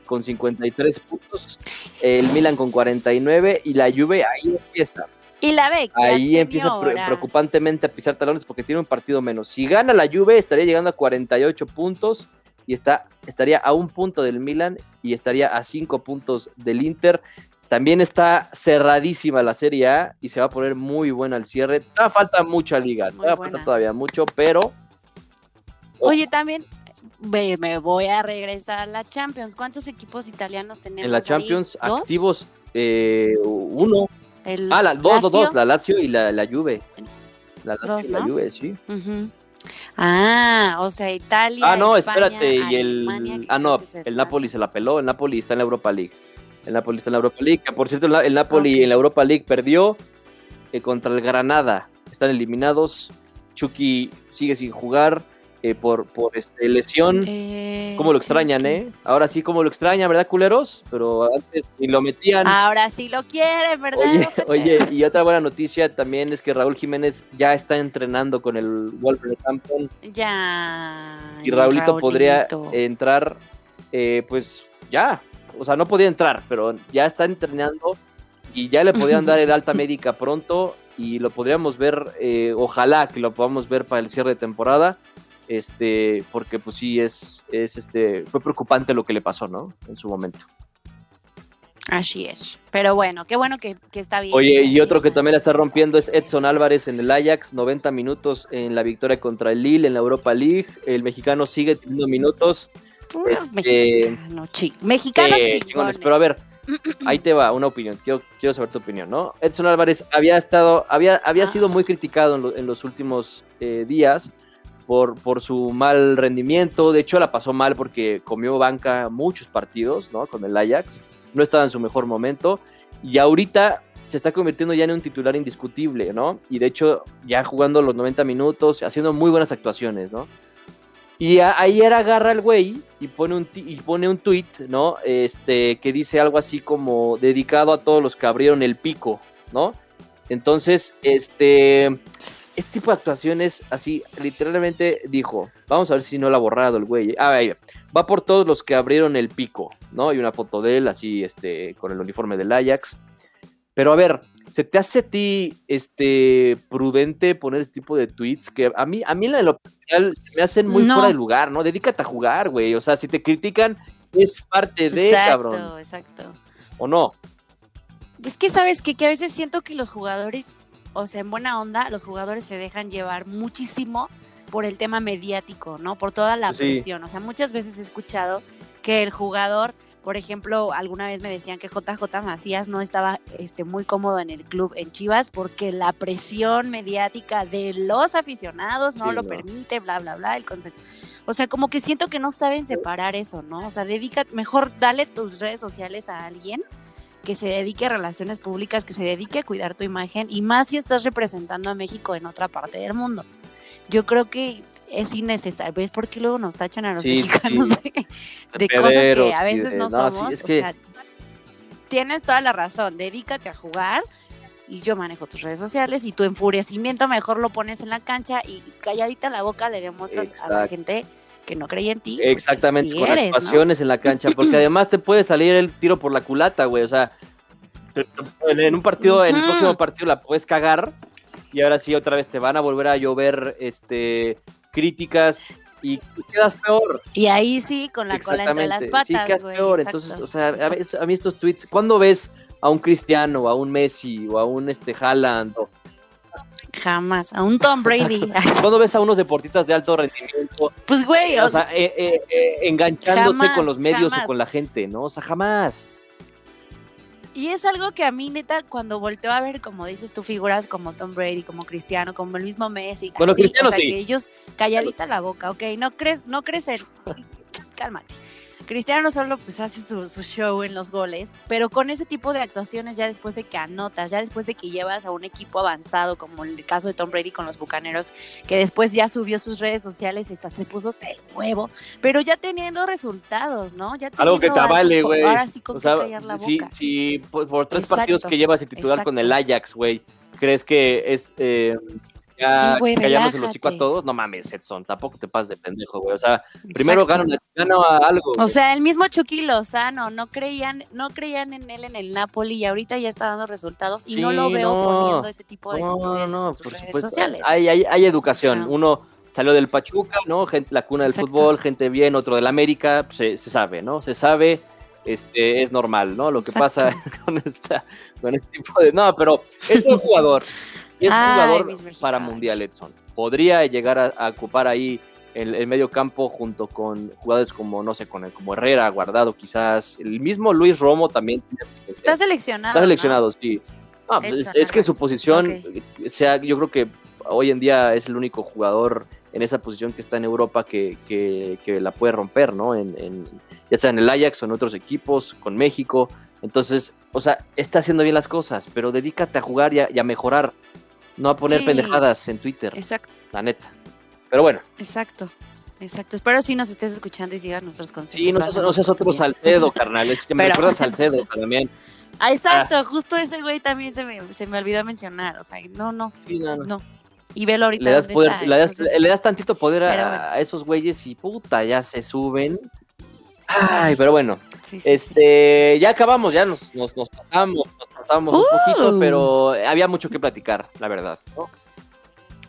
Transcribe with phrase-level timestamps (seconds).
[0.04, 1.58] con 53 puntos,
[2.02, 5.06] el Milan con 49 y la Juve ahí empieza.
[5.44, 5.90] Y la ve.
[5.94, 9.48] Ahí empieza pre- preocupantemente a pisar talones porque tiene un partido menos.
[9.48, 12.26] Si gana la Juve estaría llegando a 48 puntos
[12.66, 17.20] y está, estaría a un punto del Milan y estaría a 5 puntos del Inter.
[17.68, 21.80] También está cerradísima la Serie A y se va a poner muy buena al cierre.
[21.80, 24.72] Todavía falta mucha liga, todavía falta todavía mucho, pero
[25.98, 26.64] Oye, también
[27.20, 29.54] me voy a regresar a la Champions.
[29.54, 31.04] ¿Cuántos equipos italianos tenemos?
[31.06, 31.20] en la?
[31.20, 34.08] Champions activos eh, uno.
[34.44, 35.46] El Ah, la, dos, dos, Lazio.
[35.46, 36.80] dos, la Lazio y la, la Juve.
[37.64, 38.26] La Lazio Dos, y la ¿no?
[38.28, 38.74] Juve, sí.
[39.96, 41.64] Ah, o sea, Italia.
[41.72, 43.46] Ah, no, España, espérate, y el...
[43.48, 46.12] Ah, no, el Napoli se la peló, el Napoli está en la Europa League.
[46.66, 48.88] El Napoli está en la Europa League, que por cierto, el Na- el Napoli en
[48.88, 49.96] la Europa League perdió
[50.72, 51.88] eh, contra el Granada.
[52.10, 53.10] Están eliminados.
[53.54, 55.22] Chucky sigue sin jugar
[55.64, 57.24] eh, por, por este, lesión.
[57.26, 58.92] Eh, ¿Cómo lo extrañan, eh?
[59.02, 60.84] Ahora sí, ¿cómo lo extrañan, verdad, culeros?
[60.90, 62.46] Pero antes ni lo metían.
[62.46, 64.02] Ahora sí lo quiere, ¿verdad?
[64.46, 68.90] Oye, y otra buena noticia también es que Raúl Jiménez ya está entrenando con el
[69.00, 71.18] Wolverhampton Ya.
[71.42, 73.38] y mi Raulito podría entrar,
[73.90, 75.22] eh, pues ya,
[75.58, 77.96] o sea, no podía entrar, pero ya está entrenando
[78.52, 83.08] y ya le podían dar el alta médica pronto y lo podríamos ver, eh, ojalá
[83.08, 84.98] que lo podamos ver para el cierre de temporada,
[85.48, 89.72] este, porque pues sí es, es este, fue preocupante lo que le pasó, ¿no?
[89.88, 90.40] En su momento.
[91.90, 92.58] Así es.
[92.70, 94.34] Pero bueno, qué bueno que, que está bien.
[94.34, 97.90] Oye, y otro que también la está rompiendo es Edson Álvarez en el Ajax, 90
[97.90, 100.66] minutos en la victoria contra el Lille en la Europa League.
[100.86, 102.70] El mexicano sigue teniendo minutos.
[103.28, 103.52] Este,
[104.10, 105.66] mexicanos, chi- mexicanos Eh, chingones.
[105.66, 105.98] chingones.
[105.98, 106.36] Pero a ver,
[107.06, 107.98] ahí te va una opinión.
[108.02, 109.34] Quiero, quiero saber tu opinión, ¿no?
[109.42, 111.48] Edson Álvarez había estado, había, había Ah.
[111.48, 114.30] sido muy criticado en, lo- en los últimos eh, días
[114.86, 116.92] por, por su mal rendimiento.
[116.92, 120.26] De hecho, la pasó mal porque comió banca muchos partidos, ¿no?
[120.26, 121.00] Con el Ajax.
[121.32, 122.60] No estaba en su mejor momento.
[123.02, 126.38] Y ahorita se está convirtiendo ya en un titular indiscutible, ¿no?
[126.50, 130.26] Y de hecho, ya jugando los 90 minutos, haciendo muy buenas actuaciones, ¿no?
[131.18, 134.96] Y ayer agarra el güey y pone un y pone un tweet, ¿no?
[135.04, 139.20] Este que dice algo así como dedicado a todos los que abrieron el pico,
[139.52, 139.74] ¿no?
[140.28, 146.36] Entonces, este este tipo de actuaciones así literalmente dijo, vamos a ver si no lo
[146.36, 147.14] ha borrado el güey.
[147.18, 147.52] Ah, ahí
[147.96, 148.06] va.
[148.06, 150.12] por todos los que abrieron el pico, ¿no?
[150.12, 152.96] Y una foto de él así este con el uniforme del Ajax.
[153.74, 154.20] Pero a ver,
[154.50, 159.02] ¿se te hace a ti este prudente poner este tipo de tweets que a mí
[159.04, 160.94] a mí en lo personal me hacen muy No.
[160.94, 161.62] fuera de lugar, ¿no?
[161.62, 162.74] Dedícate a jugar, güey.
[162.74, 163.76] O sea, si te critican
[164.12, 166.22] es parte de, exacto, cabrón, exacto.
[166.78, 167.12] o no.
[168.22, 170.48] Es que sabes que, que a veces siento que los jugadores,
[170.92, 174.08] o sea, en buena onda, los jugadores se dejan llevar muchísimo
[174.50, 175.96] por el tema mediático, ¿no?
[175.96, 176.58] Por toda la Sí.
[176.58, 177.02] presión.
[177.02, 178.42] O sea, muchas veces he escuchado
[178.82, 183.64] que el jugador, por ejemplo, alguna vez me decían que JJ Macías no estaba este,
[183.64, 189.06] muy cómodo en el club en Chivas porque la presión mediática de los aficionados no
[189.08, 189.28] Sí, lo no.
[189.28, 190.80] permite, bla, bla, bla, el concepto.
[191.26, 193.66] O sea, como que siento que no saben separar eso, ¿no?
[193.66, 196.62] O sea, dedica, mejor dale tus redes sociales a alguien
[197.24, 200.68] que se dedique a relaciones públicas, que se dedique a cuidar tu imagen y más
[200.68, 203.24] si estás representando a México en otra parte del mundo.
[203.88, 205.72] Yo creo que es innecesario.
[205.72, 207.90] ¿Ves por qué luego nos tachan a los Sí, mexicanos sí.
[207.92, 208.06] de,
[208.58, 210.34] de cosas que a veces de- no no, sí, somos?
[210.42, 210.74] O sea,
[211.88, 212.96] tienes toda la razón.
[212.96, 214.02] Dedícate a jugar
[214.68, 218.40] y yo manejo tus redes sociales y tu enfurecimiento mejor lo pones en la cancha
[218.46, 221.04] y calladita la boca le demuestras a la gente
[221.44, 222.16] que no creía en ti.
[222.16, 223.36] pues, Exactamente, sí con eres, ¿no?
[223.36, 226.82] actuaciones en la cancha, porque además te puede salir el tiro por la culata, güey,
[226.82, 227.10] o sea,
[227.92, 230.92] te- te- en- un partido, en el próximo partido la puedes cagar
[231.52, 234.38] y ahora sí otra vez te van a volver a llover este
[234.72, 235.44] críticas
[235.82, 236.00] y
[236.32, 237.00] quedas peor.
[237.12, 239.56] Y ahí sí, con la cola entre las Exactamente, sí, patas, quedas güey.
[239.56, 239.80] peor.
[239.80, 240.56] exacto, Entonces, o sea,
[241.02, 242.30] a, mí estos tweets, ¿cuándo ves
[242.60, 245.68] a un Cristiano, a un Messi, o a un este Haaland, o
[246.82, 247.32] Jamás.
[247.32, 248.20] A un Tom Brady.
[248.60, 251.94] cuándo ves a unos deportistas de alto rendimiento pues, güey, o o sea, sea, eh,
[251.96, 254.24] eh, eh, enganchándose Jamás, con los medios jamás.
[254.24, 255.04] o con la gente, ¿no?
[255.04, 255.88] O sea, jamás.
[257.34, 260.66] y es algo que a mí, neta, cuando volteo a ver, como dices tú, figuras
[260.66, 263.12] como Tom Brady, como Cristiano, como el mismo Messi.
[263.16, 263.86] Bueno, así, Cristiano o sea, sí.
[263.86, 266.78] que ellos, calladita la boca, ok, no crees, no crees en...
[267.76, 268.14] Cálmate.
[268.66, 272.40] Cristiano solo pues hace su, su show en los goles, pero con ese tipo de
[272.40, 276.16] actuaciones ya después de que anotas, ya después de que llevas a un equipo avanzado,
[276.16, 278.12] como el caso de Tom Brady con los Bucaneros,
[278.46, 282.20] que después ya subió sus redes sociales y hasta se puso hasta el huevo, pero
[282.20, 283.96] ya teniendo resultados, ¿no?
[283.96, 285.22] Ya Algo que te avale, güey.
[285.22, 286.70] Ahora sí con O sea, callar la boca.
[286.72, 289.32] si por, por tres Exacto, partidos que llevas de titular con el.
[289.32, 290.00] Ajax, güey,
[290.38, 291.76] crees que es, eh,
[292.38, 294.04] ya Sí, güey, el hocico a todos.
[294.04, 296.14] No mames, Edson, tampoco te pases de pendejo, güey.
[296.14, 296.42] O sea,
[296.74, 297.24] primero gana,
[297.54, 298.32] gana algo.
[298.38, 302.54] O sea, el mismo Chucky Lozano, no creían, no creían en él en el Napoli
[302.54, 305.00] y ahorita ya está dando resultados y no lo veo no.
[305.00, 306.18] poniendo ese tipo de No, no,
[306.48, 307.10] en sus por redes supuesto.
[307.10, 307.40] sociales.
[307.44, 308.66] Hay, hay, hay educación.
[308.68, 310.46] Uno salió del Pachuca, ¿no?
[310.46, 311.32] Gente, la cuna del Exacto.
[311.32, 314.00] fútbol, gente bien, otro del América, pues, se, se sabe, ¿no?
[314.00, 314.60] Se sabe,
[315.04, 316.30] este, es normal, ¿no?
[316.30, 316.82] Lo que Exacto.
[316.82, 317.84] pasa con esta,
[318.20, 318.92] con este tipo de.
[318.92, 320.42] No, pero es un jugador.
[321.00, 322.92] Y es Ay, jugador para Mundial Edson.
[323.14, 325.00] Podría llegar a, a ocupar ahí
[325.34, 329.32] el, el medio campo junto con jugadores como, no sé, con el, como Herrera, Guardado,
[329.32, 329.96] quizás.
[330.00, 331.42] El mismo Luis Romo también.
[331.88, 332.72] Está seleccionado.
[332.72, 333.60] Está seleccionado, sí.
[334.10, 335.62] No, pues, es, Edson es que su posición,
[336.06, 336.86] sea, yo creo que
[337.26, 340.96] hoy en día es el único jugador en esa posición que está en Europa que,
[341.08, 342.74] que- que la puede romper, ¿no?
[342.74, 343.24] En, en-
[343.70, 346.08] ya sea en el Ajax o en otros equipos, con México.
[346.42, 349.98] Entonces, o sea, está haciendo bien las cosas, pero dedícate a jugar y a, y
[349.98, 350.52] a mejorar,
[351.16, 351.66] no a poner Sí.
[351.66, 353.70] pendejadas en Twitter, Exacto, la neta.
[354.30, 355.30] Pero bueno, exacto.
[355.80, 356.16] Exacto.
[356.16, 358.24] Espero si nos estés escuchando y sigas nuestros consejos.
[358.24, 360.08] sí, no seas, no seas otro Salcedo Salcedo, carnal.
[360.10, 361.68] Es que me Pero- recuerda a Salcedo también.
[362.20, 365.36] Ah, exacto, justo ese güey también se me, se me olvidó mencionar.
[365.38, 366.64] O sea, no, no, Sí, no, no.
[366.64, 366.82] no.
[367.34, 367.84] Y velo ahorita.
[367.84, 370.22] le das, poder, está, le, das, entonces- le das tantito poder a, Pero bueno.
[370.22, 372.58] a esos güeyes y puta, ya se suben.
[373.48, 374.90] Ay, pero bueno, sí, sí, sí.
[374.90, 378.98] este, ya acabamos, ya nos, nos, nos pasamos, nos pasamos un poquito, Uh.
[378.98, 381.18] pero había mucho que platicar, la verdad.
[381.36, 381.48] ¿no?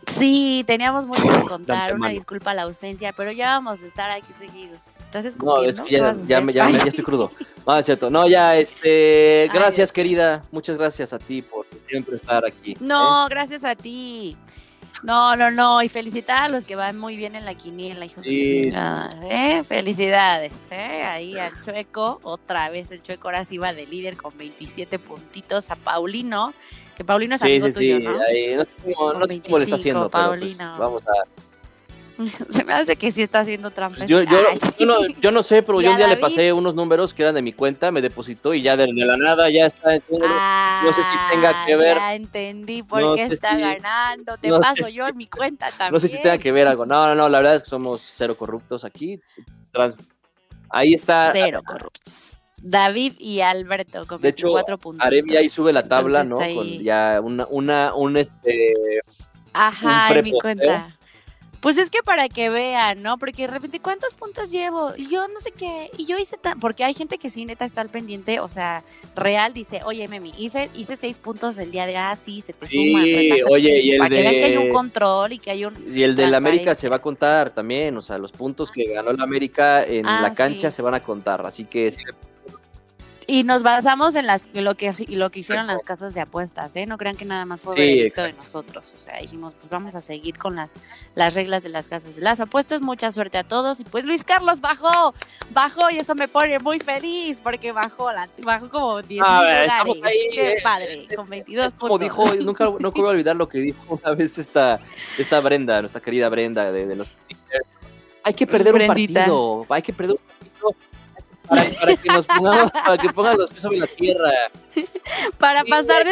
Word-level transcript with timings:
Sí, 0.06 0.64
teníamos 0.66 1.04
mucho 1.06 1.22
que 1.22 1.46
contar. 1.48 1.94
Una 1.94 2.08
disculpa 2.08 2.54
la 2.54 2.62
ausencia, 2.62 3.12
pero 3.12 3.32
ya 3.32 3.48
vamos 3.50 3.82
a 3.82 3.86
estar 3.86 4.10
aquí 4.10 4.32
seguidos. 4.32 4.96
¿Estás 4.98 5.24
No, 5.36 5.60
escupiendo? 5.60 5.68
es 5.68 5.80
que 5.80 5.86
¿Qué 5.86 6.52
ya, 6.54 6.68
estoy 6.68 7.04
crudo. 7.04 7.30
No, 7.66 8.10
no, 8.10 8.28
ya, 8.28 8.56
este, 8.56 9.50
gracias 9.52 9.92
querida, 9.92 10.42
muchas 10.52 10.78
gracias 10.78 11.12
a 11.12 11.18
ti 11.18 11.42
por 11.42 11.66
siempre 11.86 12.16
estar 12.16 12.46
aquí. 12.46 12.72
¿eh? 12.72 12.76
No, 12.80 13.26
gracias 13.28 13.64
a 13.64 13.74
ti. 13.74 14.36
No, 15.02 15.36
no, 15.36 15.50
no. 15.50 15.82
Y 15.82 15.88
felicitar 15.88 16.44
a 16.44 16.48
los 16.48 16.64
que 16.64 16.74
van 16.76 16.98
muy 16.98 17.16
bien 17.16 17.34
en 17.34 17.44
la 17.44 17.54
quiniela, 17.54 18.04
hijos 18.04 18.24
Sí. 18.24 18.70
¿eh? 19.30 19.62
Felicidades, 19.68 20.68
¿eh? 20.70 21.02
Ahí 21.04 21.38
al 21.38 21.60
Chueco, 21.60 22.20
otra 22.22 22.68
vez 22.70 22.90
el 22.90 23.02
Chueco 23.02 23.28
ahora 23.28 23.44
sí 23.44 23.58
va 23.58 23.72
de 23.72 23.86
líder 23.86 24.16
con 24.16 24.36
27 24.36 24.98
puntitos 24.98 25.70
a 25.70 25.76
Paulino, 25.76 26.54
que 26.96 27.04
Paulino 27.04 27.34
es 27.34 27.40
Sí, 27.42 27.46
amigo 27.48 27.66
sí, 27.68 27.74
tuyo, 27.74 27.98
¿no? 28.00 28.18
ahí, 28.26 28.54
no 28.56 28.64
sé 28.64 28.70
cómo, 28.82 28.94
Con 28.96 29.18
no 29.20 29.26
sé 29.26 29.42
cómo 29.42 29.58
le 29.58 29.64
está 29.64 29.76
25, 29.76 29.76
haciendo, 29.76 30.10
pero 30.10 30.28
pues, 30.28 30.40
Paulino. 30.56 30.78
vamos 30.78 31.02
a, 31.06 31.12
Se 32.50 32.64
me 32.64 32.72
hace 32.72 32.96
que 32.96 33.12
sí 33.12 33.22
está 33.22 33.40
haciendo 33.40 33.70
trampas. 33.70 34.08
Yo, 34.08 34.22
yo, 34.22 34.38
yo 34.78 34.86
no, 34.86 34.94
yo 35.20 35.30
no 35.30 35.42
sé, 35.42 35.62
pero 35.62 35.80
yo 35.82 35.90
un 35.90 35.96
día 35.98 36.06
le 36.08 36.16
pasé 36.16 36.52
unos 36.52 36.74
números 36.74 37.12
que 37.12 37.22
eran 37.22 37.34
de 37.34 37.42
mi 37.42 37.52
cuenta, 37.52 37.90
me 37.90 38.00
depositó 38.00 38.54
y 38.54 38.62
ya 38.62 38.76
de, 38.76 38.84
de 38.86 39.04
la 39.04 39.16
nada 39.16 39.50
ya 39.50 39.66
está 39.66 39.94
en 39.94 40.00
su- 40.00 40.18
no 40.18 40.92
sé 40.92 41.02
si 41.02 41.34
tenga 41.34 41.66
que 41.66 41.74
Ah, 41.74 41.76
ver- 41.76 41.96
Ya 41.96 42.14
entendí 42.14 42.82
por 42.82 43.00
no 43.02 43.14
qué 43.14 43.24
está 43.24 43.54
si- 43.54 43.60
ganando. 43.60 44.36
Te 44.38 44.48
no 44.48 44.60
paso 44.60 44.84
si- 44.86 44.94
yo 44.94 45.06
en 45.08 45.16
mi 45.16 45.26
cuenta 45.26 45.68
también. 45.70 45.92
no 45.92 46.00
sé 46.00 46.08
si 46.08 46.20
tenga 46.20 46.38
que 46.38 46.52
ver 46.52 46.66
algo. 46.68 46.86
No, 46.86 47.06
no, 47.08 47.14
no, 47.14 47.28
la 47.28 47.38
verdad 47.38 47.56
es 47.56 47.62
que 47.62 47.68
somos 47.68 48.00
cero 48.02 48.36
corruptos 48.36 48.84
aquí. 48.84 49.20
Trans- 49.72 49.96
ahí 50.70 50.94
está. 50.94 51.30
Cero 51.32 51.60
corruptos. 51.66 52.38
David 52.58 53.12
y 53.18 53.42
Alberto 53.42 54.06
con 54.06 54.20
De 54.20 54.30
hecho, 54.30 54.46
24 54.46 54.78
puntos. 54.78 55.06
Arevia 55.06 55.40
ahí 55.40 55.48
sube 55.48 55.72
la 55.72 55.82
tabla, 55.86 56.24
¿no? 56.24 56.38
Con 56.38 56.66
ya 56.82 57.20
una, 57.22 57.46
una, 57.50 57.94
un 57.94 58.16
este. 58.16 58.74
Ajá, 59.52 60.08
un 60.10 60.16
en 60.16 60.24
mi 60.24 60.32
cuenta. 60.32 60.95
Pues 61.60 61.78
es 61.78 61.90
que 61.90 62.02
para 62.04 62.28
que 62.28 62.48
vean, 62.50 63.02
¿no? 63.02 63.18
Porque 63.18 63.42
de 63.42 63.48
repente, 63.52 63.80
¿cuántos 63.80 64.14
puntos 64.14 64.50
llevo? 64.52 64.92
Y 64.96 65.08
yo 65.08 65.26
no 65.28 65.40
sé 65.40 65.50
qué. 65.52 65.90
Y 65.98 66.06
yo 66.06 66.16
hice 66.18 66.36
tan. 66.36 66.60
Porque 66.60 66.84
hay 66.84 66.94
gente 66.94 67.18
que 67.18 67.28
sí, 67.30 67.44
neta, 67.44 67.64
está 67.64 67.80
al 67.80 67.88
pendiente. 67.88 68.38
O 68.40 68.48
sea, 68.48 68.84
real 69.16 69.52
dice, 69.52 69.80
oye, 69.84 70.06
Memi, 70.06 70.32
hice, 70.38 70.70
hice 70.74 70.96
seis 70.96 71.18
puntos 71.18 71.58
el 71.58 71.70
día 71.72 71.86
de. 71.86 71.96
Ah, 71.96 72.14
sí, 72.14 72.40
se 72.40 72.52
te 72.52 72.68
Sí, 72.68 72.88
suman. 72.90 73.02
relájate". 73.04 73.44
oye, 73.50 73.80
y 73.82 73.90
el 73.92 73.98
Para 73.98 74.14
que 74.14 74.20
vean 74.22 74.34
que 74.34 74.44
hay 74.44 74.56
un 74.56 74.68
control 74.70 75.32
y 75.32 75.38
que 75.38 75.50
hay 75.50 75.64
un. 75.64 75.74
Y 75.92 76.02
el 76.02 76.14
del 76.14 76.34
América 76.34 76.74
se 76.74 76.88
va 76.88 76.96
a 76.96 77.02
contar 77.02 77.50
también. 77.50 77.96
O 77.96 78.02
sea, 78.02 78.18
los 78.18 78.32
puntos 78.32 78.70
que 78.70 78.84
ganó 78.92 79.10
el 79.10 79.20
América 79.20 79.84
en 79.84 80.06
Ah, 80.06 80.20
la 80.22 80.32
cancha 80.32 80.70
sí. 80.70 80.76
se 80.76 80.82
van 80.82 80.94
a 80.94 81.02
contar. 81.02 81.44
Así 81.46 81.64
que 81.64 81.90
sí, 81.90 82.02
Y 83.28 83.42
nos 83.42 83.64
basamos 83.64 84.14
en 84.14 84.24
las 84.26 84.48
en 84.54 84.64
lo 84.64 84.76
que 84.76 84.92
lo 85.08 85.30
que 85.30 85.40
hicieron 85.40 85.66
las 85.66 85.84
casas 85.84 86.14
de 86.14 86.20
apuestas, 86.20 86.76
¿eh? 86.76 86.86
No 86.86 86.96
crean 86.96 87.16
que 87.16 87.24
nada 87.24 87.44
más 87.44 87.60
fue 87.60 87.74
Sí, 87.74 87.80
veredicto 87.80 88.22
de 88.22 88.32
nosotros. 88.34 88.94
O 88.94 88.98
sea, 88.98 89.18
dijimos, 89.20 89.52
pues 89.58 89.68
vamos 89.68 89.96
a 89.96 90.00
seguir 90.00 90.38
con 90.38 90.54
las, 90.54 90.74
las 91.16 91.34
reglas 91.34 91.64
de 91.64 91.70
las 91.70 91.88
casas 91.88 92.14
de 92.14 92.22
las 92.22 92.38
apuestas. 92.38 92.82
Mucha 92.82 93.10
suerte 93.10 93.36
a 93.38 93.42
todos. 93.42 93.80
Y 93.80 93.84
pues 93.84 94.04
Luis 94.04 94.22
Carlos 94.22 94.60
bajó, 94.60 95.12
bajó 95.50 95.90
y 95.90 95.98
eso 95.98 96.14
me 96.14 96.28
pone 96.28 96.58
muy 96.60 96.78
feliz 96.78 97.40
porque 97.42 97.72
bajó, 97.72 98.12
la, 98.12 98.28
bajó 98.44 98.70
como 98.70 99.02
10 99.02 99.24
A 99.26 99.38
mil 99.40 99.48
ver, 99.48 99.70
dólares. 99.70 100.02
ahí, 100.04 100.28
Qué 100.32 100.52
eh, 100.52 100.56
padre, 100.62 101.08
con 101.16 101.28
22 101.28 101.74
como 101.74 101.98
puntos. 101.98 102.00
dijo, 102.00 102.34
nunca 102.44 102.64
no 102.78 102.90
voy 102.92 103.06
a 103.06 103.08
olvidar 103.08 103.34
lo 103.34 103.48
que 103.48 103.58
dijo 103.58 104.00
una 104.02 104.14
vez 104.14 104.38
esta, 104.38 104.78
esta 105.18 105.40
Brenda, 105.40 105.80
nuestra 105.80 106.00
querida 106.00 106.28
Brenda 106.28 106.70
de, 106.70 106.86
de 106.86 106.94
los 106.94 107.10
Hay 108.22 108.34
que 108.34 108.46
perder 108.46 108.72
Brendita. 108.72 109.20
un 109.20 109.24
partido, 109.26 109.66
hay 109.74 109.82
que 109.82 109.92
perder 109.92 110.12
un 110.12 110.18
partido 110.18 110.35
para, 111.46 111.64
para 111.80 111.96
que 111.96 112.08
nos 112.08 112.26
pongamos, 112.26 112.72
para 112.72 112.98
que 112.98 113.08
pongan 113.10 113.38
los 113.38 113.50
pies 113.50 113.62
sobre 113.62 113.78
la 113.78 113.86
tierra. 113.86 114.30
Para 115.38 115.62
Sí, 115.62 115.70
pasar 115.70 116.06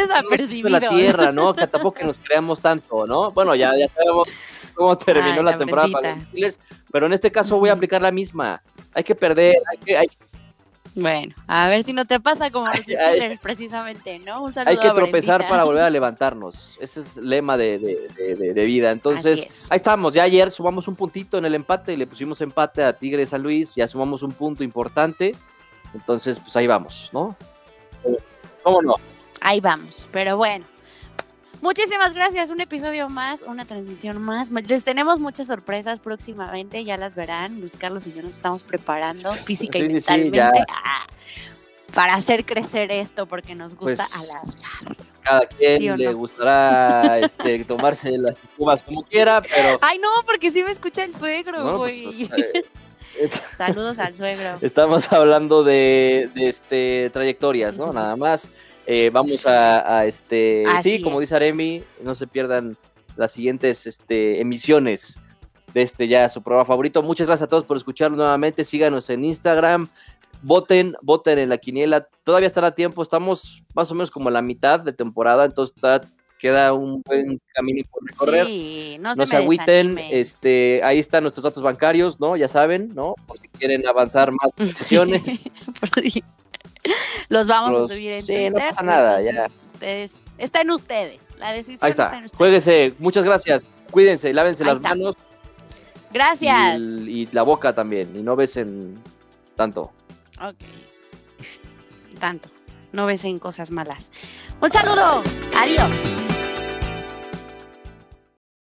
sobre 0.47 0.69
la 0.69 0.89
tierra, 0.89 1.31
¿no? 1.31 1.53
Que 1.53 1.67
tampoco 1.67 1.99
que 1.99 2.05
nos 2.05 2.17
creamos 2.19 2.59
tanto, 2.59 3.05
¿no? 3.05 3.31
Bueno, 3.31 3.53
ya, 3.55 3.75
ya 3.77 3.87
sabemos 3.89 4.27
cómo 4.73 4.97
terminó 4.97 5.27
Ay, 5.27 5.35
la, 5.37 5.51
la 5.51 5.57
temporada 5.57 5.87
para 5.91 6.09
los. 6.15 6.23
Steelers, 6.27 6.59
pero 6.91 7.05
en 7.05 7.13
este 7.13 7.31
caso 7.31 7.57
voy 7.59 7.69
a 7.69 7.73
aplicar 7.73 8.01
la 8.01 8.11
misma. 8.11 8.61
Hay 8.93 9.03
que 9.03 9.15
perder, 9.15 9.55
hay 9.69 9.77
que, 9.77 9.97
hay, 9.97 10.07
Bueno, 10.95 11.35
a 11.47 11.67
ver 11.67 11.83
si 11.83 11.91
no 11.91 12.05
te 12.05 12.19
pasa 12.21 12.49
como 12.51 12.67
los. 12.67 12.77
Steelers, 12.77 13.39
precisamente, 13.41 14.17
¿no? 14.19 14.41
Un 14.43 14.53
saludo 14.53 14.71
hay 14.71 14.77
que 14.77 14.87
a 14.87 14.93
tropezar 14.93 15.45
para 15.47 15.65
volver 15.65 15.83
a 15.83 15.89
levantarnos. 15.91 16.77
Ese 16.79 17.01
es 17.01 17.17
el 17.17 17.29
lema 17.29 17.57
de, 17.57 17.77
de- 17.79 18.07
de- 18.15 18.35
de- 18.35 18.53
de 18.53 18.65
vida. 18.65 18.91
Entonces, 18.91 19.67
ahí 19.71 19.75
estamos. 19.77 20.13
Ya 20.13 20.23
ayer 20.23 20.51
sumamos 20.51 20.87
un 20.87 20.95
puntito 20.95 21.37
en 21.37 21.43
el 21.45 21.53
empate 21.55 21.91
y 21.93 21.97
le 21.97 22.07
pusimos 22.07 22.39
empate 22.39 22.81
a 22.83 22.93
Tigres 22.93 23.29
San 23.29 23.43
Luis. 23.43 23.75
Ya 23.75 23.87
sumamos 23.89 24.23
un 24.23 24.31
punto 24.31 24.63
importante. 24.63 25.35
Entonces, 25.93 26.39
pues 26.39 26.55
ahí 26.55 26.67
vamos, 26.67 27.09
¿no? 27.11 27.35
¿Cómo 28.63 28.81
no? 28.81 28.93
Ahí 29.41 29.59
vamos, 29.59 30.07
pero 30.11 30.37
bueno. 30.37 30.65
Muchísimas 31.61 32.13
gracias, 32.13 32.49
un 32.49 32.61
episodio 32.61 33.09
más, 33.09 33.41
una 33.43 33.65
transmisión 33.65 34.21
más. 34.21 34.51
Les 34.51 34.83
tenemos 34.83 35.19
muchas 35.19 35.47
sorpresas 35.47 35.99
próximamente, 35.99 36.83
ya 36.83 36.97
las 36.97 37.15
verán. 37.15 37.59
Luis 37.59 37.75
Carlos 37.77 38.05
y 38.07 38.13
yo 38.13 38.21
nos 38.21 38.35
estamos 38.35 38.63
preparando 38.63 39.31
física 39.31 39.79
Sí, 39.79 39.85
y 39.85 39.87
sí, 39.87 39.93
mentalmente 39.93 40.39
ah, 40.69 41.05
para 41.93 42.13
hacer 42.15 42.45
crecer 42.45 42.91
esto, 42.91 43.25
porque 43.25 43.55
nos 43.55 43.75
gusta 43.75 44.05
Pues, 44.13 44.31
hablar. 44.31 44.55
Cada 45.21 45.47
quien 45.47 45.79
¿Sí 45.79 45.89
o 45.89 45.97
le 45.97 46.13
gustará 46.13 47.19
este, 47.19 47.63
tomarse 47.65 48.15
las 48.17 48.39
cubas 48.57 48.83
como 48.83 49.03
quiera, 49.03 49.41
pero. 49.41 49.79
Ay, 49.81 49.97
no, 49.97 50.09
porque 50.25 50.51
sí 50.51 50.63
me 50.63 50.71
escucha 50.71 51.03
el 51.03 51.15
suegro, 51.15 51.77
pues, 51.77 52.01
güey. 52.03 52.23
eh, 52.23 52.63
Saludos 53.55 53.97
al 53.97 54.15
suegro. 54.15 54.57
Estamos 54.61 55.11
hablando 55.11 55.63
de, 55.63 56.29
de, 56.35 56.49
este 56.49 57.09
trayectorias, 57.11 57.77
¿no? 57.77 57.91
Nada 57.93 58.15
más. 58.15 58.49
Eh, 58.87 59.09
vamos 59.11 59.45
a, 59.45 59.99
a, 59.99 60.05
este 60.05 60.63
Así 60.67 60.97
sí, 60.97 61.01
como 61.01 61.19
dice 61.19 61.35
Aremi, 61.35 61.83
no 62.03 62.13
se 62.13 62.27
pierdan 62.27 62.77
las 63.15 63.31
siguientes 63.31 63.87
este, 63.87 64.39
emisiones 64.39 65.19
de 65.73 65.81
este 65.81 66.07
ya 66.07 66.29
su 66.29 66.41
programa 66.41 66.65
favorito. 66.65 67.01
Muchas 67.01 67.27
gracias 67.27 67.47
a 67.47 67.49
todos 67.49 67.65
por 67.65 67.77
escucharnos 67.77 68.17
nuevamente. 68.17 68.63
Síganos 68.63 69.09
en 69.09 69.25
Instagram. 69.25 69.89
Voten, 70.41 70.95
voten 71.01 71.39
en 71.39 71.49
la 71.49 71.57
quiniela. 71.57 72.07
Todavía 72.23 72.47
estará 72.47 72.67
a 72.67 72.75
tiempo. 72.75 73.01
Estamos 73.01 73.63
más 73.73 73.89
o 73.91 73.95
menos 73.95 74.11
como 74.11 74.29
a 74.29 74.31
la 74.31 74.41
mitad 74.41 74.79
de 74.79 74.93
temporada, 74.93 75.45
entonces 75.45 75.75
queda 76.39 76.73
un 76.73 77.01
buen 77.01 77.39
camino 77.53 77.83
por 77.89 78.03
recorrer 78.07 78.45
Sí, 78.45 78.97
no, 78.99 79.15
no 79.15 79.25
se 79.25 79.35
agüiten, 79.35 79.95
desanime. 79.95 80.19
este, 80.19 80.81
ahí 80.83 80.99
están 80.99 81.23
nuestros 81.23 81.43
datos 81.43 81.63
bancarios, 81.63 82.19
¿no? 82.19 82.37
Ya 82.37 82.47
saben, 82.47 82.93
¿no? 82.93 83.15
Por 83.25 83.39
si 83.39 83.47
quieren 83.47 83.87
avanzar 83.87 84.31
más 84.31 84.51
sesiones. 84.77 85.23
Los 87.29 87.47
vamos 87.47 87.71
Los- 87.73 87.89
a 87.89 87.93
subir 87.93 88.11
en 88.11 88.21
sí, 88.21 88.27
Twitter. 88.33 88.51
no 88.51 88.59
pasa 88.59 88.83
nada, 88.83 89.21
ya. 89.21 89.45
Ustedes, 89.67 90.21
está 90.37 90.61
en 90.61 90.71
ustedes. 90.71 91.35
La 91.37 91.51
decisión 91.53 91.79
Ahí 91.81 91.91
está, 91.91 92.03
está. 92.03 92.17
en 92.17 92.23
ustedes. 92.25 92.37
Juéguese. 92.37 92.93
Muchas 92.99 93.23
gracias. 93.23 93.65
Cuídense, 93.91 94.31
lávense 94.33 94.63
Ahí 94.63 94.67
las 94.67 94.77
está. 94.77 94.89
manos 94.89 95.15
Gracias. 96.11 96.81
y, 96.81 97.21
y 97.21 97.29
la 97.31 97.43
boca 97.43 97.73
también. 97.73 98.15
Y 98.15 98.21
no 98.21 98.35
besen 98.35 99.01
tanto. 99.55 99.91
Ok. 100.41 100.55
Tanto. 102.19 102.49
No 102.93 103.05
ves 103.05 103.25
en 103.25 103.39
cosas 103.39 103.71
malas. 103.71 104.11
Un 104.61 104.71
saludo. 104.71 105.21
Adiós. 105.57 105.91